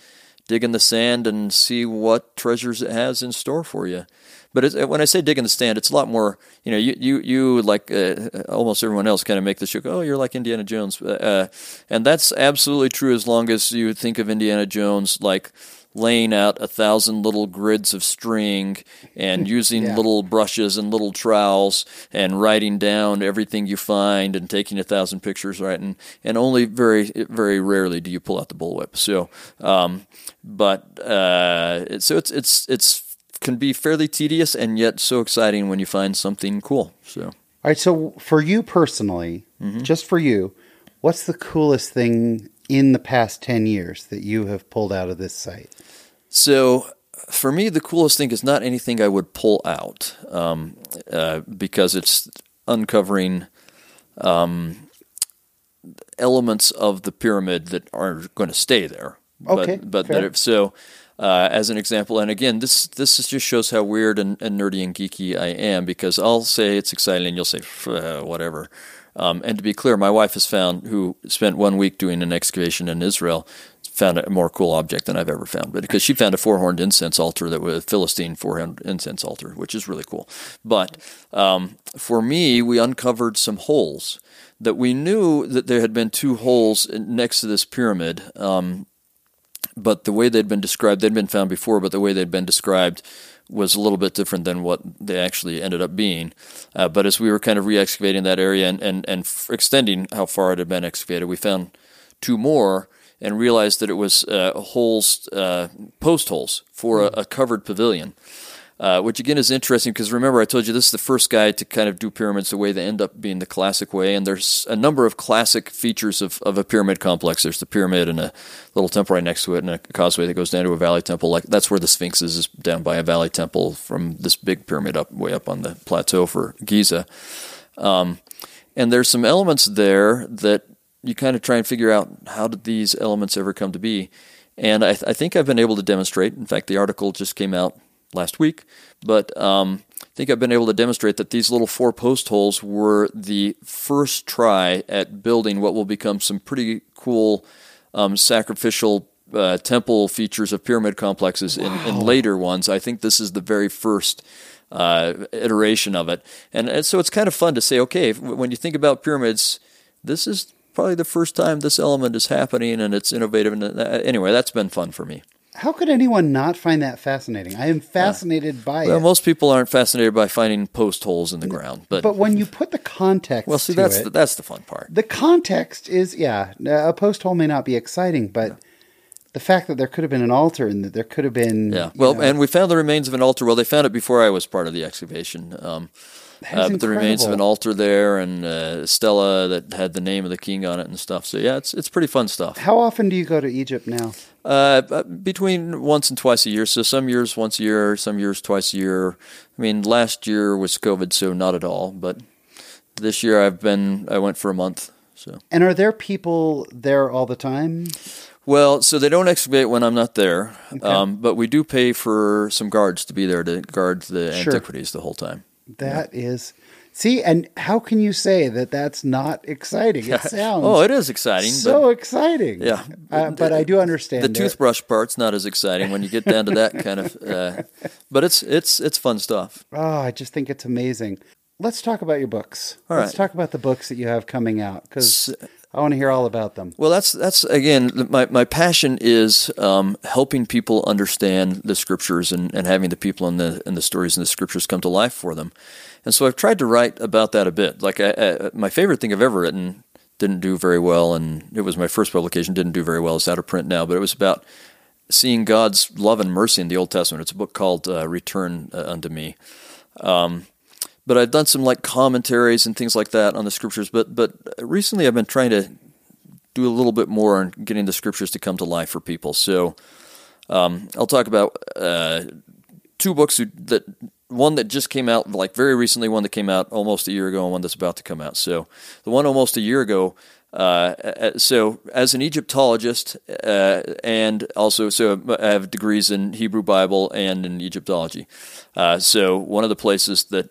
dig 0.48 0.64
in 0.64 0.72
the 0.72 0.80
sand 0.80 1.28
and 1.28 1.54
see 1.54 1.86
what 1.86 2.36
treasures 2.36 2.82
it 2.82 2.92
has 2.92 3.22
in 3.22 3.32
store 3.32 3.64
for 3.64 3.88
you. 3.88 4.06
But 4.54 4.74
when 4.90 5.02
I 5.02 5.06
say 5.06 5.22
dig 5.22 5.38
in 5.38 5.44
the 5.44 5.50
sand, 5.50 5.78
it's 5.78 5.92
a 5.92 5.94
lot 5.94 6.08
more. 6.08 6.40
You 6.64 6.72
know, 6.72 6.78
you 6.78 6.96
you 7.00 7.20
you 7.20 7.62
like 7.62 7.92
uh, 7.92 8.30
almost 8.50 8.84
everyone 8.84 9.06
else 9.06 9.24
kind 9.24 9.38
of 9.38 9.44
make 9.44 9.60
the 9.60 9.66
joke. 9.66 9.86
Oh, 9.86 10.02
you're 10.02 10.18
like 10.18 10.36
Indiana 10.36 10.64
Jones, 10.64 11.00
uh, 11.02 11.48
and 11.90 12.06
that's 12.06 12.32
absolutely 12.32 12.90
true. 12.90 13.14
As 13.14 13.28
long 13.28 13.50
as 13.50 13.72
you 13.72 13.94
think 13.94 14.18
of 14.18 14.30
Indiana 14.30 14.66
Jones 14.66 15.22
like 15.22 15.52
laying 15.98 16.34
out 16.34 16.62
a 16.62 16.68
thousand 16.68 17.24
little 17.24 17.48
grids 17.48 17.94
of 17.94 18.04
string 18.04 18.78
and 19.16 19.48
using 19.58 19.84
Yeah. 19.84 19.96
little 19.96 20.22
brushes 20.24 20.78
and 20.78 20.92
little 20.92 21.12
trowels 21.12 21.86
and 22.14 22.40
writing 22.42 22.78
down 22.78 23.22
everything 23.22 23.68
you 23.68 23.78
find 23.78 24.36
and 24.36 24.50
taking 24.50 24.80
a 24.80 24.84
thousand 24.84 25.22
pictures, 25.22 25.60
right? 25.60 25.80
And 25.80 25.96
and 26.24 26.38
only 26.38 26.66
very 26.66 27.12
very 27.30 27.60
rarely 27.60 28.00
do 28.00 28.10
you 28.12 28.20
pull 28.20 28.40
out 28.40 28.50
the 28.50 28.56
bullwhip. 28.56 28.96
So, 28.96 29.30
um, 29.60 30.06
but 30.44 31.00
uh, 31.00 32.00
so 32.00 32.18
it's 32.18 32.32
it's 32.32 32.66
it's 32.70 33.04
can 33.40 33.56
be 33.58 33.72
fairly 33.74 34.08
tedious 34.08 34.56
and 34.56 34.80
yet 34.80 35.00
so 35.00 35.20
exciting 35.22 35.70
when 35.70 35.80
you 35.80 35.86
find 35.86 36.16
something 36.18 36.62
cool. 36.62 36.94
So. 37.04 37.22
All 37.26 37.34
right. 37.72 37.78
So 37.78 38.14
for 38.20 38.42
you 38.42 38.64
personally, 38.64 39.44
Mm-hmm. 39.62 39.82
just 39.82 40.06
for 40.06 40.20
you, 40.20 40.54
what's 41.02 41.26
the 41.26 41.34
coolest 41.34 41.92
thing 41.92 42.50
in 42.70 42.92
the 42.92 43.00
past 43.00 43.42
10 43.42 43.66
years 43.66 44.06
that 44.08 44.24
you 44.24 44.48
have 44.48 44.70
pulled 44.70 44.94
out 44.94 45.10
of 45.10 45.18
this 45.18 45.34
site? 45.34 45.74
So 46.30 46.88
for 47.30 47.52
me, 47.52 47.70
the 47.70 47.82
coolest 47.82 48.18
thing 48.18 48.32
is 48.32 48.44
not 48.44 48.64
anything 48.64 49.02
I 49.02 49.08
would 49.08 49.34
pull 49.34 49.62
out 49.66 50.16
um, 50.30 50.78
uh, 51.12 51.42
because 51.42 51.96
it's 51.96 52.30
uncovering 52.68 53.48
um, 54.20 54.90
elements 56.18 56.72
of 56.72 57.04
the 57.04 57.12
pyramid 57.12 57.68
that 57.68 57.90
are 57.94 58.16
going 58.36 58.50
to 58.50 58.56
stay 58.56 58.88
there. 58.88 59.18
Okay, 59.48 59.78
but, 59.78 59.92
but 59.92 60.08
that 60.08 60.24
if, 60.24 60.38
so. 60.38 60.74
Uh, 61.20 61.50
as 61.52 61.72
an 61.72 61.78
example, 61.78 62.20
and 62.20 62.30
again, 62.30 62.60
this 62.60 62.86
this 62.86 63.18
just 63.28 63.44
shows 63.44 63.72
how 63.72 63.82
weird 63.82 64.20
and, 64.20 64.40
and 64.40 64.60
nerdy 64.60 64.84
and 64.84 64.94
geeky 64.94 65.36
I 65.36 65.48
am 65.48 65.84
because 65.84 66.20
I'll 66.20 66.44
say 66.44 66.78
it's 66.78 66.94
exciting 66.94 67.30
and 67.30 67.36
you'll 67.36 67.44
say 67.44 67.62
whatever. 68.22 68.70
Um, 69.18 69.42
and 69.44 69.58
to 69.58 69.64
be 69.64 69.74
clear, 69.74 69.98
my 69.98 70.10
wife 70.10 70.36
has 70.36 70.46
found 70.46 70.88
who 70.88 71.18
spent 71.28 71.58
one 71.58 71.76
week 71.78 71.98
doing 71.98 72.24
an 72.24 72.32
excavation 72.32 72.88
in 72.88 73.02
Israel 73.02 73.48
found 73.98 74.20
a 74.20 74.30
more 74.30 74.50
cool 74.50 74.72
object 74.72 75.06
than 75.06 75.18
I've 75.18 75.30
ever 75.30 75.46
found. 75.46 75.74
But 75.74 75.82
because 75.82 76.04
she 76.04 76.14
found 76.14 76.36
a 76.36 76.38
four 76.38 76.60
horned 76.60 76.80
incense 76.80 77.18
altar 77.18 77.50
that 77.50 77.62
was 77.62 77.78
a 77.78 77.82
Philistine 77.82 78.36
four 78.36 78.58
horned 78.58 78.80
incense 78.86 79.24
altar, 79.24 79.54
which 79.56 79.74
is 79.74 79.88
really 79.88 80.04
cool. 80.04 80.30
But 80.64 80.98
um, 81.34 81.78
for 81.98 82.22
me, 82.22 82.62
we 82.62 82.78
uncovered 82.78 83.38
some 83.38 83.58
holes 83.58 84.20
that 84.62 84.76
we 84.76 84.94
knew 84.94 85.48
that 85.48 85.68
there 85.68 85.82
had 85.82 85.94
been 85.94 86.12
two 86.12 86.36
holes 86.36 86.88
next 86.90 87.42
to 87.42 87.48
this 87.48 87.66
pyramid. 87.66 88.22
Um, 88.36 88.86
but 89.76 90.04
the 90.04 90.14
way 90.14 90.30
they'd 90.30 90.48
been 90.48 90.62
described, 90.62 91.02
they'd 91.02 91.14
been 91.14 91.28
found 91.28 91.50
before, 91.50 91.80
but 91.80 91.92
the 91.92 92.00
way 92.00 92.14
they'd 92.14 92.32
been 92.32 92.46
described 92.46 93.02
was 93.50 93.76
a 93.76 93.80
little 93.80 93.98
bit 93.98 94.14
different 94.14 94.46
than 94.46 94.64
what 94.64 94.82
they 95.00 95.20
actually 95.20 95.62
ended 95.62 95.82
up 95.82 95.96
being. 95.96 96.34
Uh, 96.76 96.88
but 96.90 97.06
as 97.06 97.20
we 97.20 97.32
were 97.32 97.40
kind 97.40 97.58
of 97.58 97.66
re-excavating 97.66 98.24
that 98.24 98.40
area 98.40 98.68
and, 98.68 98.82
and, 98.82 99.08
and 99.08 99.22
f- 99.22 99.50
extending 99.52 100.08
how 100.14 100.26
far 100.26 100.54
it 100.54 100.60
had 100.60 100.68
been 100.68 100.84
excavated, 100.84 101.28
we 101.28 101.36
found 101.36 101.78
two 102.22 102.38
more 102.38 102.90
and 103.22 103.40
realized 103.40 103.80
that 103.80 103.90
it 103.90 103.94
was 103.94 104.24
uh, 104.26 104.52
holes, 104.54 105.28
uh, 105.30 105.70
post 106.00 106.30
holes 106.30 106.64
for 106.72 107.02
a, 107.02 107.08
a 107.08 107.26
covered 107.26 107.66
pavilion. 107.66 108.14
Uh, 108.80 109.02
which 109.02 109.20
again 109.20 109.40
is 109.40 109.50
interesting 109.50 109.92
because 109.92 110.14
remember 110.14 110.40
I 110.40 110.46
told 110.46 110.68
you 110.68 110.74
this 110.74 110.86
is 110.86 110.92
the 110.92 111.00
first 111.00 111.32
guy 111.32 111.50
to 111.50 111.66
kind 111.66 111.90
of 111.90 111.98
do 111.98 112.12
pyramids 112.12 112.52
the 112.52 112.58
way 112.58 112.72
they 112.72 112.86
end 112.86 113.02
up 113.02 113.20
being 113.20 113.40
the 113.40 113.48
classic 113.48 113.92
way, 113.92 114.14
and 114.14 114.28
there's 114.28 114.68
a 114.70 114.76
number 114.76 115.08
of 115.08 115.18
classic 115.18 115.72
features 115.72 116.22
of, 116.22 116.40
of 116.44 116.60
a 116.60 116.64
pyramid 116.64 117.00
complex. 117.00 117.42
There's 117.42 117.60
the 117.60 117.66
pyramid 117.66 118.08
and 118.08 118.20
a 118.20 118.32
little 118.76 118.88
temple 118.88 119.16
right 119.16 119.24
next 119.24 119.46
to 119.46 119.56
it, 119.56 119.64
and 119.64 119.72
a 119.72 119.80
causeway 119.80 120.28
that 120.28 120.36
goes 120.36 120.52
down 120.52 120.64
to 120.66 120.74
a 120.74 120.78
valley 120.78 121.02
temple. 121.02 121.32
Like 121.32 121.46
that's 121.46 121.72
where 121.72 121.80
the 121.80 121.88
Sphinx 121.88 122.22
is, 122.22 122.38
is 122.38 122.48
down 122.48 122.84
by 122.84 122.98
a 122.98 123.04
valley 123.04 123.30
temple 123.30 123.74
from 123.74 124.18
this 124.18 124.36
big 124.36 124.68
pyramid 124.68 124.96
up 124.96 125.12
way 125.12 125.34
up 125.34 125.50
on 125.50 125.64
the 125.64 125.74
plateau 125.86 126.28
for 126.28 126.54
Giza. 126.64 127.08
Um, 127.80 128.20
and 128.76 128.94
there's 128.94 129.10
some 129.10 129.26
elements 129.26 129.66
there 129.66 130.28
that 130.28 130.68
you 131.02 131.16
kind 131.16 131.36
of 131.36 131.42
try 131.42 131.58
and 131.58 131.66
figure 131.66 131.90
out 131.90 132.10
how 132.28 132.48
did 132.48 132.64
these 132.64 132.94
elements 133.02 133.38
ever 133.38 133.54
come 133.54 133.72
to 133.72 133.80
be. 133.80 134.12
And 134.56 134.86
I, 134.86 134.94
th- 134.94 135.04
I 135.08 135.14
think 135.14 135.36
I've 135.36 135.46
been 135.48 135.60
able 135.60 135.76
to 135.76 135.84
demonstrate. 135.84 136.34
In 136.34 136.46
fact, 136.46 136.68
the 136.68 136.78
article 136.78 137.12
just 137.12 137.36
came 137.36 137.56
out 137.56 137.80
last 138.14 138.40
week, 138.40 138.64
but 139.06 139.36
um, 139.38 139.84
I 140.02 140.06
think 140.16 140.30
I've 140.30 140.40
been 140.40 140.52
able 140.52 140.68
to 140.68 140.74
demonstrate 140.74 141.18
that 141.18 141.30
these 141.30 141.52
little 141.52 141.68
four 141.68 141.92
post 141.94 142.30
holes 142.30 142.64
were 142.64 143.10
the 143.14 143.56
first 143.64 144.26
try 144.28 144.84
at 144.88 145.22
building 145.22 145.62
what 145.62 145.74
will 145.74 145.86
become 145.86 146.20
some 146.20 146.40
pretty 146.40 146.82
cool 146.96 147.46
um, 147.94 148.18
sacrificial 148.18 149.10
uh, 149.34 149.58
temple 149.58 150.08
features 150.08 150.54
of 150.54 150.64
pyramid 150.64 150.96
complexes 150.96 151.58
wow. 151.58 151.66
in, 151.66 151.96
in, 151.96 152.00
later 152.00 152.38
ones. 152.38 152.70
I 152.70 152.80
think 152.80 153.02
this 153.02 153.20
is 153.20 153.34
the 153.34 153.42
very 153.42 153.70
first 153.70 154.24
uh, 154.72 155.14
iteration 155.32 155.96
of 155.96 156.10
it, 156.10 156.26
and, 156.54 156.70
and, 156.70 156.86
so 156.86 157.00
it's 157.00 157.10
kind 157.10 157.28
of 157.28 157.34
fun 157.34 157.56
to 157.56 157.62
say, 157.62 157.80
okay, 157.80 158.14
when 158.14 158.52
you 158.52 158.58
think 158.58 158.76
about 158.76 159.04
pyramids, 159.04 159.60
this 160.04 160.28
is 160.28 160.54
probably 160.74 160.96
the 160.96 161.06
first 161.06 161.36
time 161.36 161.62
this 161.62 161.80
element 161.80 162.16
is 162.16 162.28
happening, 162.28 162.80
and 162.80 162.94
it's 162.94 163.12
innovative. 163.12 163.54
And 163.54 163.64
uh, 163.64 163.84
anyway, 164.04 164.32
that's 164.32 164.52
been 164.52 164.70
fun 164.70 164.92
for 164.92 165.06
me. 165.06 165.24
How 165.58 165.72
could 165.72 165.90
anyone 165.90 166.32
not 166.32 166.56
find 166.56 166.84
that 166.84 167.00
fascinating? 167.00 167.56
I 167.56 167.66
am 167.68 167.80
fascinated 167.80 168.64
by 168.64 168.86
well, 168.86 168.98
it. 168.98 169.02
most 169.02 169.26
people 169.26 169.50
aren't 169.50 169.70
fascinated 169.70 170.14
by 170.14 170.28
finding 170.28 170.68
post 170.68 171.04
holes 171.04 171.34
in 171.34 171.40
the 171.40 171.48
ground, 171.48 171.88
but 171.90 172.04
but 172.04 172.16
when 172.16 172.38
you 172.38 172.46
put 172.46 172.70
the 172.70 172.78
context, 172.78 173.48
well, 173.48 173.58
see, 173.58 173.74
that's 173.74 173.98
it, 173.98 174.04
the, 174.06 174.10
that's 174.12 174.36
the 174.36 174.44
fun 174.44 174.62
part. 174.68 174.88
The 174.92 175.04
context 175.04 175.90
is 175.90 176.16
yeah, 176.16 176.54
a 176.66 176.94
post 176.94 177.24
hole 177.24 177.36
may 177.36 177.48
not 177.48 177.66
be 177.66 177.76
exciting, 177.76 178.30
but. 178.30 178.50
Yeah. 178.50 178.56
The 179.34 179.42
fact 179.42 179.68
that 179.68 179.78
there 179.78 179.86
could 179.86 180.04
have 180.04 180.10
been 180.10 180.24
an 180.24 180.32
altar 180.32 180.68
and 180.68 180.84
that 180.84 180.94
there 180.94 181.04
could 181.04 181.24
have 181.24 181.34
been 181.34 181.72
yeah 181.72 181.92
well 181.96 182.16
know, 182.16 182.22
and 182.22 182.40
we 182.40 182.48
found 182.48 182.72
the 182.72 182.78
remains 182.78 183.08
of 183.08 183.14
an 183.14 183.22
altar 183.22 183.46
well 183.46 183.56
they 183.56 183.64
found 183.64 183.86
it 183.86 183.94
before 183.94 184.24
I 184.24 184.32
was 184.32 184.48
part 184.48 184.66
of 184.66 184.74
the 184.74 184.84
excavation 184.84 185.56
um, 185.60 185.90
uh, 186.52 186.70
but 186.70 186.80
the 186.80 186.88
remains 186.88 187.26
of 187.26 187.32
an 187.32 187.42
altar 187.42 187.74
there 187.74 188.20
and 188.20 188.46
uh, 188.46 188.86
stela 188.86 189.48
that 189.48 189.74
had 189.74 189.94
the 189.94 190.02
name 190.02 190.24
of 190.24 190.30
the 190.30 190.38
king 190.38 190.66
on 190.66 190.80
it 190.80 190.88
and 190.88 191.00
stuff. 191.00 191.26
So 191.26 191.38
yeah, 191.38 191.58
it's 191.58 191.74
it's 191.74 191.90
pretty 191.90 192.08
fun 192.08 192.28
stuff. 192.28 192.58
How 192.58 192.78
often 192.78 193.10
do 193.10 193.16
you 193.16 193.26
go 193.26 193.40
to 193.40 193.48
Egypt 193.48 193.88
now? 193.88 194.14
Uh, 194.48 195.04
between 195.04 195.82
once 195.82 196.10
and 196.10 196.18
twice 196.18 196.46
a 196.46 196.50
year. 196.50 196.66
So 196.66 196.82
some 196.82 197.10
years 197.10 197.36
once 197.36 197.60
a 197.60 197.64
year, 197.64 197.98
some 197.98 198.18
years 198.18 198.42
twice 198.42 198.74
a 198.74 198.78
year. 198.78 199.18
I 199.58 199.62
mean, 199.62 199.82
last 199.82 200.26
year 200.26 200.56
was 200.56 200.78
COVID, 200.78 201.12
so 201.12 201.34
not 201.34 201.54
at 201.54 201.66
all. 201.66 201.92
But 201.92 202.22
this 202.96 203.24
year 203.24 203.44
I've 203.44 203.60
been. 203.60 204.08
I 204.10 204.20
went 204.20 204.38
for 204.38 204.50
a 204.50 204.54
month. 204.54 204.90
So. 205.16 205.40
And 205.52 205.64
are 205.64 205.74
there 205.74 205.92
people 205.92 206.66
there 206.72 207.12
all 207.12 207.26
the 207.26 207.36
time? 207.36 207.88
Well, 208.46 208.82
so 208.82 208.98
they 209.00 209.10
don't 209.10 209.28
excavate 209.28 209.70
when 209.70 209.84
I'm 209.84 209.96
not 209.96 210.16
there, 210.16 210.56
okay. 210.72 210.88
um, 210.88 211.18
but 211.18 211.36
we 211.36 211.48
do 211.48 211.66
pay 211.66 211.92
for 211.92 212.48
some 212.50 212.70
guards 212.70 213.04
to 213.06 213.14
be 213.14 213.26
there 213.26 213.44
to 213.44 213.60
guard 213.60 214.04
the 214.04 214.32
sure. 214.32 214.54
antiquities 214.54 214.94
the 214.94 215.02
whole 215.02 215.14
time. 215.14 215.44
That 215.80 216.14
yeah. 216.14 216.30
is, 216.30 216.54
See, 216.98 217.22
and 217.22 217.48
how 217.58 217.80
can 217.80 218.00
you 218.00 218.12
say 218.12 218.48
that 218.48 218.72
that's 218.72 219.04
not 219.04 219.48
exciting? 219.48 220.10
It 220.10 220.20
sounds 220.22 220.64
oh, 220.66 220.82
it 220.82 220.90
is 220.90 221.12
exciting. 221.12 221.52
So 221.52 221.90
exciting. 221.90 222.60
Yeah, 222.60 222.84
uh, 223.12 223.30
but 223.30 223.54
I 223.54 223.64
do 223.64 223.80
understand 223.80 224.24
the 224.24 224.30
toothbrush 224.30 224.82
part's 224.88 225.16
not 225.16 225.36
as 225.36 225.46
exciting 225.46 225.92
when 225.92 226.02
you 226.02 226.10
get 226.10 226.26
down 226.26 226.48
to 226.48 226.54
that 226.54 226.80
kind 226.84 227.00
of. 227.00 227.16
Uh, 227.18 227.62
but 228.10 228.24
it's 228.24 228.42
it's 228.42 228.80
it's 228.80 228.98
fun 228.98 229.20
stuff. 229.20 229.64
Oh, 229.72 230.00
I 230.00 230.10
just 230.10 230.34
think 230.34 230.50
it's 230.50 230.66
amazing. 230.66 231.20
Let's 231.60 231.84
talk 231.84 232.02
about 232.02 232.18
your 232.18 232.30
books. 232.30 232.80
All 232.90 232.98
Let's 232.98 233.12
right. 233.12 233.26
talk 233.26 233.36
about 233.36 233.52
the 233.52 233.60
books 233.60 233.90
that 233.90 233.98
you 233.98 234.08
have 234.08 234.26
coming 234.26 234.60
out 234.60 234.82
because 234.82 235.36
I 235.76 235.82
want 235.82 235.92
to 235.92 235.98
hear 235.98 236.10
all 236.10 236.26
about 236.26 236.56
them. 236.56 236.74
Well, 236.78 236.90
that's 236.90 237.12
that's 237.12 237.44
again 237.44 238.08
my 238.10 238.26
my 238.32 238.44
passion 238.44 238.98
is 239.02 239.52
um, 239.60 239.98
helping 240.04 240.48
people 240.48 240.84
understand 240.88 241.62
the 241.64 241.76
scriptures 241.76 242.32
and, 242.32 242.52
and 242.56 242.66
having 242.66 242.90
the 242.90 242.98
people 242.98 243.28
in 243.28 243.38
the 243.38 243.62
in 243.68 243.76
the 243.76 243.84
stories 243.84 244.18
and 244.18 244.24
the 244.24 244.28
scriptures 244.28 244.66
come 244.66 244.82
to 244.82 244.90
life 244.90 245.14
for 245.14 245.36
them. 245.36 245.52
And 246.08 246.16
so 246.16 246.26
I've 246.26 246.38
tried 246.38 246.58
to 246.60 246.66
write 246.66 247.02
about 247.02 247.34
that 247.34 247.48
a 247.48 247.52
bit. 247.52 247.82
Like 247.82 248.00
I, 248.00 248.12
I, 248.18 248.50
my 248.54 248.70
favorite 248.70 249.02
thing 249.02 249.12
I've 249.12 249.22
ever 249.22 249.42
written 249.42 249.84
didn't 250.20 250.40
do 250.40 250.58
very 250.58 250.80
well, 250.80 251.14
and 251.14 251.44
it 251.54 251.64
was 251.64 251.76
my 251.76 251.90
first 251.90 252.14
publication. 252.14 252.54
Didn't 252.54 252.72
do 252.72 252.82
very 252.82 253.02
well. 253.02 253.18
It's 253.18 253.28
out 253.28 253.38
of 253.38 253.46
print 253.46 253.68
now, 253.68 253.86
but 253.86 253.98
it 253.98 254.00
was 254.00 254.14
about 254.14 254.46
seeing 255.10 255.44
God's 255.44 255.92
love 256.00 256.22
and 256.22 256.32
mercy 256.32 256.62
in 256.62 256.70
the 256.70 256.78
Old 256.78 256.92
Testament. 256.92 257.24
It's 257.24 257.34
a 257.34 257.36
book 257.36 257.52
called 257.52 257.90
uh, 257.90 258.08
"Return 258.08 258.70
uh, 258.74 258.86
Unto 258.88 259.10
Me." 259.10 259.36
Um, 260.00 260.48
but 261.06 261.18
I've 261.18 261.32
done 261.32 261.46
some 261.46 261.64
like 261.64 261.82
commentaries 261.82 262.66
and 262.66 262.74
things 262.74 262.96
like 262.96 263.10
that 263.10 263.36
on 263.36 263.44
the 263.44 263.52
scriptures. 263.52 263.90
But 263.90 264.16
but 264.16 264.32
recently 264.60 265.08
I've 265.08 265.14
been 265.14 265.26
trying 265.26 265.50
to 265.50 265.72
do 266.54 266.66
a 266.66 266.72
little 266.72 266.94
bit 266.94 267.10
more 267.10 267.42
on 267.42 267.50
getting 267.66 267.84
the 267.84 267.92
scriptures 267.92 268.32
to 268.32 268.40
come 268.40 268.56
to 268.56 268.64
life 268.64 268.88
for 268.88 269.02
people. 269.02 269.34
So 269.34 269.76
um, 270.48 270.88
I'll 270.96 271.06
talk 271.06 271.28
about 271.28 271.62
uh, 271.76 272.24
two 272.98 273.14
books 273.14 273.36
that 273.36 273.84
one 274.30 274.56
that 274.56 274.66
just 274.66 274.90
came 274.90 275.08
out 275.08 275.32
like 275.32 275.56
very 275.56 275.76
recently, 275.76 276.08
one 276.10 276.24
that 276.24 276.30
came 276.30 276.50
out 276.50 276.68
almost 276.72 277.08
a 277.08 277.12
year 277.12 277.28
ago, 277.28 277.44
and 277.44 277.52
one 277.52 277.62
that's 277.62 277.74
about 277.74 277.96
to 277.98 278.04
come 278.04 278.22
out. 278.22 278.38
So 278.38 278.68
the 279.04 279.10
one 279.10 279.26
almost 279.26 279.58
a 279.58 279.62
year 279.62 279.82
ago. 279.82 280.16
Uh, 280.54 280.96
uh 281.04 281.38
so 281.38 281.80
as 281.94 282.14
an 282.14 282.22
Egyptologist, 282.22 283.18
uh, 283.44 283.84
and 284.04 284.48
also 284.56 284.90
so 284.90 285.22
I 285.40 285.48
have 285.48 285.70
degrees 285.70 286.10
in 286.10 286.34
Hebrew 286.34 286.64
Bible 286.64 287.12
and 287.12 287.46
in 287.46 287.60
Egyptology. 287.60 288.28
Uh, 288.76 288.98
so 288.98 289.38
one 289.38 289.64
of 289.64 289.70
the 289.70 289.76
places 289.76 290.24
that 290.26 290.50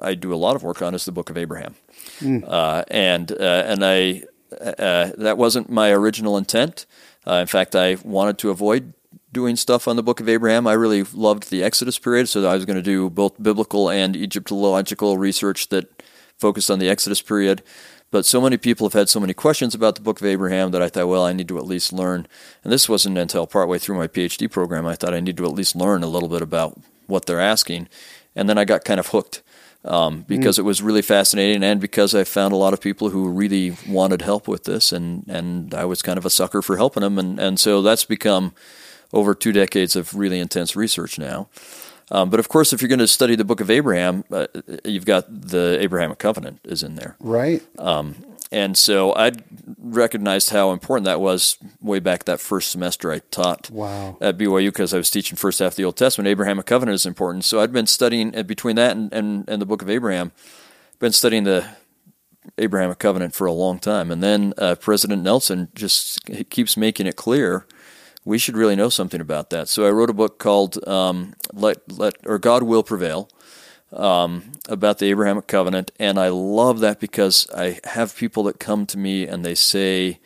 I 0.00 0.14
do 0.14 0.32
a 0.32 0.36
lot 0.36 0.56
of 0.56 0.62
work 0.62 0.80
on 0.80 0.94
is 0.94 1.04
the 1.04 1.12
Book 1.12 1.28
of 1.28 1.36
Abraham, 1.36 1.74
mm. 2.18 2.84
and 2.88 3.30
uh, 3.30 3.62
and 3.66 3.84
I 3.84 4.22
that 4.50 5.36
wasn't 5.36 5.70
my 5.70 5.90
original 5.90 6.38
intent. 6.38 6.86
in 7.26 7.46
fact, 7.46 7.76
I 7.76 7.98
wanted 8.04 8.38
to 8.38 8.50
avoid 8.50 8.94
doing 9.36 9.54
stuff 9.54 9.86
on 9.86 9.96
the 9.96 10.02
Book 10.02 10.18
of 10.18 10.30
Abraham. 10.30 10.66
I 10.66 10.72
really 10.72 11.02
loved 11.02 11.50
the 11.50 11.62
Exodus 11.62 11.98
period, 11.98 12.26
so 12.26 12.48
I 12.48 12.54
was 12.54 12.64
going 12.64 12.78
to 12.78 12.82
do 12.82 13.10
both 13.10 13.40
biblical 13.40 13.90
and 13.90 14.16
Egyptological 14.16 15.18
research 15.18 15.68
that 15.68 16.02
focused 16.38 16.70
on 16.70 16.78
the 16.78 16.88
Exodus 16.88 17.20
period. 17.20 17.62
But 18.10 18.24
so 18.24 18.40
many 18.40 18.56
people 18.56 18.86
have 18.86 18.94
had 18.94 19.10
so 19.10 19.20
many 19.20 19.34
questions 19.34 19.74
about 19.74 19.94
the 19.94 20.00
Book 20.00 20.22
of 20.22 20.26
Abraham 20.26 20.70
that 20.70 20.80
I 20.80 20.88
thought, 20.88 21.08
well, 21.08 21.22
I 21.22 21.34
need 21.34 21.48
to 21.48 21.58
at 21.58 21.66
least 21.66 21.92
learn. 21.92 22.26
And 22.64 22.72
this 22.72 22.88
wasn't 22.88 23.18
until 23.18 23.46
partway 23.46 23.76
through 23.76 23.98
my 23.98 24.08
PhD 24.08 24.50
program 24.50 24.86
I 24.86 24.94
thought 24.94 25.12
I 25.12 25.20
need 25.20 25.36
to 25.36 25.44
at 25.44 25.52
least 25.52 25.76
learn 25.76 26.02
a 26.02 26.06
little 26.06 26.30
bit 26.30 26.40
about 26.40 26.80
what 27.06 27.26
they're 27.26 27.38
asking. 27.38 27.88
And 28.34 28.48
then 28.48 28.56
I 28.56 28.64
got 28.64 28.86
kind 28.86 28.98
of 28.98 29.08
hooked 29.08 29.42
um, 29.84 30.24
because 30.26 30.56
mm. 30.56 30.60
it 30.60 30.62
was 30.62 30.80
really 30.80 31.02
fascinating 31.02 31.62
and 31.62 31.78
because 31.78 32.14
I 32.14 32.24
found 32.24 32.54
a 32.54 32.56
lot 32.64 32.72
of 32.72 32.80
people 32.80 33.10
who 33.10 33.28
really 33.28 33.76
wanted 33.86 34.22
help 34.22 34.48
with 34.48 34.64
this. 34.64 34.92
And, 34.92 35.28
and 35.28 35.74
I 35.74 35.84
was 35.84 36.00
kind 36.00 36.16
of 36.16 36.24
a 36.24 36.30
sucker 36.30 36.62
for 36.62 36.78
helping 36.78 37.02
them. 37.02 37.18
And, 37.18 37.38
and 37.38 37.60
so 37.60 37.82
that's 37.82 38.06
become 38.06 38.54
over 39.12 39.34
two 39.34 39.52
decades 39.52 39.96
of 39.96 40.14
really 40.14 40.38
intense 40.38 40.76
research 40.76 41.18
now. 41.18 41.48
Um, 42.10 42.30
but 42.30 42.38
of 42.38 42.48
course, 42.48 42.72
if 42.72 42.80
you're 42.80 42.88
going 42.88 43.00
to 43.00 43.08
study 43.08 43.34
the 43.34 43.44
Book 43.44 43.60
of 43.60 43.70
Abraham, 43.70 44.24
uh, 44.30 44.46
you've 44.84 45.04
got 45.04 45.24
the 45.28 45.76
Abrahamic 45.80 46.18
Covenant 46.18 46.60
is 46.64 46.82
in 46.82 46.94
there, 46.94 47.16
right? 47.18 47.62
Um, 47.78 48.14
and 48.52 48.78
so 48.78 49.12
I 49.14 49.32
recognized 49.78 50.50
how 50.50 50.70
important 50.70 51.04
that 51.06 51.20
was 51.20 51.58
way 51.80 51.98
back 51.98 52.24
that 52.24 52.40
first 52.40 52.70
semester 52.70 53.10
I 53.10 53.18
taught 53.30 53.70
wow. 53.70 54.16
at 54.20 54.38
BYU 54.38 54.68
because 54.68 54.94
I 54.94 54.98
was 54.98 55.10
teaching 55.10 55.36
first 55.36 55.58
half 55.58 55.72
of 55.72 55.76
the 55.76 55.84
Old 55.84 55.96
Testament. 55.96 56.28
Abrahamic 56.28 56.66
Covenant 56.66 56.94
is 56.94 57.06
important, 57.06 57.44
so 57.44 57.60
I'd 57.60 57.72
been 57.72 57.88
studying 57.88 58.36
uh, 58.36 58.44
between 58.44 58.76
that 58.76 58.96
and, 58.96 59.12
and, 59.12 59.48
and 59.48 59.60
the 59.60 59.66
Book 59.66 59.82
of 59.82 59.90
Abraham, 59.90 60.30
been 61.00 61.12
studying 61.12 61.42
the 61.42 61.68
Abrahamic 62.56 63.00
Covenant 63.00 63.34
for 63.34 63.46
a 63.46 63.52
long 63.52 63.80
time, 63.80 64.12
and 64.12 64.22
then 64.22 64.54
uh, 64.58 64.76
President 64.76 65.22
Nelson 65.24 65.68
just 65.74 66.20
keeps 66.50 66.76
making 66.76 67.08
it 67.08 67.16
clear 67.16 67.66
we 68.26 68.38
should 68.38 68.56
really 68.56 68.76
know 68.76 68.90
something 68.90 69.20
about 69.20 69.50
that. 69.50 69.68
So 69.68 69.86
I 69.86 69.90
wrote 69.90 70.10
a 70.10 70.12
book 70.14 70.38
called 70.38 70.86
um, 70.86 71.34
"Let 71.54 71.90
Let 71.90 72.16
or 72.26 72.38
God 72.38 72.64
Will 72.64 72.82
Prevail" 72.82 73.30
um, 73.92 74.52
about 74.68 74.98
the 74.98 75.06
Abrahamic 75.06 75.46
covenant, 75.46 75.92
and 75.98 76.18
I 76.18 76.28
love 76.28 76.80
that 76.80 77.00
because 77.00 77.48
I 77.56 77.78
have 77.84 78.16
people 78.16 78.42
that 78.44 78.58
come 78.58 78.84
to 78.86 78.98
me 78.98 79.26
and 79.26 79.44
they 79.44 79.54
say, 79.54 80.18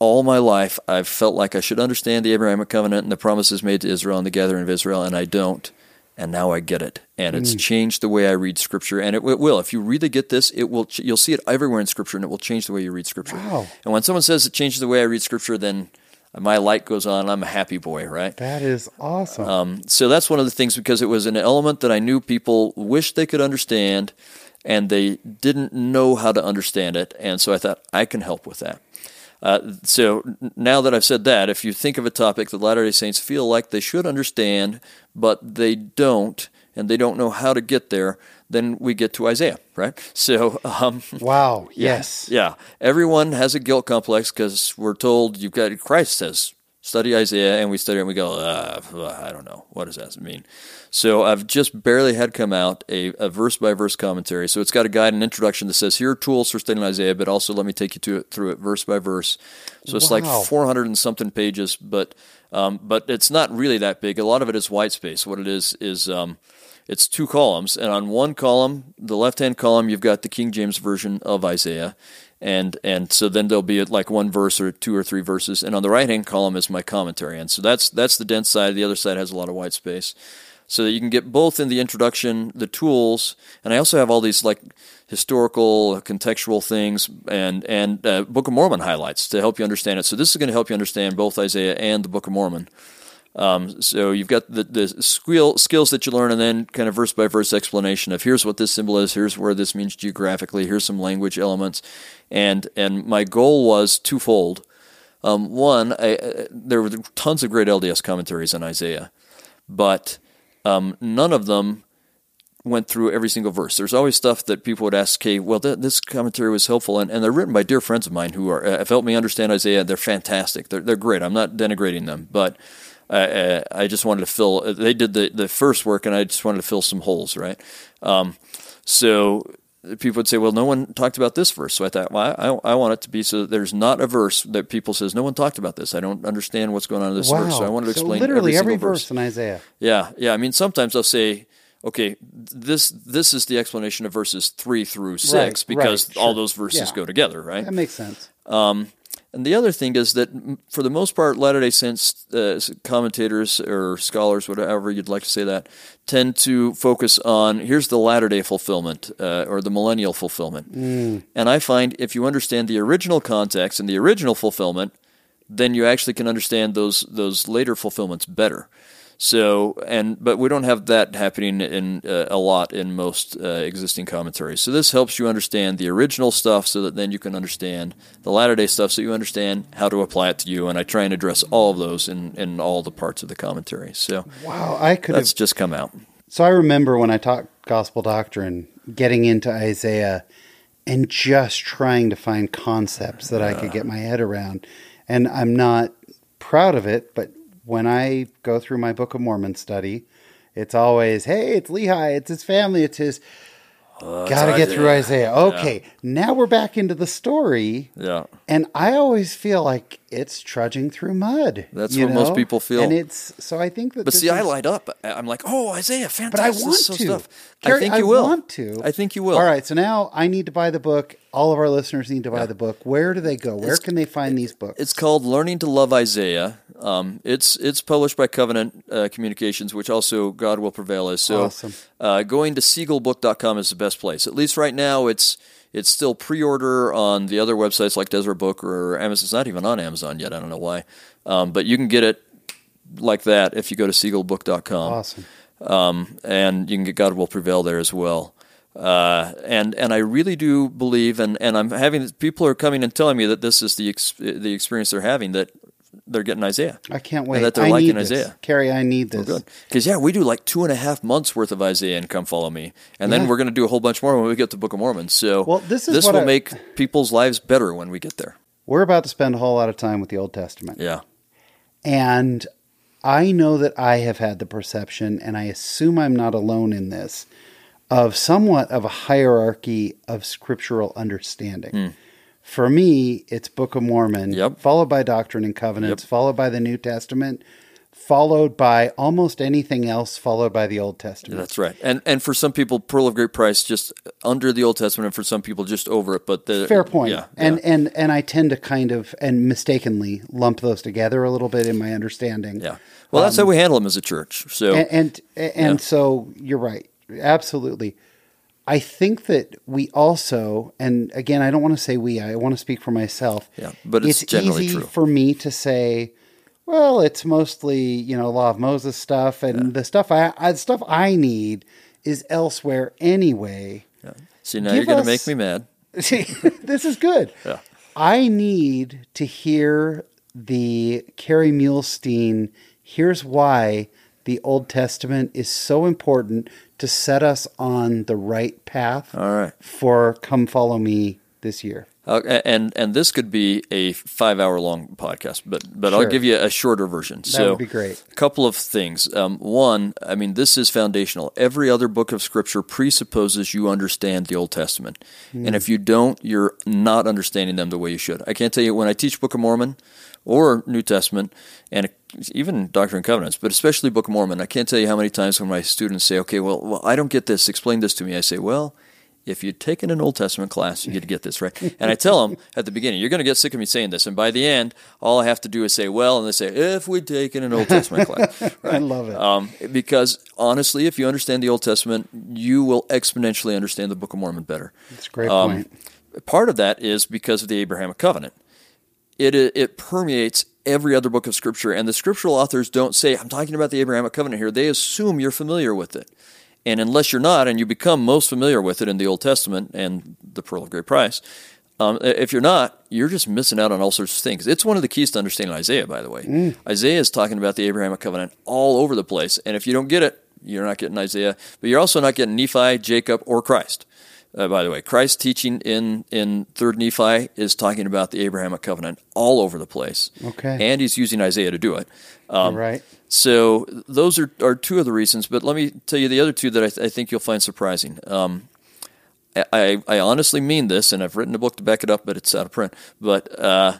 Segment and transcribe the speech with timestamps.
[0.00, 3.62] "All my life, I've felt like I should understand the Abrahamic covenant and the promises
[3.62, 5.70] made to Israel and the gathering of Israel, and I don't."
[6.16, 7.58] And now I get it, and it's mm.
[7.58, 9.58] changed the way I read Scripture, and it, it, will.
[9.58, 10.86] If you really get this, it will.
[10.92, 13.36] You'll see it everywhere in Scripture, and it will change the way you read Scripture.
[13.36, 13.68] Wow.
[13.84, 15.88] And when someone says it changes the way I read Scripture, then
[16.38, 17.28] my light goes on.
[17.28, 18.36] I'm a happy boy, right?
[18.36, 19.48] That is awesome.
[19.48, 22.20] Um, so that's one of the things because it was an element that I knew
[22.20, 24.12] people wished they could understand,
[24.64, 27.14] and they didn't know how to understand it.
[27.18, 28.80] And so I thought I can help with that.
[29.42, 30.22] Uh, so
[30.54, 33.18] now that I've said that, if you think of a topic that Latter day Saints
[33.18, 34.80] feel like they should understand,
[35.14, 38.18] but they don't, and they don't know how to get there,
[38.50, 39.94] then we get to Isaiah, right?
[40.12, 41.68] So, um, Wow.
[41.74, 42.28] Yes.
[42.30, 47.60] yeah, everyone has a guilt complex because we're told you've got Christ says study Isaiah,
[47.60, 48.80] and we study it and we go, uh,
[49.22, 50.44] I don't know what does that mean.
[50.90, 54.48] So I've just barely had come out a, a verse by verse commentary.
[54.48, 57.14] So it's got a guide and introduction that says here are tools for studying Isaiah,
[57.14, 59.38] but also let me take you to it, through it verse by verse.
[59.86, 62.14] So it's like 400 and something pages, but
[62.52, 64.18] um, but it's not really that big.
[64.18, 65.26] A lot of it is white space.
[65.26, 66.38] What it is is um,
[66.88, 70.50] it's two columns, and on one column, the left hand column, you've got the King
[70.50, 71.94] James version of Isaiah,
[72.40, 75.76] and and so then there'll be like one verse or two or three verses, and
[75.76, 78.74] on the right hand column is my commentary, and so that's that's the dense side.
[78.74, 80.16] The other side has a lot of white space,
[80.70, 84.08] so that you can get both in the introduction, the tools, and I also have
[84.08, 84.60] all these like
[85.08, 90.04] historical, contextual things, and and uh, Book of Mormon highlights to help you understand it.
[90.04, 92.68] So this is going to help you understand both Isaiah and the Book of Mormon.
[93.34, 96.94] Um, so you've got the, the skill, skills that you learn, and then kind of
[96.94, 100.68] verse by verse explanation of here's what this symbol is, here's where this means geographically,
[100.68, 101.82] here's some language elements,
[102.30, 104.64] and and my goal was twofold.
[105.24, 109.10] Um, one, I, uh, there were tons of great LDS commentaries on Isaiah,
[109.68, 110.18] but
[110.64, 111.84] um, none of them
[112.64, 113.76] went through every single verse.
[113.76, 117.10] There's always stuff that people would ask, "Okay, well, th- this commentary was helpful," and,
[117.10, 119.52] and they're written by dear friends of mine who are uh, have helped me understand
[119.52, 119.84] Isaiah.
[119.84, 120.68] They're fantastic.
[120.68, 121.22] They're they're great.
[121.22, 122.56] I'm not denigrating them, but
[123.08, 124.74] uh, I just wanted to fill.
[124.74, 127.60] They did the the first work, and I just wanted to fill some holes, right?
[128.02, 128.36] Um,
[128.84, 129.42] so
[129.98, 132.70] people would say, "Well, no one talked about this verse." So I thought, well, I,
[132.72, 135.22] I want it to be so that there's not a verse that people says no
[135.22, 135.94] one talked about this.
[135.94, 137.44] I don't understand what's going on in this Wow.
[137.44, 139.60] verse, so I wanted to explain literally every, every, single verse in Isaiah.
[139.78, 140.32] yeah, yeah.
[140.32, 141.46] I mean, sometimes they'll say,
[141.84, 146.34] "Okay, this this is the explanation of verses three through six Right, because right, all
[146.34, 146.94] those verses Yeah.
[146.94, 148.28] go together, right?" That makes sense.
[148.46, 148.88] Um,
[149.32, 150.28] And the other thing is that,
[150.68, 155.30] for the most part, Latter Day Saints uh, commentators or scholars, whatever you'd like to
[155.30, 155.68] say that,
[156.06, 160.74] tend to focus on here's the latter day fulfillment uh, or the millennial fulfillment.
[161.36, 164.94] And I find if you understand the original context and the original fulfillment,
[165.48, 168.68] then you actually can understand those those later fulfillments better.
[169.22, 173.48] So and but we don't have that happening in uh, a lot in most uh,
[173.48, 174.62] existing commentaries.
[174.62, 178.30] So this helps you understand the original stuff, so that then you can understand the
[178.30, 180.68] latter day stuff, so you understand how to apply it to you.
[180.68, 183.36] And I try and address all of those in in all the parts of the
[183.36, 183.92] commentary.
[183.92, 185.94] So Wow, I could have that's just come out.
[186.28, 190.24] So I remember when I taught gospel doctrine, getting into Isaiah
[190.86, 194.66] and just trying to find concepts that I could get my head around.
[195.06, 195.92] And I'm not
[196.38, 197.32] proud of it, but
[197.70, 200.02] when I go through my Book of Mormon study,
[200.56, 203.20] it's always, hey, it's Lehi, it's his family, it's his.
[204.02, 205.32] Oh, Gotta get through Isaiah.
[205.32, 207.90] Okay, now we're back into the story.
[207.94, 208.24] Yeah.
[208.48, 211.66] And I always feel like it's trudging through mud.
[211.72, 212.82] That's what most people feel.
[212.82, 214.88] And it's so I think that But see, I light up.
[215.04, 216.32] I'm like, oh, Isaiah, fantastic.
[216.32, 217.04] but I want to.
[217.04, 217.28] Stuff.
[217.60, 218.22] Kerry, I think you will.
[218.24, 218.80] want to.
[218.82, 219.36] I think you will.
[219.36, 219.64] All right.
[219.64, 221.16] So now I need to buy the book.
[221.32, 222.78] All of our listeners need to buy the book.
[222.84, 223.56] Where do they go?
[223.56, 224.80] Where can they find these books?
[224.80, 226.58] It's called Learning to Love Isaiah.
[226.80, 231.20] Um, it's it's published by Covenant uh, Communications, which also God Will Prevail is.
[231.20, 231.74] So Awesome.
[232.00, 234.26] uh, going to seagullbook.com is the best place.
[234.26, 235.36] At least right now, it's
[235.72, 239.24] it's still pre-order on the other websites like Deseret Book or Amazon.
[239.26, 240.32] It's not even on Amazon yet.
[240.32, 240.84] I don't know why,
[241.26, 242.20] um, but you can get it
[242.96, 245.24] like that if you go to seagullbook.com awesome.
[245.60, 248.34] um, and you can get God Will Prevail there as well.
[248.76, 252.94] Uh, and and I really do believe, and, and I'm having people are coming and
[252.94, 255.50] telling me that this is the ex, the experience they're having that
[256.06, 256.80] they're getting Isaiah.
[256.90, 257.38] I can't wait.
[257.38, 257.96] And that they're I liking.
[257.98, 258.36] Isaiah.
[258.42, 259.42] Kerry, I need this.
[259.68, 262.24] Because yeah, we do like two and a half months worth of Isaiah and Come
[262.24, 264.50] Follow Me, and then we're going to do a whole bunch more when we get
[264.50, 265.08] to the Book of Mormon.
[265.08, 268.36] So Well, this is this will I- make people's lives better when we get there.
[268.66, 270.78] We're about to spend a whole lot of time with the Old Testament.
[270.80, 271.00] Yeah,
[271.84, 272.46] And
[273.02, 276.90] I know that I have had the perception, and I assume I'm not alone in
[276.90, 277.26] this,
[277.90, 281.70] of somewhat of a hierarchy of scriptural understanding.
[281.70, 281.88] Hmm.
[282.42, 284.32] For me, it's Book of Mormon.
[284.32, 284.58] Yep.
[284.58, 287.44] followed by Doctrine and Covenants, followed by the New Testament,
[287.92, 291.38] followed by almost anything else, followed by the Old Testament.
[291.38, 291.76] that's right.
[291.82, 293.92] And and for some people, Pearl of Great Price just
[294.24, 296.26] under the Old Testament, and for some people just over it.
[296.26, 297.12] But the Fair point.
[297.12, 297.72] Yeah, and yeah.
[297.72, 301.66] and and I tend to kind of and mistakenly lump those together a little bit
[301.66, 302.60] in my understanding.
[302.60, 302.78] Yeah.
[303.12, 304.46] Well, that's how um, we handle them as a church.
[304.52, 306.89] So and and, and so you're right
[307.20, 307.96] absolutely
[308.66, 312.52] i think that we also and again i don't want to say we i want
[312.52, 314.86] to speak for myself Yeah, but it's generally easy true.
[314.86, 316.12] for me to say
[316.66, 320.58] well it's mostly you know law of moses stuff and the stuff I, I the
[320.58, 321.64] stuff i need
[322.04, 323.84] is elsewhere anyway
[324.42, 325.66] see now give you're going to make me mad.
[325.98, 326.22] See,
[326.62, 327.32] this is good.
[327.44, 327.58] Yeah.
[327.96, 332.50] I need to hear the Kerry Muhlestein.
[332.82, 333.88] Here's why
[334.24, 336.48] the Old Testament is so important
[336.78, 339.52] to set us on the right path All right.
[339.60, 341.86] for Come Follow Me this year.
[342.06, 346.00] Uh, and and this could be a five hour long podcast, but but Sure.
[346.02, 347.22] I'll give you a shorter version.
[347.24, 348.02] so would be great.
[348.10, 349.12] A couple of things.
[349.14, 351.32] Um, one, I mean, this is foundational.
[351.36, 355.46] Every other book of Scripture presupposes you understand the Old Testament, Hmm.
[355.46, 358.22] and if you don't, you're not understanding them the way you should.
[358.26, 359.76] I can't tell you when I teach Book of Mormon
[360.24, 361.32] or New Testament,
[361.72, 361.88] and
[362.32, 364.40] even Doctrine and Covenants, but especially Book of Mormon.
[364.40, 366.96] I can't tell you how many times when my students say, "Okay, well, well I
[366.96, 367.48] don't get this.
[367.48, 368.74] Explain this to me." I say, "Well."
[369.26, 371.74] if you'd taken an Old Testament class, you'd get this right.
[371.78, 373.90] And I tell them at the beginning, you're going to get sick of me saying
[373.90, 374.06] this.
[374.06, 376.46] And by the end, all I have to do is say, well, and they say,
[376.46, 378.54] if we'd taken an Old Testament class.
[378.64, 379.16] I love it.
[379.16, 384.12] Um, because honestly, if you understand the Old Testament, you will exponentially understand the Book
[384.12, 384.72] of Mormon better.
[384.90, 386.26] That's a great um, point.
[386.26, 388.32] Part of that is because of the Abrahamic covenant.
[389.20, 393.28] It, it permeates every other book of Scripture, and the scriptural authors don't say, I'm
[393.28, 394.50] talking about the Abrahamic covenant here.
[394.50, 396.10] They assume you're familiar with it.
[396.64, 399.72] And unless you're not, and you become most familiar with it in the Old Testament
[399.74, 401.20] and the Pearl of Great Price,
[401.78, 404.46] um, if you're not, you're just missing out on all sorts of things.
[404.46, 406.54] It's one of the keys to understanding Isaiah, by the way.
[406.66, 409.36] Isaiah is talking about the Abrahamic covenant all over the place.
[409.44, 412.36] And if you don't get it, you're not getting Isaiah, but you're also not getting
[412.36, 413.84] Nephi, Jacob, or Christ.
[414.36, 418.62] Uh, by the way, Christ's teaching in in Third Nephi is talking about the Abrahamic
[418.62, 420.10] covenant all over the place.
[420.24, 420.56] Okay.
[420.60, 421.88] and he's using Isaiah to do it.
[422.28, 422.82] Um, right.
[423.08, 425.26] So those are, are two of the reasons.
[425.26, 427.42] But let me tell you the other two that I, th- I think you'll find
[427.42, 427.98] surprising.
[428.06, 428.48] Um,
[429.52, 432.16] I, I honestly mean this, and I've written a book to back it up, but
[432.16, 432.74] it's out of print.
[433.00, 433.78] But uh,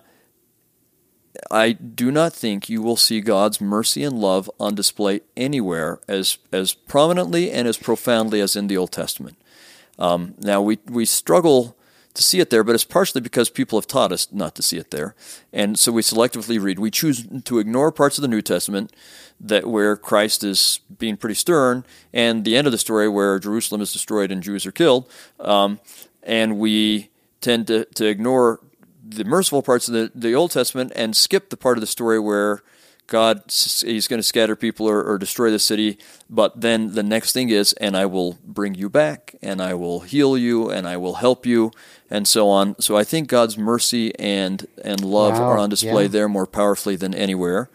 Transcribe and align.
I 1.50 1.72
do 1.72 2.10
not 2.10 2.32
think 2.32 2.68
you 2.68 2.82
will 2.82 2.96
see 2.96 3.20
God's 3.20 3.60
mercy 3.60 4.02
and 4.02 4.18
love 4.18 4.50
on 4.58 4.74
display 4.74 5.20
anywhere 5.36 6.00
as 6.08 6.38
as 6.52 6.74
prominently 6.74 7.50
and 7.50 7.68
as 7.68 7.76
profoundly 7.76 8.40
as 8.40 8.56
in 8.56 8.66
the 8.66 8.76
Old 8.76 8.92
Testament. 8.92 9.36
Um, 10.00 10.34
now 10.38 10.60
we 10.62 10.78
we 10.86 11.04
struggle 11.04 11.76
to 12.14 12.22
see 12.22 12.40
it 12.40 12.50
there, 12.50 12.64
but 12.64 12.74
it's 12.74 12.84
partially 12.84 13.20
because 13.20 13.48
people 13.50 13.78
have 13.78 13.86
taught 13.86 14.10
us 14.10 14.26
not 14.32 14.56
to 14.56 14.62
see 14.62 14.78
it 14.78 14.90
there, 14.90 15.14
and 15.52 15.78
so 15.78 15.92
we 15.92 16.02
selectively 16.02 16.60
read. 16.60 16.78
We 16.78 16.90
choose 16.90 17.26
to 17.44 17.58
ignore 17.58 17.92
parts 17.92 18.18
of 18.18 18.22
the 18.22 18.28
New 18.28 18.42
Testament 18.42 18.92
that 19.40 19.66
where 19.66 19.96
Christ 19.96 20.42
is 20.42 20.80
being 20.98 21.16
pretty 21.16 21.34
stern, 21.34 21.84
and 22.12 22.44
the 22.44 22.56
end 22.56 22.66
of 22.66 22.72
the 22.72 22.78
story 22.78 23.08
where 23.08 23.38
Jerusalem 23.38 23.80
is 23.80 23.92
destroyed 23.92 24.32
and 24.32 24.42
Jews 24.42 24.66
are 24.66 24.72
killed, 24.72 25.08
um, 25.38 25.78
and 26.22 26.58
we 26.58 27.10
tend 27.40 27.66
to, 27.68 27.84
to 27.94 28.06
ignore 28.06 28.60
the 29.02 29.24
merciful 29.24 29.62
parts 29.62 29.88
of 29.88 29.94
the, 29.94 30.12
the 30.14 30.34
Old 30.34 30.50
Testament 30.50 30.92
and 30.94 31.16
skip 31.16 31.50
the 31.50 31.56
part 31.56 31.76
of 31.76 31.80
the 31.80 31.86
story 31.86 32.18
where 32.18 32.62
God 33.10 33.42
he's 33.48 34.08
going 34.08 34.18
to 34.18 34.22
scatter 34.22 34.56
people 34.56 34.88
or, 34.88 35.02
or 35.02 35.18
destroy 35.18 35.50
the 35.50 35.58
city, 35.58 35.98
but 36.30 36.60
then 36.60 36.94
the 36.94 37.02
next 37.02 37.32
thing 37.32 37.50
is, 37.50 37.74
and 37.74 37.96
I 37.96 38.06
will 38.06 38.38
bring 38.44 38.74
you 38.74 38.88
back, 38.88 39.34
and 39.42 39.60
I 39.60 39.74
will 39.74 40.00
heal 40.00 40.38
you, 40.38 40.70
and 40.70 40.86
I 40.86 40.96
will 40.96 41.16
help 41.16 41.44
you, 41.44 41.72
and 42.08 42.26
so 42.26 42.48
on. 42.48 42.80
So 42.80 42.96
I 42.96 43.04
think 43.04 43.28
God's 43.28 43.58
mercy 43.58 44.18
and 44.18 44.66
and 44.82 45.04
love 45.04 45.34
Wow, 45.34 45.48
are 45.48 45.58
on 45.58 45.68
display 45.68 46.04
yeah. 46.04 46.08
there 46.08 46.28
more 46.28 46.46
powerfully 46.46 46.96
than 46.96 47.14
anywhere. 47.14 47.68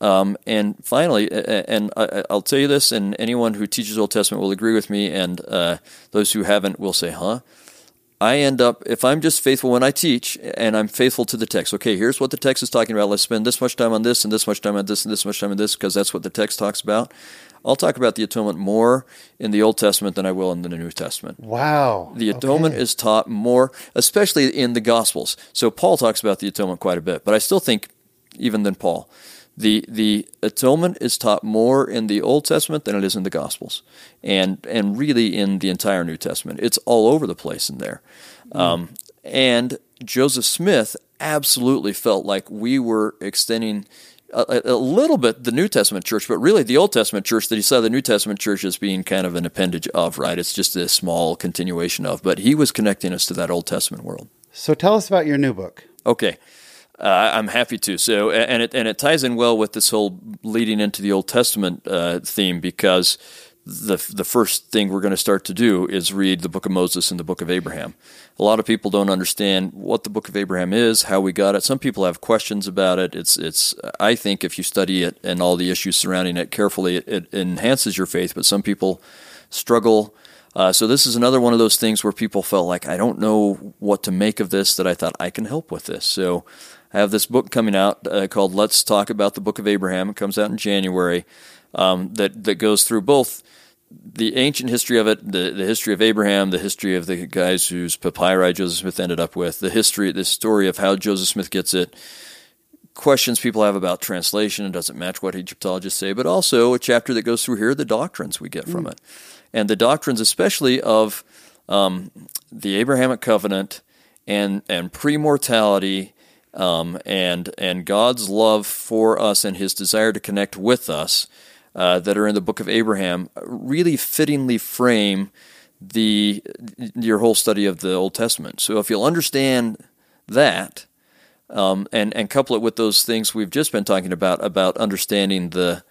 Um, 0.00 0.36
and 0.46 0.74
finally, 0.84 1.30
and 1.30 1.90
I'll 2.28 2.42
tell 2.42 2.58
you 2.58 2.68
this, 2.68 2.92
and 2.92 3.16
anyone 3.18 3.54
who 3.54 3.66
teaches 3.66 3.96
Old 3.96 4.10
Testament 4.10 4.42
will 4.42 4.50
agree 4.50 4.74
with 4.74 4.90
me, 4.90 5.10
and 5.10 5.40
uh, 5.46 5.78
those 6.10 6.32
who 6.32 6.42
haven't 6.42 6.78
will 6.78 6.92
say, 6.92 7.10
"Huh." 7.10 7.40
I 8.20 8.38
end 8.38 8.60
up, 8.60 8.82
if 8.86 9.04
I'm 9.04 9.20
just 9.20 9.40
faithful 9.42 9.70
when 9.70 9.82
I 9.82 9.90
teach 9.90 10.38
and 10.56 10.76
I'm 10.76 10.88
faithful 10.88 11.24
to 11.26 11.36
the 11.36 11.46
text, 11.46 11.74
okay, 11.74 11.96
here's 11.96 12.20
what 12.20 12.30
the 12.30 12.36
text 12.36 12.62
is 12.62 12.70
talking 12.70 12.94
about. 12.96 13.08
Let's 13.08 13.22
spend 13.22 13.44
this 13.44 13.60
much 13.60 13.76
time 13.76 13.92
on 13.92 14.02
this 14.02 14.24
and 14.24 14.32
this 14.32 14.46
much 14.46 14.60
time 14.60 14.76
on 14.76 14.86
this 14.86 15.04
and 15.04 15.12
this 15.12 15.24
much 15.26 15.40
time 15.40 15.50
on 15.50 15.56
this 15.56 15.74
because 15.74 15.94
that's 15.94 16.14
what 16.14 16.22
the 16.22 16.30
text 16.30 16.58
talks 16.58 16.80
about. 16.80 17.12
I'll 17.66 17.76
talk 17.76 17.96
about 17.96 18.14
the 18.14 18.22
atonement 18.22 18.58
more 18.58 19.04
in 19.38 19.50
the 19.50 19.62
Old 19.62 19.78
Testament 19.78 20.16
than 20.16 20.26
I 20.26 20.32
will 20.32 20.52
in 20.52 20.62
the 20.62 20.68
New 20.68 20.90
Testament. 20.90 21.40
Wow. 21.40 22.12
The 22.14 22.30
atonement 22.30 22.74
Okay. 22.74 22.82
is 22.82 22.94
taught 22.94 23.26
more, 23.28 23.72
especially 23.94 24.48
in 24.48 24.74
the 24.74 24.80
Gospels. 24.82 25.36
So 25.52 25.70
Paul 25.70 25.96
talks 25.96 26.20
about 26.20 26.38
the 26.40 26.48
atonement 26.48 26.80
quite 26.80 26.98
a 26.98 27.02
bit, 27.02 27.24
but 27.24 27.34
I 27.34 27.38
still 27.38 27.60
think, 27.60 27.88
even 28.38 28.64
than 28.64 28.74
Paul, 28.74 29.08
the 29.56 29.84
the 29.88 30.28
atonement 30.42 30.98
is 31.00 31.16
taught 31.16 31.44
more 31.44 31.88
in 31.88 32.08
the 32.08 32.20
Old 32.20 32.44
Testament 32.44 32.84
than 32.84 32.96
it 32.96 33.04
is 33.04 33.14
in 33.14 33.22
the 33.22 33.30
Gospels, 33.30 33.82
and 34.22 34.64
and 34.68 34.98
really 34.98 35.36
in 35.36 35.60
the 35.60 35.70
entire 35.70 36.04
New 36.04 36.16
Testament. 36.16 36.60
It's 36.62 36.78
all 36.78 37.08
over 37.08 37.26
the 37.26 37.34
place 37.34 37.68
in 37.68 37.78
there. 37.78 38.02
Um, 38.52 38.90
and 39.22 39.78
Joseph 40.04 40.44
Smith 40.44 40.96
absolutely 41.20 41.92
felt 41.92 42.26
like 42.26 42.50
we 42.50 42.78
were 42.78 43.14
extending. 43.20 43.86
A 44.32 44.62
a 44.64 44.74
little 44.74 45.16
bit 45.16 45.44
the 45.44 45.52
New 45.52 45.68
Testament 45.68 46.04
church, 46.04 46.26
but 46.26 46.38
really 46.38 46.64
the 46.64 46.76
Old 46.76 46.92
Testament 46.92 47.24
church 47.24 47.48
that 47.48 47.54
he 47.54 47.62
saw 47.62 47.80
the 47.80 47.88
New 47.88 48.00
Testament 48.00 48.40
church 48.40 48.64
as 48.64 48.76
being 48.76 49.04
kind 49.04 49.28
of 49.28 49.36
an 49.36 49.46
appendage 49.46 49.86
of, 49.88 50.18
right? 50.18 50.36
It's 50.36 50.52
just 50.52 50.74
a 50.74 50.88
small 50.88 51.36
continuation 51.36 52.04
of, 52.04 52.20
but 52.20 52.38
he 52.38 52.52
was 52.52 52.72
connecting 52.72 53.12
us 53.12 53.26
to 53.26 53.34
that 53.34 53.48
Old 53.48 53.66
Testament 53.66 54.02
world. 54.02 54.26
So 54.50 54.74
tell 54.74 54.94
us 54.94 55.06
about 55.06 55.26
your 55.26 55.38
new 55.38 55.52
book. 55.52 55.84
Okay. 56.04 56.38
Uh, 56.98 57.32
I'm 57.34 57.48
happy 57.48 57.78
to. 57.78 57.98
So, 57.98 58.30
and 58.30 58.62
it 58.62 58.74
and 58.74 58.86
it 58.86 58.98
ties 58.98 59.24
in 59.24 59.34
well 59.34 59.58
with 59.58 59.72
this 59.72 59.90
whole 59.90 60.20
leading 60.42 60.78
into 60.78 61.02
the 61.02 61.10
Old 61.10 61.26
Testament 61.26 61.86
uh, 61.86 62.20
theme 62.20 62.60
because 62.60 63.18
the 63.66 63.96
the 64.14 64.24
first 64.24 64.70
thing 64.70 64.90
we're 64.90 65.00
going 65.00 65.10
to 65.10 65.16
start 65.16 65.44
to 65.46 65.54
do 65.54 65.86
is 65.86 66.12
read 66.12 66.40
the 66.40 66.48
Book 66.48 66.66
of 66.66 66.72
Moses 66.72 67.10
and 67.10 67.18
the 67.18 67.24
Book 67.24 67.40
of 67.40 67.50
Abraham. 67.50 67.94
A 68.38 68.42
lot 68.42 68.58
of 68.58 68.66
people 68.66 68.90
don't 68.90 69.08
understand 69.08 69.72
what 69.72 70.04
the 70.04 70.10
Book 70.10 70.28
of 70.28 70.36
Abraham 70.36 70.72
is, 70.72 71.04
how 71.04 71.20
we 71.20 71.32
got 71.32 71.54
it. 71.54 71.62
Some 71.62 71.78
people 71.78 72.04
have 72.04 72.20
questions 72.20 72.68
about 72.68 72.98
it. 72.98 73.14
It's 73.14 73.36
it's. 73.36 73.74
I 73.98 74.14
think 74.14 74.44
if 74.44 74.58
you 74.58 74.64
study 74.64 75.02
it 75.02 75.18
and 75.24 75.40
all 75.40 75.56
the 75.56 75.70
issues 75.70 75.96
surrounding 75.96 76.36
it 76.36 76.50
carefully, 76.50 76.96
it, 76.96 77.08
it 77.08 77.34
enhances 77.34 77.96
your 77.96 78.06
faith. 78.06 78.34
But 78.34 78.44
some 78.44 78.62
people 78.62 79.02
struggle. 79.50 80.14
Uh, 80.54 80.72
so 80.72 80.86
this 80.86 81.04
is 81.06 81.16
another 81.16 81.40
one 81.40 81.52
of 81.52 81.58
those 81.58 81.76
things 81.76 82.04
where 82.04 82.12
people 82.12 82.42
felt 82.42 82.68
like 82.68 82.86
I 82.86 82.96
don't 82.96 83.18
know 83.18 83.74
what 83.78 84.02
to 84.04 84.12
make 84.12 84.40
of 84.40 84.50
this. 84.50 84.76
That 84.76 84.86
I 84.86 84.94
thought 84.94 85.16
I 85.18 85.30
can 85.30 85.46
help 85.46 85.72
with 85.72 85.86
this. 85.86 86.04
So 86.04 86.44
I 86.94 87.00
have 87.00 87.10
this 87.10 87.26
book 87.26 87.50
coming 87.50 87.74
out 87.74 88.06
uh, 88.06 88.28
called 88.28 88.54
"Let's 88.54 88.84
Talk 88.84 89.10
About 89.10 89.34
the 89.34 89.40
Book 89.40 89.58
of 89.58 89.66
Abraham." 89.66 90.08
It 90.10 90.16
comes 90.16 90.38
out 90.38 90.50
in 90.50 90.56
January. 90.56 91.24
Um, 91.74 92.14
that 92.14 92.44
that 92.44 92.54
goes 92.54 92.84
through 92.84 93.02
both 93.02 93.42
the 93.90 94.36
ancient 94.36 94.70
history 94.70 94.98
of 94.98 95.08
it, 95.08 95.32
the, 95.32 95.50
the 95.50 95.64
history 95.64 95.92
of 95.92 96.00
Abraham, 96.00 96.50
the 96.50 96.58
history 96.58 96.94
of 96.94 97.06
the 97.06 97.26
guys 97.26 97.68
whose 97.68 97.96
papyri 97.96 98.52
Joseph 98.52 98.78
Smith 98.78 99.00
ended 99.00 99.18
up 99.20 99.34
with, 99.34 99.60
the 99.60 99.70
history, 99.70 100.12
the 100.12 100.24
story 100.24 100.68
of 100.68 100.78
how 100.78 100.96
Joseph 100.96 101.28
Smith 101.28 101.50
gets 101.50 101.74
it, 101.74 101.94
questions 102.94 103.40
people 103.40 103.62
have 103.62 103.76
about 103.76 104.00
translation 104.00 104.64
and 104.64 104.72
does 104.72 104.88
it 104.88 104.96
match 104.96 105.22
what 105.22 105.34
Egyptologists 105.34 105.98
say, 105.98 106.12
but 106.12 106.26
also 106.26 106.74
a 106.74 106.78
chapter 106.78 107.12
that 107.12 107.22
goes 107.22 107.44
through 107.44 107.56
here 107.56 107.74
the 107.74 107.84
doctrines 107.84 108.40
we 108.40 108.48
get 108.48 108.68
from 108.68 108.86
it, 108.86 109.00
and 109.52 109.68
the 109.68 109.76
doctrines 109.76 110.20
especially 110.20 110.80
of 110.80 111.24
um, 111.68 112.10
the 112.50 112.76
Abrahamic 112.76 113.20
covenant 113.20 113.80
and 114.26 114.62
and 114.68 114.92
pre-mortality 114.92 116.13
um, 116.54 116.98
and 117.04 117.50
and 117.58 117.84
God's 117.84 118.28
love 118.28 118.66
for 118.66 119.20
us 119.20 119.44
and 119.44 119.56
His 119.56 119.74
desire 119.74 120.12
to 120.12 120.20
connect 120.20 120.56
with 120.56 120.88
us 120.88 121.26
uh, 121.74 121.98
that 122.00 122.16
are 122.16 122.26
in 122.26 122.34
the 122.34 122.40
Book 122.40 122.60
of 122.60 122.68
Abraham 122.68 123.30
really 123.44 123.96
fittingly 123.96 124.58
frame 124.58 125.30
the 125.80 126.42
your 126.94 127.18
whole 127.18 127.34
study 127.34 127.66
of 127.66 127.80
the 127.80 127.92
Old 127.92 128.14
Testament. 128.14 128.60
So 128.60 128.78
if 128.78 128.88
you'll 128.88 129.04
understand 129.04 129.84
that 130.26 130.86
um, 131.50 131.86
and 131.92 132.14
and 132.14 132.30
couple 132.30 132.56
it 132.56 132.62
with 132.62 132.76
those 132.76 133.02
things 133.04 133.34
we've 133.34 133.50
just 133.50 133.72
been 133.72 133.84
talking 133.84 134.12
about 134.12 134.42
about 134.44 134.76
understanding 134.76 135.50
the 135.50 135.82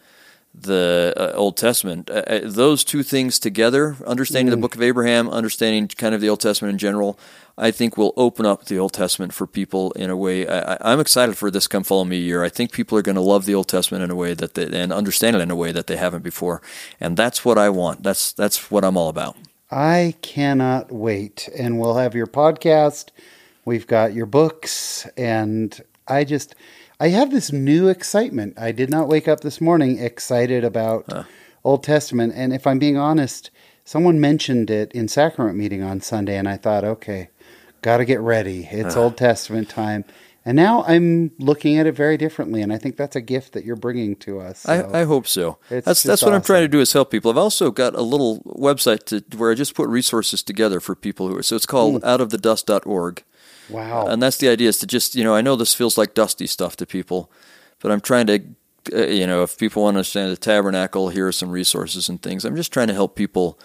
the 0.54 1.14
uh, 1.18 1.32
Old 1.36 1.58
Testament. 1.58 2.10
Uh, 2.10 2.24
uh 2.28 2.40
those 2.44 2.84
two 2.84 3.04
things 3.04 3.40
together, 3.40 3.98
understanding 4.06 4.48
mm. 4.48 4.56
the 4.56 4.62
Book 4.62 4.76
of 4.76 4.82
Abraham, 4.82 5.30
understanding 5.30 5.88
kind 5.88 6.14
of 6.14 6.22
the 6.22 6.30
Old 6.30 6.42
Testament 6.42 6.74
in 6.74 6.78
general, 6.78 7.18
I 7.58 7.72
think 7.72 7.98
will 7.98 8.14
open 8.18 8.46
up 8.46 8.66
the 8.66 8.80
Old 8.80 8.94
Testament 8.94 9.34
for 9.34 9.46
people 9.46 9.92
in 9.92 10.10
a 10.10 10.18
way. 10.18 10.48
I, 10.48 10.94
am 10.94 11.00
excited 11.00 11.38
for 11.38 11.52
this 11.52 11.68
Come 11.68 11.84
Follow 11.84 12.06
Me 12.06 12.18
year. 12.18 12.44
I 12.44 12.50
think 12.50 12.72
people 12.72 12.98
are 12.98 13.04
going 13.04 13.16
to 13.16 13.22
love 13.22 13.46
the 13.46 13.56
Old 13.56 13.68
Testament 13.68 14.04
in 14.04 14.12
a 14.12 14.16
way 14.16 14.34
that 14.34 14.56
they, 14.56 14.66
and 14.66 14.92
understand 14.92 15.36
it 15.36 15.42
in 15.42 15.52
a 15.52 15.56
way 15.56 15.72
that 15.72 15.88
they 15.88 15.98
haven't 15.98 16.24
before, 16.24 16.62
and 17.00 17.18
that's 17.18 17.46
what 17.46 17.58
I 17.58 17.70
want. 17.70 18.04
That's 18.04 18.32
that's 18.32 18.72
what 18.72 18.84
I'm 18.84 18.98
all 18.98 19.10
about. 19.10 19.36
I 19.72 20.16
cannot 20.22 20.92
wait, 20.92 21.50
and 21.58 21.80
we'll 21.80 21.96
have 21.96 22.16
your 22.16 22.28
podcast. 22.28 23.10
We've 23.66 23.88
got 23.88 24.14
your 24.14 24.26
books, 24.26 25.08
and 25.16 25.80
I 26.08 26.26
just 26.26 26.56
I 27.04 27.10
have 27.10 27.32
this 27.32 27.52
new 27.52 27.90
excitement. 27.90 28.58
I 28.58 28.72
did 28.72 28.90
not 28.90 29.10
wake 29.10 29.28
up 29.28 29.42
this 29.42 29.60
morning 29.60 30.00
excited 30.00 30.64
about 30.64 31.04
huh. 31.10 31.24
Old 31.62 31.84
Testament, 31.84 32.32
and 32.34 32.54
if 32.54 32.66
I'm 32.66 32.80
being 32.80 32.96
honest, 32.96 33.52
someone 33.84 34.22
mentioned 34.22 34.70
it 34.70 34.90
in 34.94 35.10
sacrament 35.10 35.58
meeting 35.58 35.84
on 35.84 36.00
Sunday, 36.00 36.38
and 36.38 36.48
I 36.48 36.56
thought, 36.56 36.86
okay, 36.86 37.28
got 37.82 37.98
to 37.98 38.06
get 38.06 38.22
ready. 38.22 38.70
It's 38.72 38.96
Old 38.96 39.18
Testament 39.18 39.68
time. 39.68 40.06
And 40.46 40.56
now 40.56 40.86
I'm 40.88 41.32
looking 41.40 41.78
at 41.78 41.88
it 41.88 41.94
very 41.94 42.16
differently, 42.16 42.62
and 42.62 42.72
I 42.72 42.78
think 42.78 42.96
that's 42.96 43.18
a 43.18 43.22
gift 43.22 43.52
that 43.52 43.66
you're 43.66 43.76
bringing 43.76 44.16
to 44.18 44.40
us. 44.40 44.62
So 44.62 44.72
I, 44.72 45.02
I, 45.02 45.04
hope 45.04 45.28
so. 45.28 45.58
That's 45.68 46.04
that's 46.04 46.22
what 46.22 46.30
awesome. 46.30 46.34
I'm 46.36 46.42
trying 46.42 46.62
to 46.62 46.70
do 46.70 46.80
is 46.80 46.94
help 46.94 47.12
people. 47.12 47.30
I've 47.30 47.38
also 47.38 47.70
got 47.70 47.96
a 47.96 48.02
little 48.02 48.40
website 48.44 49.04
to, 49.08 49.38
where 49.38 49.52
I 49.52 49.56
just 49.56 49.76
put 49.76 49.90
resources 49.90 50.42
together 50.42 50.80
for 50.80 50.96
people 50.96 51.28
who 51.28 51.38
are. 51.38 51.44
So 51.44 51.58
it's 51.58 51.66
called 51.66 52.02
mm. 52.02 52.06
outofthedust.org. 52.06 53.24
Wow. 53.70 54.08
And 54.08 54.22
that's 54.22 54.38
the 54.38 54.50
idea 54.50 54.70
is 54.70 54.80
to 54.80 54.88
just 54.88 55.16
you 55.16 55.24
know 55.24 55.36
I 55.36 55.42
know 55.42 55.56
this 55.56 55.74
feels 55.74 55.98
like 55.98 56.14
dusty 56.14 56.48
stuff 56.48 56.76
to 56.78 56.86
people, 56.86 57.32
but 57.80 57.92
I'm 57.92 58.02
trying 58.02 58.28
to 58.28 58.42
uh, 58.92 59.08
you 59.08 59.26
know, 59.26 59.44
if 59.44 59.58
people 59.58 59.84
want 59.84 59.96
to 59.96 60.00
understand 60.00 60.32
the 60.32 60.38
tabernacle, 60.38 61.10
here 61.10 61.28
are 61.28 61.32
some 61.32 61.52
resources 61.52 62.10
and 62.10 62.22
things. 62.22 62.44
I'm 62.44 62.56
just 62.56 62.74
trying 62.74 62.88
to 62.88 62.94
help 62.94 63.16
people 63.16 63.58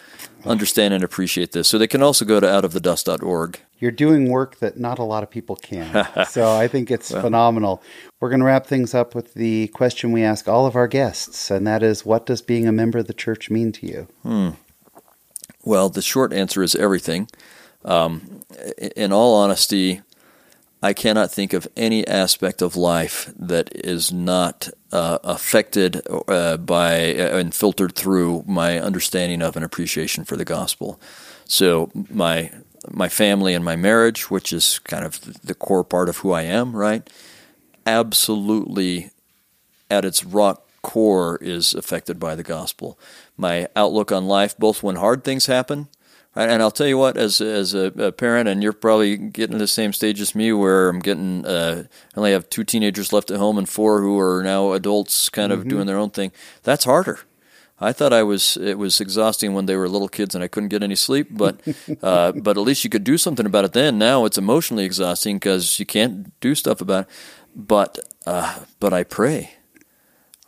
understand 0.44 0.94
and 0.94 1.02
appreciate 1.02 1.52
this. 1.52 1.66
So 1.66 1.78
they 1.78 1.88
can 1.88 2.02
also 2.02 2.24
go 2.24 2.38
to 2.38 2.46
outofthedust.org. 2.46 3.60
You're 3.80 3.90
doing 3.90 4.28
work 4.28 4.58
that 4.58 4.78
not 4.78 4.98
a 4.98 5.04
lot 5.04 5.22
of 5.22 5.30
people 5.30 5.56
can. 5.56 6.06
so 6.28 6.52
I 6.52 6.68
think 6.68 6.90
it's 6.90 7.10
well, 7.10 7.22
phenomenal. 7.22 7.82
We're 8.20 8.28
going 8.28 8.40
to 8.40 8.46
wrap 8.46 8.66
things 8.66 8.94
up 8.94 9.14
with 9.14 9.34
the 9.34 9.68
question 9.68 10.12
we 10.12 10.22
ask 10.22 10.48
all 10.48 10.66
of 10.66 10.76
our 10.76 10.86
guests, 10.86 11.50
and 11.50 11.66
that 11.66 11.82
is 11.82 12.04
what 12.04 12.26
does 12.26 12.42
being 12.42 12.68
a 12.68 12.72
member 12.72 12.98
of 12.98 13.06
the 13.06 13.14
church 13.14 13.50
mean 13.50 13.72
to 13.72 13.86
you? 13.86 14.08
Hmm. 14.22 14.50
Well, 15.64 15.88
the 15.88 16.02
short 16.02 16.32
answer 16.32 16.62
is 16.62 16.74
everything. 16.76 17.28
Um, 17.88 18.42
in 18.94 19.12
all 19.12 19.34
honesty, 19.34 20.02
I 20.82 20.92
cannot 20.92 21.32
think 21.32 21.54
of 21.54 21.66
any 21.74 22.06
aspect 22.06 22.60
of 22.60 22.76
life 22.76 23.32
that 23.36 23.74
is 23.74 24.12
not 24.12 24.68
uh, 24.92 25.18
affected 25.24 26.02
uh, 26.28 26.58
by 26.58 27.14
uh, 27.14 27.38
and 27.38 27.54
filtered 27.54 27.94
through 27.94 28.44
my 28.46 28.78
understanding 28.78 29.42
of 29.42 29.56
and 29.56 29.64
appreciation 29.64 30.24
for 30.24 30.36
the 30.36 30.44
gospel. 30.44 31.00
So 31.46 31.90
my 32.10 32.52
my 32.90 33.08
family 33.08 33.54
and 33.54 33.64
my 33.64 33.74
marriage, 33.74 34.30
which 34.30 34.52
is 34.52 34.78
kind 34.80 35.04
of 35.04 35.42
the 35.42 35.54
core 35.54 35.82
part 35.82 36.10
of 36.10 36.18
who 36.18 36.30
I 36.32 36.42
am, 36.42 36.76
right? 36.76 37.08
Absolutely, 37.86 39.10
at 39.90 40.04
its 40.04 40.24
rock 40.24 40.68
core, 40.82 41.38
is 41.40 41.74
affected 41.74 42.20
by 42.20 42.34
the 42.34 42.44
gospel. 42.44 42.98
My 43.36 43.66
outlook 43.74 44.12
on 44.12 44.26
life, 44.26 44.56
both 44.58 44.82
when 44.82 44.96
hard 44.96 45.24
things 45.24 45.46
happen 45.46 45.88
and 46.46 46.62
I'll 46.62 46.70
tell 46.70 46.86
you 46.86 46.98
what, 46.98 47.16
as 47.16 47.40
as 47.40 47.74
a, 47.74 47.86
a, 47.98 48.12
parent, 48.12 48.48
and 48.48 48.62
you're 48.62 48.72
probably 48.72 49.16
getting 49.16 49.54
to 49.54 49.58
the 49.58 49.66
same 49.66 49.92
stage 49.92 50.20
as 50.20 50.34
me, 50.34 50.52
where 50.52 50.88
I'm 50.88 51.00
getting, 51.00 51.44
uh, 51.44 51.84
I 52.14 52.18
only 52.18 52.32
have 52.32 52.48
two 52.48 52.64
teenagers 52.64 53.12
left 53.12 53.30
at 53.30 53.38
home 53.38 53.58
and 53.58 53.68
four 53.68 54.02
who 54.02 54.18
are 54.18 54.42
now 54.42 54.72
adults, 54.72 55.28
kind 55.28 55.52
of 55.52 55.60
mm-hmm. 55.60 55.68
doing 55.68 55.86
their 55.86 55.98
own 55.98 56.10
thing. 56.10 56.32
That's 56.62 56.84
harder. 56.84 57.20
I 57.80 57.92
thought 57.92 58.12
I 58.12 58.22
was 58.22 58.56
it 58.56 58.78
was 58.78 59.00
exhausting 59.00 59.54
when 59.54 59.66
they 59.66 59.76
were 59.76 59.88
little 59.88 60.08
kids 60.08 60.34
and 60.34 60.42
I 60.42 60.48
couldn't 60.48 60.70
get 60.70 60.82
any 60.82 60.96
sleep, 60.96 61.28
but 61.30 61.60
uh, 62.02 62.32
but 62.32 62.56
at 62.56 62.62
least 62.62 62.84
you 62.84 62.90
could 62.90 63.04
do 63.04 63.18
something 63.18 63.46
about 63.46 63.64
it 63.64 63.72
then. 63.72 63.98
Now 63.98 64.24
it's 64.24 64.38
emotionally 64.38 64.84
exhausting 64.84 65.36
because 65.36 65.78
you 65.78 65.86
can't 65.86 66.38
do 66.40 66.54
stuff 66.54 66.80
about 66.80 67.04
it. 67.04 67.10
But 67.54 67.98
uh, 68.26 68.60
but 68.80 68.92
I 68.92 69.04
pray, 69.04 69.54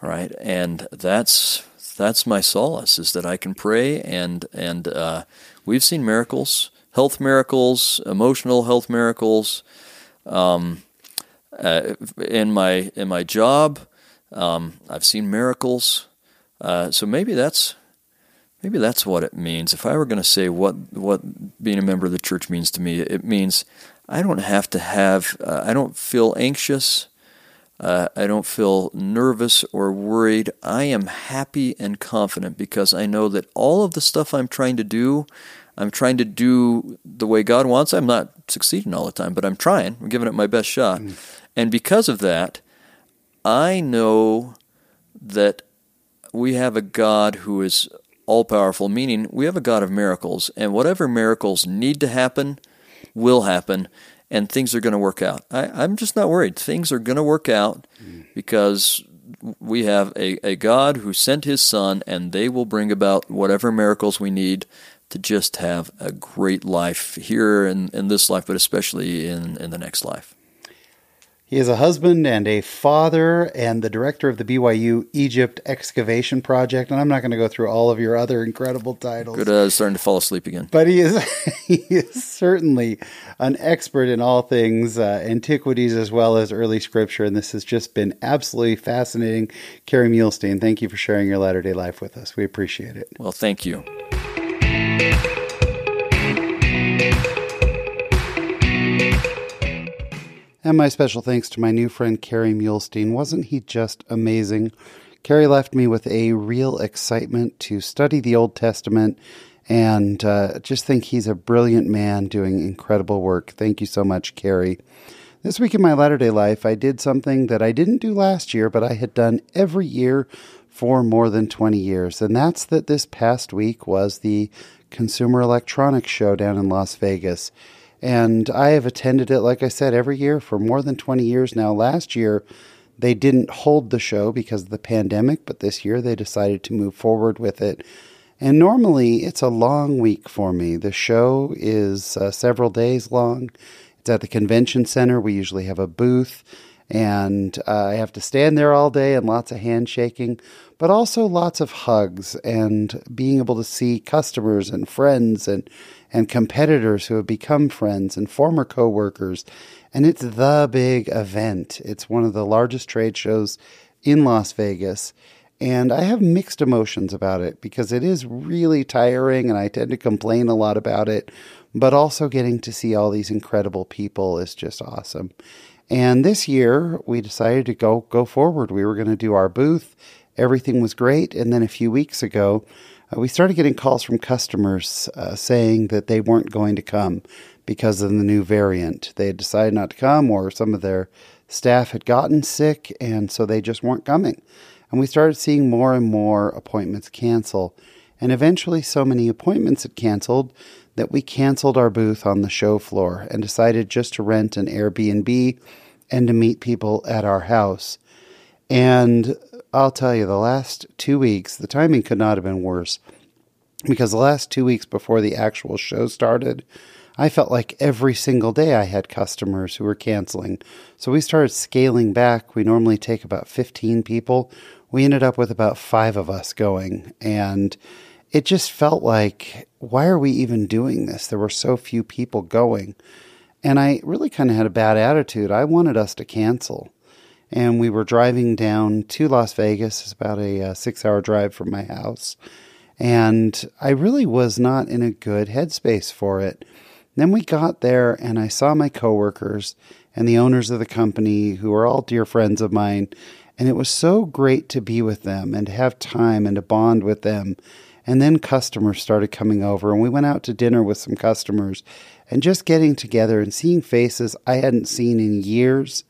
right, 0.00 0.32
and 0.40 0.86
that's 0.92 1.64
that's 1.96 2.26
my 2.26 2.40
solace 2.40 2.98
is 2.98 3.12
that 3.12 3.26
I 3.26 3.36
can 3.36 3.54
pray 3.54 4.00
and 4.00 4.46
and 4.52 4.88
uh, 4.88 5.24
We've 5.70 5.84
seen 5.84 6.04
miracles, 6.04 6.72
health 6.94 7.20
miracles, 7.20 8.00
emotional 8.04 8.64
health 8.64 8.90
miracles. 8.90 9.62
Um, 10.26 10.82
uh, 11.56 11.94
in 12.18 12.52
my 12.52 12.90
in 12.96 13.06
my 13.06 13.22
job, 13.22 13.78
um, 14.32 14.72
I've 14.88 15.04
seen 15.04 15.30
miracles. 15.30 16.08
Uh, 16.60 16.90
so 16.90 17.06
maybe 17.06 17.34
that's 17.34 17.76
maybe 18.64 18.78
that's 18.78 19.06
what 19.06 19.22
it 19.22 19.32
means. 19.32 19.72
If 19.72 19.86
I 19.86 19.96
were 19.96 20.06
going 20.06 20.20
to 20.20 20.24
say 20.24 20.48
what 20.48 20.74
what 20.92 21.62
being 21.62 21.78
a 21.78 21.82
member 21.82 22.06
of 22.06 22.10
the 22.10 22.18
church 22.18 22.50
means 22.50 22.72
to 22.72 22.80
me, 22.80 22.98
it 22.98 23.22
means 23.22 23.64
I 24.08 24.22
don't 24.22 24.38
have 24.38 24.68
to 24.70 24.80
have. 24.80 25.36
Uh, 25.38 25.62
I 25.64 25.72
don't 25.72 25.96
feel 25.96 26.34
anxious. 26.36 27.06
Uh, 27.80 28.08
I 28.14 28.26
don't 28.26 28.44
feel 28.44 28.90
nervous 28.92 29.64
or 29.72 29.90
worried. 29.90 30.50
I 30.62 30.84
am 30.84 31.06
happy 31.06 31.74
and 31.78 31.98
confident 31.98 32.58
because 32.58 32.92
I 32.92 33.06
know 33.06 33.28
that 33.30 33.50
all 33.54 33.84
of 33.84 33.94
the 33.94 34.02
stuff 34.02 34.34
I'm 34.34 34.48
trying 34.48 34.76
to 34.76 34.84
do, 34.84 35.26
I'm 35.80 35.90
trying 35.90 36.18
to 36.18 36.24
do 36.24 36.98
the 37.04 37.26
way 37.26 37.42
God 37.42 37.66
wants. 37.66 37.92
I'm 37.92 38.06
not 38.06 38.32
succeeding 38.48 38.94
all 38.94 39.06
the 39.06 39.12
time, 39.12 39.34
but 39.34 39.44
I'm 39.44 39.56
trying. 39.56 39.96
I'm 40.00 40.08
giving 40.08 40.28
it 40.28 40.34
my 40.34 40.46
best 40.46 40.68
shot. 40.68 41.00
Mm. 41.00 41.38
And 41.56 41.70
because 41.70 42.08
of 42.08 42.18
that, 42.18 42.60
I 43.44 43.80
know 43.80 44.54
that 45.20 45.62
we 46.32 46.54
have 46.54 46.76
a 46.76 46.82
God 46.82 47.36
who 47.36 47.62
is 47.62 47.88
all 48.26 48.44
powerful, 48.44 48.88
meaning 48.88 49.26
we 49.30 49.46
have 49.46 49.56
a 49.56 49.60
God 49.60 49.82
of 49.82 49.90
miracles, 49.90 50.50
and 50.56 50.72
whatever 50.72 51.08
miracles 51.08 51.66
need 51.66 52.00
to 52.00 52.08
happen 52.08 52.58
will 53.14 53.42
happen 53.42 53.88
and 54.30 54.48
things 54.48 54.74
are 54.74 54.80
going 54.80 54.92
to 54.92 54.98
work 54.98 55.22
out. 55.22 55.44
I, 55.50 55.84
am 55.84 55.96
just 55.96 56.14
not 56.14 56.28
worried. 56.28 56.56
Things 56.56 56.92
are 56.92 56.98
going 57.00 57.16
to 57.16 57.22
work 57.22 57.48
out 57.48 57.86
mm. 58.02 58.26
because 58.34 59.02
we 59.58 59.84
have 59.84 60.12
a, 60.16 60.46
a 60.46 60.56
God 60.56 60.98
who 60.98 61.12
sent 61.12 61.44
his 61.44 61.62
son, 61.62 62.02
and 62.06 62.32
they 62.32 62.48
will 62.48 62.66
bring 62.66 62.92
about 62.92 63.30
whatever 63.30 63.72
miracles 63.72 64.20
we 64.20 64.30
need 64.30 64.66
to 65.10 65.18
just 65.18 65.56
have 65.56 65.90
a 66.00 66.12
great 66.12 66.64
life 66.64 67.16
here 67.16 67.66
in, 67.66 67.88
in 67.92 68.08
this 68.08 68.30
life, 68.30 68.46
but 68.46 68.56
especially 68.56 69.26
in, 69.26 69.56
in 69.58 69.70
the 69.70 69.78
next 69.78 70.04
life. 70.04 70.34
He 71.50 71.56
is 71.56 71.68
a 71.68 71.74
husband 71.74 72.28
and 72.28 72.46
a 72.46 72.60
father 72.60 73.50
and 73.56 73.82
the 73.82 73.90
director 73.90 74.28
of 74.28 74.36
the 74.36 74.44
BYU 74.44 75.08
Egypt 75.12 75.60
Excavation 75.66 76.42
Project. 76.42 76.92
And 76.92 77.00
I'm 77.00 77.08
not 77.08 77.22
going 77.22 77.32
to 77.32 77.36
go 77.36 77.48
through 77.48 77.68
all 77.68 77.90
of 77.90 77.98
your 77.98 78.16
other 78.16 78.44
incredible 78.44 78.94
titles. 78.94 79.36
Good, 79.36 79.48
uh, 79.48 79.68
starting 79.68 79.96
to 79.96 80.00
fall 80.00 80.16
asleep 80.16 80.46
again. 80.46 80.68
But 80.70 80.86
he 80.86 81.00
is 81.00 81.20
he 81.66 81.82
is 81.90 82.22
certainly 82.22 83.00
an 83.40 83.56
expert 83.58 84.08
in 84.08 84.20
all 84.20 84.42
things 84.42 84.96
uh, 84.96 85.24
antiquities 85.26 85.96
as 85.96 86.12
well 86.12 86.36
as 86.36 86.52
early 86.52 86.78
scripture. 86.78 87.24
And 87.24 87.34
this 87.34 87.50
has 87.50 87.64
just 87.64 87.94
been 87.94 88.16
absolutely 88.22 88.76
fascinating. 88.76 89.50
Kerry 89.86 90.08
Muhlestein, 90.08 90.60
thank 90.60 90.80
you 90.80 90.88
for 90.88 90.96
sharing 90.96 91.26
your 91.26 91.38
Latter 91.38 91.62
day 91.62 91.72
life 91.72 92.00
with 92.00 92.16
us. 92.16 92.36
We 92.36 92.44
appreciate 92.44 92.96
it. 92.96 93.08
Well, 93.18 93.32
thank 93.32 93.66
you. 93.66 93.82
And 100.62 100.76
my 100.76 100.88
special 100.88 101.20
thanks 101.20 101.48
to 101.50 101.60
my 101.60 101.72
new 101.72 101.88
friend 101.88 102.22
Kerry 102.22 102.52
Muhlestein. 102.52 103.10
Wasn't 103.10 103.46
he 103.46 103.60
just 103.60 104.04
amazing? 104.08 104.70
Kerry 105.24 105.48
left 105.48 105.74
me 105.74 105.88
with 105.88 106.06
a 106.06 106.34
real 106.34 106.78
excitement 106.78 107.58
to 107.60 107.80
study 107.80 108.20
the 108.20 108.36
Old 108.36 108.54
Testament 108.54 109.18
and 109.68 110.24
uh, 110.24 110.60
just 110.60 110.84
think 110.84 111.04
he's 111.04 111.26
a 111.26 111.34
brilliant 111.34 111.88
man 111.88 112.28
doing 112.28 112.60
incredible 112.60 113.20
work. 113.20 113.50
Thank 113.50 113.80
you 113.80 113.86
so 113.86 114.04
much, 114.04 114.34
Carrie. 114.36 114.78
This 115.42 115.58
week 115.58 115.74
in 115.74 115.82
my 115.82 115.94
Latter 115.94 116.18
day 116.18 116.30
Life, 116.30 116.64
I 116.64 116.74
did 116.74 117.00
something 117.00 117.46
that 117.46 117.62
I 117.62 117.72
didn't 117.72 117.98
do 117.98 118.14
last 118.14 118.52
year, 118.54 118.70
but 118.70 118.84
I 118.84 118.92
had 118.92 119.12
done 119.12 119.40
every 119.54 119.86
year 119.86 120.28
for 120.80 121.02
more 121.02 121.28
than 121.28 121.46
20 121.46 121.76
years. 121.76 122.22
And 122.22 122.34
that's 122.34 122.64
that 122.64 122.86
this 122.86 123.04
past 123.04 123.52
week 123.52 123.86
was 123.86 124.20
the 124.20 124.48
Consumer 124.88 125.42
Electronics 125.42 126.08
Show 126.08 126.36
down 126.36 126.56
in 126.56 126.70
Las 126.70 126.94
Vegas. 126.94 127.52
And 128.00 128.48
I 128.48 128.70
have 128.70 128.86
attended 128.86 129.30
it, 129.30 129.40
like 129.40 129.62
I 129.62 129.68
said, 129.68 129.92
every 129.92 130.16
year 130.16 130.40
for 130.40 130.58
more 130.58 130.80
than 130.80 130.96
20 130.96 131.22
years 131.22 131.54
now. 131.54 131.74
Last 131.74 132.16
year, 132.16 132.46
they 132.98 133.12
didn't 133.12 133.50
hold 133.50 133.90
the 133.90 133.98
show 133.98 134.32
because 134.32 134.62
of 134.62 134.70
the 134.70 134.78
pandemic, 134.78 135.44
but 135.44 135.60
this 135.60 135.84
year 135.84 136.00
they 136.00 136.14
decided 136.14 136.62
to 136.62 136.72
move 136.72 136.94
forward 136.94 137.38
with 137.38 137.60
it. 137.60 137.84
And 138.40 138.58
normally 138.58 139.24
it's 139.24 139.42
a 139.42 139.48
long 139.48 139.98
week 139.98 140.30
for 140.30 140.50
me. 140.50 140.76
The 140.76 140.92
show 140.92 141.52
is 141.58 142.16
uh, 142.16 142.30
several 142.30 142.70
days 142.70 143.12
long. 143.12 143.50
It's 143.98 144.08
at 144.08 144.22
the 144.22 144.28
convention 144.28 144.86
center. 144.86 145.20
We 145.20 145.34
usually 145.34 145.64
have 145.64 145.78
a 145.78 145.86
booth, 145.86 146.42
and 146.88 147.58
uh, 147.68 147.88
I 147.88 147.94
have 147.96 148.14
to 148.14 148.20
stand 148.22 148.56
there 148.56 148.72
all 148.72 148.88
day 148.88 149.14
and 149.14 149.26
lots 149.26 149.52
of 149.52 149.58
handshaking, 149.58 150.40
but 150.80 150.88
also 150.88 151.26
lots 151.26 151.60
of 151.60 151.70
hugs 151.70 152.36
and 152.36 153.02
being 153.14 153.36
able 153.36 153.54
to 153.54 153.62
see 153.62 154.00
customers 154.00 154.70
and 154.70 154.88
friends 154.88 155.46
and 155.46 155.68
and 156.10 156.26
competitors 156.26 157.06
who 157.06 157.16
have 157.16 157.26
become 157.26 157.68
friends 157.68 158.16
and 158.16 158.30
former 158.30 158.64
coworkers. 158.64 159.44
And 159.92 160.06
it's 160.06 160.22
the 160.22 160.68
big 160.72 161.08
event. 161.12 161.82
It's 161.84 162.08
one 162.08 162.24
of 162.24 162.32
the 162.32 162.46
largest 162.46 162.88
trade 162.88 163.14
shows 163.14 163.58
in 164.02 164.24
Las 164.24 164.52
Vegas. 164.52 165.12
And 165.60 165.92
I 165.92 166.00
have 166.00 166.22
mixed 166.22 166.62
emotions 166.62 167.12
about 167.12 167.42
it 167.42 167.60
because 167.60 167.92
it 167.92 168.02
is 168.02 168.24
really 168.24 168.82
tiring 168.82 169.50
and 169.50 169.58
I 169.58 169.68
tend 169.68 169.90
to 169.90 169.98
complain 169.98 170.48
a 170.48 170.54
lot 170.54 170.78
about 170.78 171.10
it. 171.10 171.30
But 171.74 171.92
also 171.92 172.26
getting 172.30 172.58
to 172.60 172.72
see 172.72 172.94
all 172.94 173.10
these 173.10 173.30
incredible 173.30 173.84
people 173.84 174.38
is 174.38 174.54
just 174.54 174.80
awesome. 174.80 175.30
And 175.90 176.24
this 176.24 176.46
year 176.46 177.00
we 177.04 177.20
decided 177.20 177.66
to 177.66 177.74
go 177.74 178.06
go 178.08 178.24
forward. 178.24 178.70
We 178.70 178.84
were 178.84 178.94
going 178.94 179.08
to 179.08 179.16
do 179.16 179.34
our 179.34 179.48
booth. 179.48 179.96
Everything 180.36 180.80
was 180.80 180.94
great. 180.94 181.34
And 181.34 181.52
then 181.52 181.62
a 181.62 181.68
few 181.68 181.90
weeks 181.90 182.22
ago, 182.22 182.64
uh, 183.14 183.20
we 183.20 183.28
started 183.28 183.54
getting 183.54 183.74
calls 183.74 184.02
from 184.02 184.18
customers 184.18 185.08
uh, 185.14 185.34
saying 185.34 185.88
that 185.88 186.06
they 186.06 186.20
weren't 186.20 186.50
going 186.50 186.76
to 186.76 186.82
come 186.82 187.22
because 187.66 188.02
of 188.02 188.10
the 188.10 188.16
new 188.16 188.42
variant. 188.42 189.12
They 189.16 189.26
had 189.26 189.36
decided 189.36 189.74
not 189.74 189.90
to 189.90 189.96
come, 189.96 190.30
or 190.30 190.50
some 190.50 190.74
of 190.74 190.80
their 190.80 191.08
staff 191.48 191.90
had 191.90 192.04
gotten 192.04 192.42
sick, 192.42 192.96
and 193.00 193.30
so 193.30 193.44
they 193.44 193.60
just 193.60 193.82
weren't 193.82 194.04
coming. 194.04 194.40
And 194.90 195.00
we 195.00 195.06
started 195.06 195.34
seeing 195.34 195.70
more 195.70 195.94
and 195.94 196.06
more 196.06 196.48
appointments 196.50 197.08
cancel. 197.08 197.76
And 198.20 198.32
eventually, 198.32 198.82
so 198.82 199.04
many 199.04 199.28
appointments 199.28 199.82
had 199.84 199.96
canceled 199.96 200.52
that 200.96 201.12
we 201.12 201.22
canceled 201.22 201.76
our 201.76 201.90
booth 201.90 202.26
on 202.26 202.42
the 202.42 202.50
show 202.50 202.78
floor 202.78 203.26
and 203.30 203.40
decided 203.40 203.88
just 203.88 204.14
to 204.14 204.22
rent 204.22 204.56
an 204.56 204.66
Airbnb 204.66 205.58
and 206.10 206.26
to 206.26 206.32
meet 206.32 206.60
people 206.60 207.04
at 207.08 207.24
our 207.24 207.40
house. 207.40 207.98
And 208.68 209.36
I'll 209.72 209.92
tell 209.92 210.14
you, 210.14 210.26
the 210.26 210.36
last 210.36 210.86
two 210.98 211.18
weeks, 211.18 211.56
the 211.56 211.68
timing 211.68 212.02
could 212.02 212.18
not 212.18 212.36
have 212.36 212.44
been 212.44 212.62
worse 212.62 212.98
because 213.84 214.10
the 214.10 214.16
last 214.16 214.50
two 214.50 214.64
weeks 214.64 214.84
before 214.84 215.20
the 215.20 215.36
actual 215.36 215.76
show 215.76 216.06
started, 216.08 216.64
I 217.16 217.28
felt 217.28 217.50
like 217.50 217.76
every 217.78 218.14
single 218.14 218.52
day 218.52 218.74
I 218.74 218.84
had 218.84 219.08
customers 219.08 219.76
who 219.76 219.84
were 219.84 219.94
canceling. 219.94 220.60
So 220.96 221.12
we 221.12 221.20
started 221.20 221.50
scaling 221.50 222.12
back. 222.12 222.54
We 222.54 222.64
normally 222.64 222.98
take 222.98 223.24
about 223.24 223.46
15 223.46 224.02
people. 224.02 224.50
We 224.90 225.04
ended 225.04 225.22
up 225.22 225.38
with 225.38 225.50
about 225.50 225.78
five 225.78 226.16
of 226.16 226.28
us 226.28 226.52
going. 226.52 227.12
And 227.20 227.76
it 228.32 228.44
just 228.44 228.72
felt 228.72 229.02
like, 229.02 229.68
why 229.78 230.06
are 230.06 230.18
we 230.18 230.30
even 230.32 230.66
doing 230.66 231.06
this? 231.06 231.26
There 231.26 231.38
were 231.38 231.48
so 231.48 231.76
few 231.76 232.02
people 232.02 232.42
going. 232.42 232.96
And 233.62 233.78
I 233.78 234.00
really 234.02 234.30
kind 234.30 234.50
of 234.50 234.56
had 234.56 234.66
a 234.66 234.70
bad 234.70 234.96
attitude. 234.96 235.50
I 235.50 235.64
wanted 235.64 235.96
us 235.96 236.14
to 236.16 236.24
cancel. 236.24 236.90
And 237.52 237.80
we 237.80 237.90
were 237.90 238.04
driving 238.04 238.54
down 238.54 239.04
to 239.04 239.28
Las 239.28 239.52
Vegas. 239.54 240.02
It's 240.02 240.12
about 240.12 240.38
a, 240.38 240.60
a 240.60 240.70
uh, 240.70 240.74
six 240.74 241.04
hour 241.04 241.20
drive 241.20 241.54
from 241.54 241.70
my 241.70 241.82
house. 241.82 242.36
And 242.98 243.68
I 243.80 243.90
really 243.90 244.26
was 244.26 244.58
not 244.58 244.88
in 244.88 245.02
a 245.02 245.10
good 245.10 245.48
headspace 245.48 246.12
for 246.12 246.40
it. 246.40 246.64
Then 247.16 247.32
we 247.32 247.40
got 247.40 247.80
there 247.80 248.14
and 248.14 248.38
I 248.38 248.48
saw 248.48 248.74
my 248.74 248.88
coworkers 248.88 249.74
and 250.14 250.28
the 250.28 250.38
owners 250.38 250.70
of 250.70 250.78
the 250.78 250.86
company 250.86 251.54
who 251.56 251.72
are 251.72 251.86
all 251.86 252.02
dear 252.02 252.24
friends 252.24 252.60
of 252.60 252.72
mine. 252.72 253.08
And 253.58 253.68
it 253.68 253.76
was 253.76 253.88
so 253.88 254.24
great 254.24 254.68
to 254.70 254.80
be 254.80 255.02
with 255.02 255.22
them 255.22 255.54
and 255.54 255.66
to 255.66 255.72
have 255.72 255.98
time 255.98 256.46
and 256.46 256.56
to 256.56 256.62
bond 256.62 257.02
with 257.02 257.22
them. 257.22 257.56
And 258.06 258.20
then 258.20 258.38
customers 258.38 259.02
started 259.02 259.28
coming 259.28 259.62
over 259.62 259.92
and 259.92 260.00
we 260.00 260.08
went 260.08 260.26
out 260.26 260.42
to 260.44 260.54
dinner 260.54 260.82
with 260.82 260.98
some 260.98 261.14
customers 261.14 261.82
and 262.30 262.42
just 262.42 262.64
getting 262.64 262.94
together 262.94 263.40
and 263.40 263.52
seeing 263.52 263.82
faces 263.82 264.36
I 264.46 264.56
hadn't 264.56 264.88
seen 264.88 265.20
in 265.20 265.42
years 265.42 266.04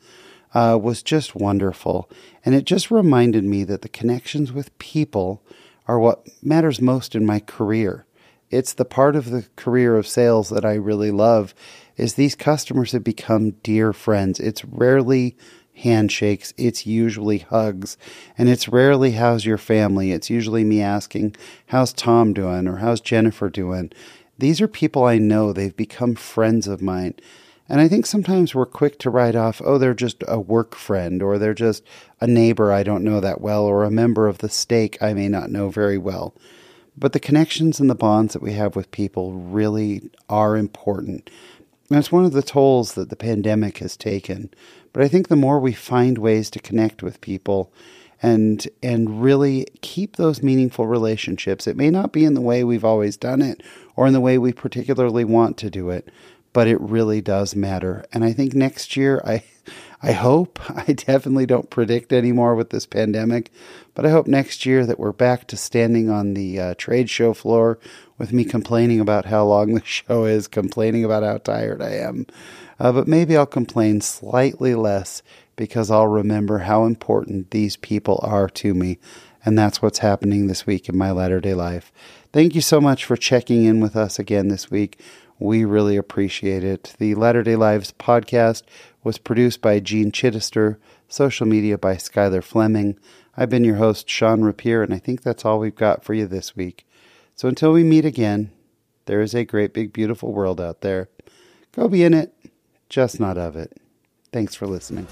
uh, 0.55 0.79
was 0.81 1.03
just 1.03 1.35
wonderful. 1.35 2.11
And 2.45 2.55
it 2.55 2.65
just 2.65 2.91
reminded 2.91 3.45
me 3.45 3.65
that 3.65 3.83
the 3.83 3.89
connections 3.89 4.53
with 4.53 4.77
people 4.79 5.43
are 5.87 5.99
what 5.99 6.29
matters 6.43 6.81
most 6.81 7.15
in 7.15 7.27
my 7.27 7.41
career. 7.41 8.07
It's 8.51 8.73
the 8.73 8.85
part 8.85 9.15
of 9.15 9.31
the 9.31 9.47
career 9.57 9.97
of 9.97 10.07
sales 10.07 10.49
that 10.49 10.65
I 10.65 10.75
really 10.75 11.11
love 11.11 11.55
is 11.97 12.15
these 12.15 12.35
customers 12.35 12.93
have 12.93 13.05
become 13.05 13.53
dear 13.63 13.93
friends. 13.93 14.41
It's 14.41 14.65
rarely 14.65 15.37
handshakes, 15.75 16.53
it's 16.57 16.87
usually 16.87 17.39
hugs, 17.39 17.97
and 18.37 18.49
it's 18.49 18.69
rarely 18.69 19.13
how's 19.13 19.45
your 19.45 19.59
family. 19.59 20.13
It's 20.13 20.29
usually 20.29 20.65
me 20.65 20.83
asking, 20.83 21.37
"How's 21.67 21.93
Tom 21.93 22.33
doing?" 22.35 22.67
or 22.67 22.77
"How's 22.77 23.01
Jennifer 23.01 23.49
doing?" 23.49 23.91
These 24.39 24.61
are 24.61 24.69
people 24.69 25.05
I 25.05 25.19
know. 25.19 25.53
They've 25.53 25.77
become 25.77 26.15
friends 26.15 26.67
of 26.67 26.83
mine. 26.83 27.15
And 27.71 27.81
I 27.81 27.87
think 27.87 28.05
sometimes 28.05 28.53
we're 28.53 28.67
quick 28.67 28.99
to 28.99 29.11
write 29.11 29.37
off, 29.37 29.63
oh, 29.65 29.79
they're 29.79 29.95
just 29.95 30.25
a 30.27 30.41
work 30.41 30.75
friend, 30.75 31.23
or 31.23 31.39
they're 31.39 31.55
just 31.55 31.85
a 32.21 32.27
neighbor 32.27 32.73
I 32.73 32.83
don't 32.83 33.05
know 33.05 33.21
that 33.21 33.41
well, 33.41 33.65
or 33.65 33.85
a 33.85 33.93
member 33.93 34.27
of 34.27 34.39
the 34.39 34.49
stake 34.49 35.01
I 35.01 35.15
may 35.15 35.29
not 35.29 35.53
know 35.53 35.71
very 35.71 35.97
well. 35.97 36.35
But 36.99 37.13
the 37.13 37.21
connections 37.21 37.79
and 37.79 37.89
the 37.89 37.95
bonds 37.95 38.33
that 38.33 38.43
we 38.43 38.55
have 38.55 38.75
with 38.75 38.91
people 38.91 39.35
really 39.35 40.11
are 40.29 40.57
important. 40.57 41.31
And 41.89 41.99
it's 42.01 42.11
one 42.11 42.25
of 42.25 42.33
the 42.33 42.43
tolls 42.43 42.95
that 42.95 43.09
the 43.09 43.15
pandemic 43.15 43.79
has 43.79 43.97
taken. 43.97 44.53
But 44.93 45.05
I 45.05 45.09
think 45.09 45.29
the 45.29 45.37
more 45.37 45.61
we 45.61 45.73
find 45.73 46.19
ways 46.19 46.51
to 46.51 46.59
connect 46.59 47.05
with 47.05 47.21
people 47.21 47.73
and 48.21 48.67
and 48.83 49.23
really 49.23 49.67
keep 49.81 50.17
those 50.17 50.43
meaningful 50.43 50.89
relationships, 50.89 51.69
it 51.69 51.77
may 51.77 51.89
not 51.89 52.13
be 52.13 52.25
in 52.25 52.35
the 52.35 52.41
way 52.41 52.65
we've 52.65 52.85
always 52.85 53.17
done 53.17 53.41
it 53.41 53.63
or 53.95 54.09
in 54.09 54.13
the 54.13 54.21
way 54.21 54.39
we 54.39 54.53
particularly 54.53 55.25
want 55.25 55.57
to 55.59 55.71
do 55.71 55.91
it, 55.91 56.11
but 56.53 56.67
it 56.67 56.81
really 56.81 57.21
does 57.21 57.55
matter. 57.55 58.05
And 58.13 58.25
I 58.25 58.33
think 58.33 58.55
next 58.55 58.97
year, 58.97 59.21
I, 59.25 59.43
I 60.03 60.13
hope, 60.13 60.59
I 60.89 60.93
definitely 60.93 61.47
don't 61.47 61.71
predict 61.71 62.13
anymore 62.13 62.55
with 62.55 62.71
this 62.71 62.87
pandemic, 62.87 63.51
but 63.95 64.07
I 64.07 64.11
hope 64.11 64.27
next 64.27 64.65
year 64.67 64.87
that 64.87 64.99
we're 64.99 65.13
back 65.13 65.47
to 65.49 65.57
standing 65.57 66.11
on 66.11 66.35
the 66.35 66.59
uh, 66.61 66.75
trade 66.79 67.11
show 67.11 67.35
floor 67.35 67.79
with 68.19 68.33
me 68.33 68.45
complaining 68.45 69.01
about 69.01 69.27
how 69.27 69.45
long 69.45 69.75
the 69.75 69.85
show 69.85 70.25
is, 70.25 70.49
complaining 70.49 71.05
about 71.05 71.23
how 71.23 71.39
tired 71.39 71.83
I 71.83 71.95
am. 71.95 72.27
Uh, 72.79 72.93
but 72.93 73.07
maybe 73.07 73.37
I'll 73.37 73.47
complain 73.47 74.01
slightly 74.01 74.75
less 74.75 75.23
because 75.55 75.91
I'll 75.91 76.07
remember 76.07 76.61
how 76.61 76.85
important 76.87 77.51
these 77.51 77.77
people 77.77 78.19
are 78.23 78.49
to 78.49 78.73
me. 78.73 78.99
And 79.45 79.59
that's 79.59 79.83
what's 79.83 79.99
happening 79.99 80.47
this 80.47 80.67
week 80.67 80.89
in 80.89 80.97
my 80.97 81.11
latter 81.11 81.41
day 81.41 81.55
life. 81.55 81.93
Thank 82.33 82.55
you 82.55 82.61
so 82.61 82.81
much 82.81 83.05
for 83.05 83.17
checking 83.17 83.65
in 83.65 83.81
with 83.81 83.97
us 83.97 84.19
again 84.19 84.49
this 84.49 84.71
week. 84.71 84.99
We 85.41 85.65
really 85.65 85.97
appreciate 85.97 86.63
it. 86.63 86.95
The 86.99 87.15
Latter 87.15 87.43
day 87.43 87.57
Lives 87.57 87.95
podcast 87.99 88.63
was 89.03 89.17
produced 89.17 89.63
by 89.63 89.81
Gene 89.81 90.13
Chittister, 90.13 90.77
social 91.09 91.47
media 91.47 91.79
by 91.79 91.95
Skylar 91.95 92.45
Fleming. 92.45 92.99
I've 93.39 93.49
been 93.49 93.65
your 93.65 93.77
host, 93.77 94.07
Sean 94.07 94.43
Rapier, 94.43 94.83
and 94.83 94.93
I 94.93 94.99
think 94.99 95.23
that's 95.23 95.47
all 95.47 95.59
we've 95.59 95.75
got 95.75 96.05
for 96.05 96.13
you 96.13 96.27
this 96.27 96.55
week. 96.55 96.87
So 97.35 97.49
until 97.49 97.73
we 97.73 97.83
meet 97.83 98.05
again, 98.05 98.53
there 99.07 99.23
is 99.23 99.35
a 99.35 99.47
great, 99.47 99.73
big, 99.73 99.95
beautiful 99.95 100.31
world 100.31 100.61
out 100.61 100.83
there. 100.83 101.09
Go 101.73 101.89
be 101.89 102.05
in 102.05 102.13
it, 102.13 102.35
just 102.91 103.19
not 103.19 103.39
of 103.39 103.57
it. 103.57 103.81
Thanks 104.33 104.55
for 104.55 104.67
listening. 104.67 105.07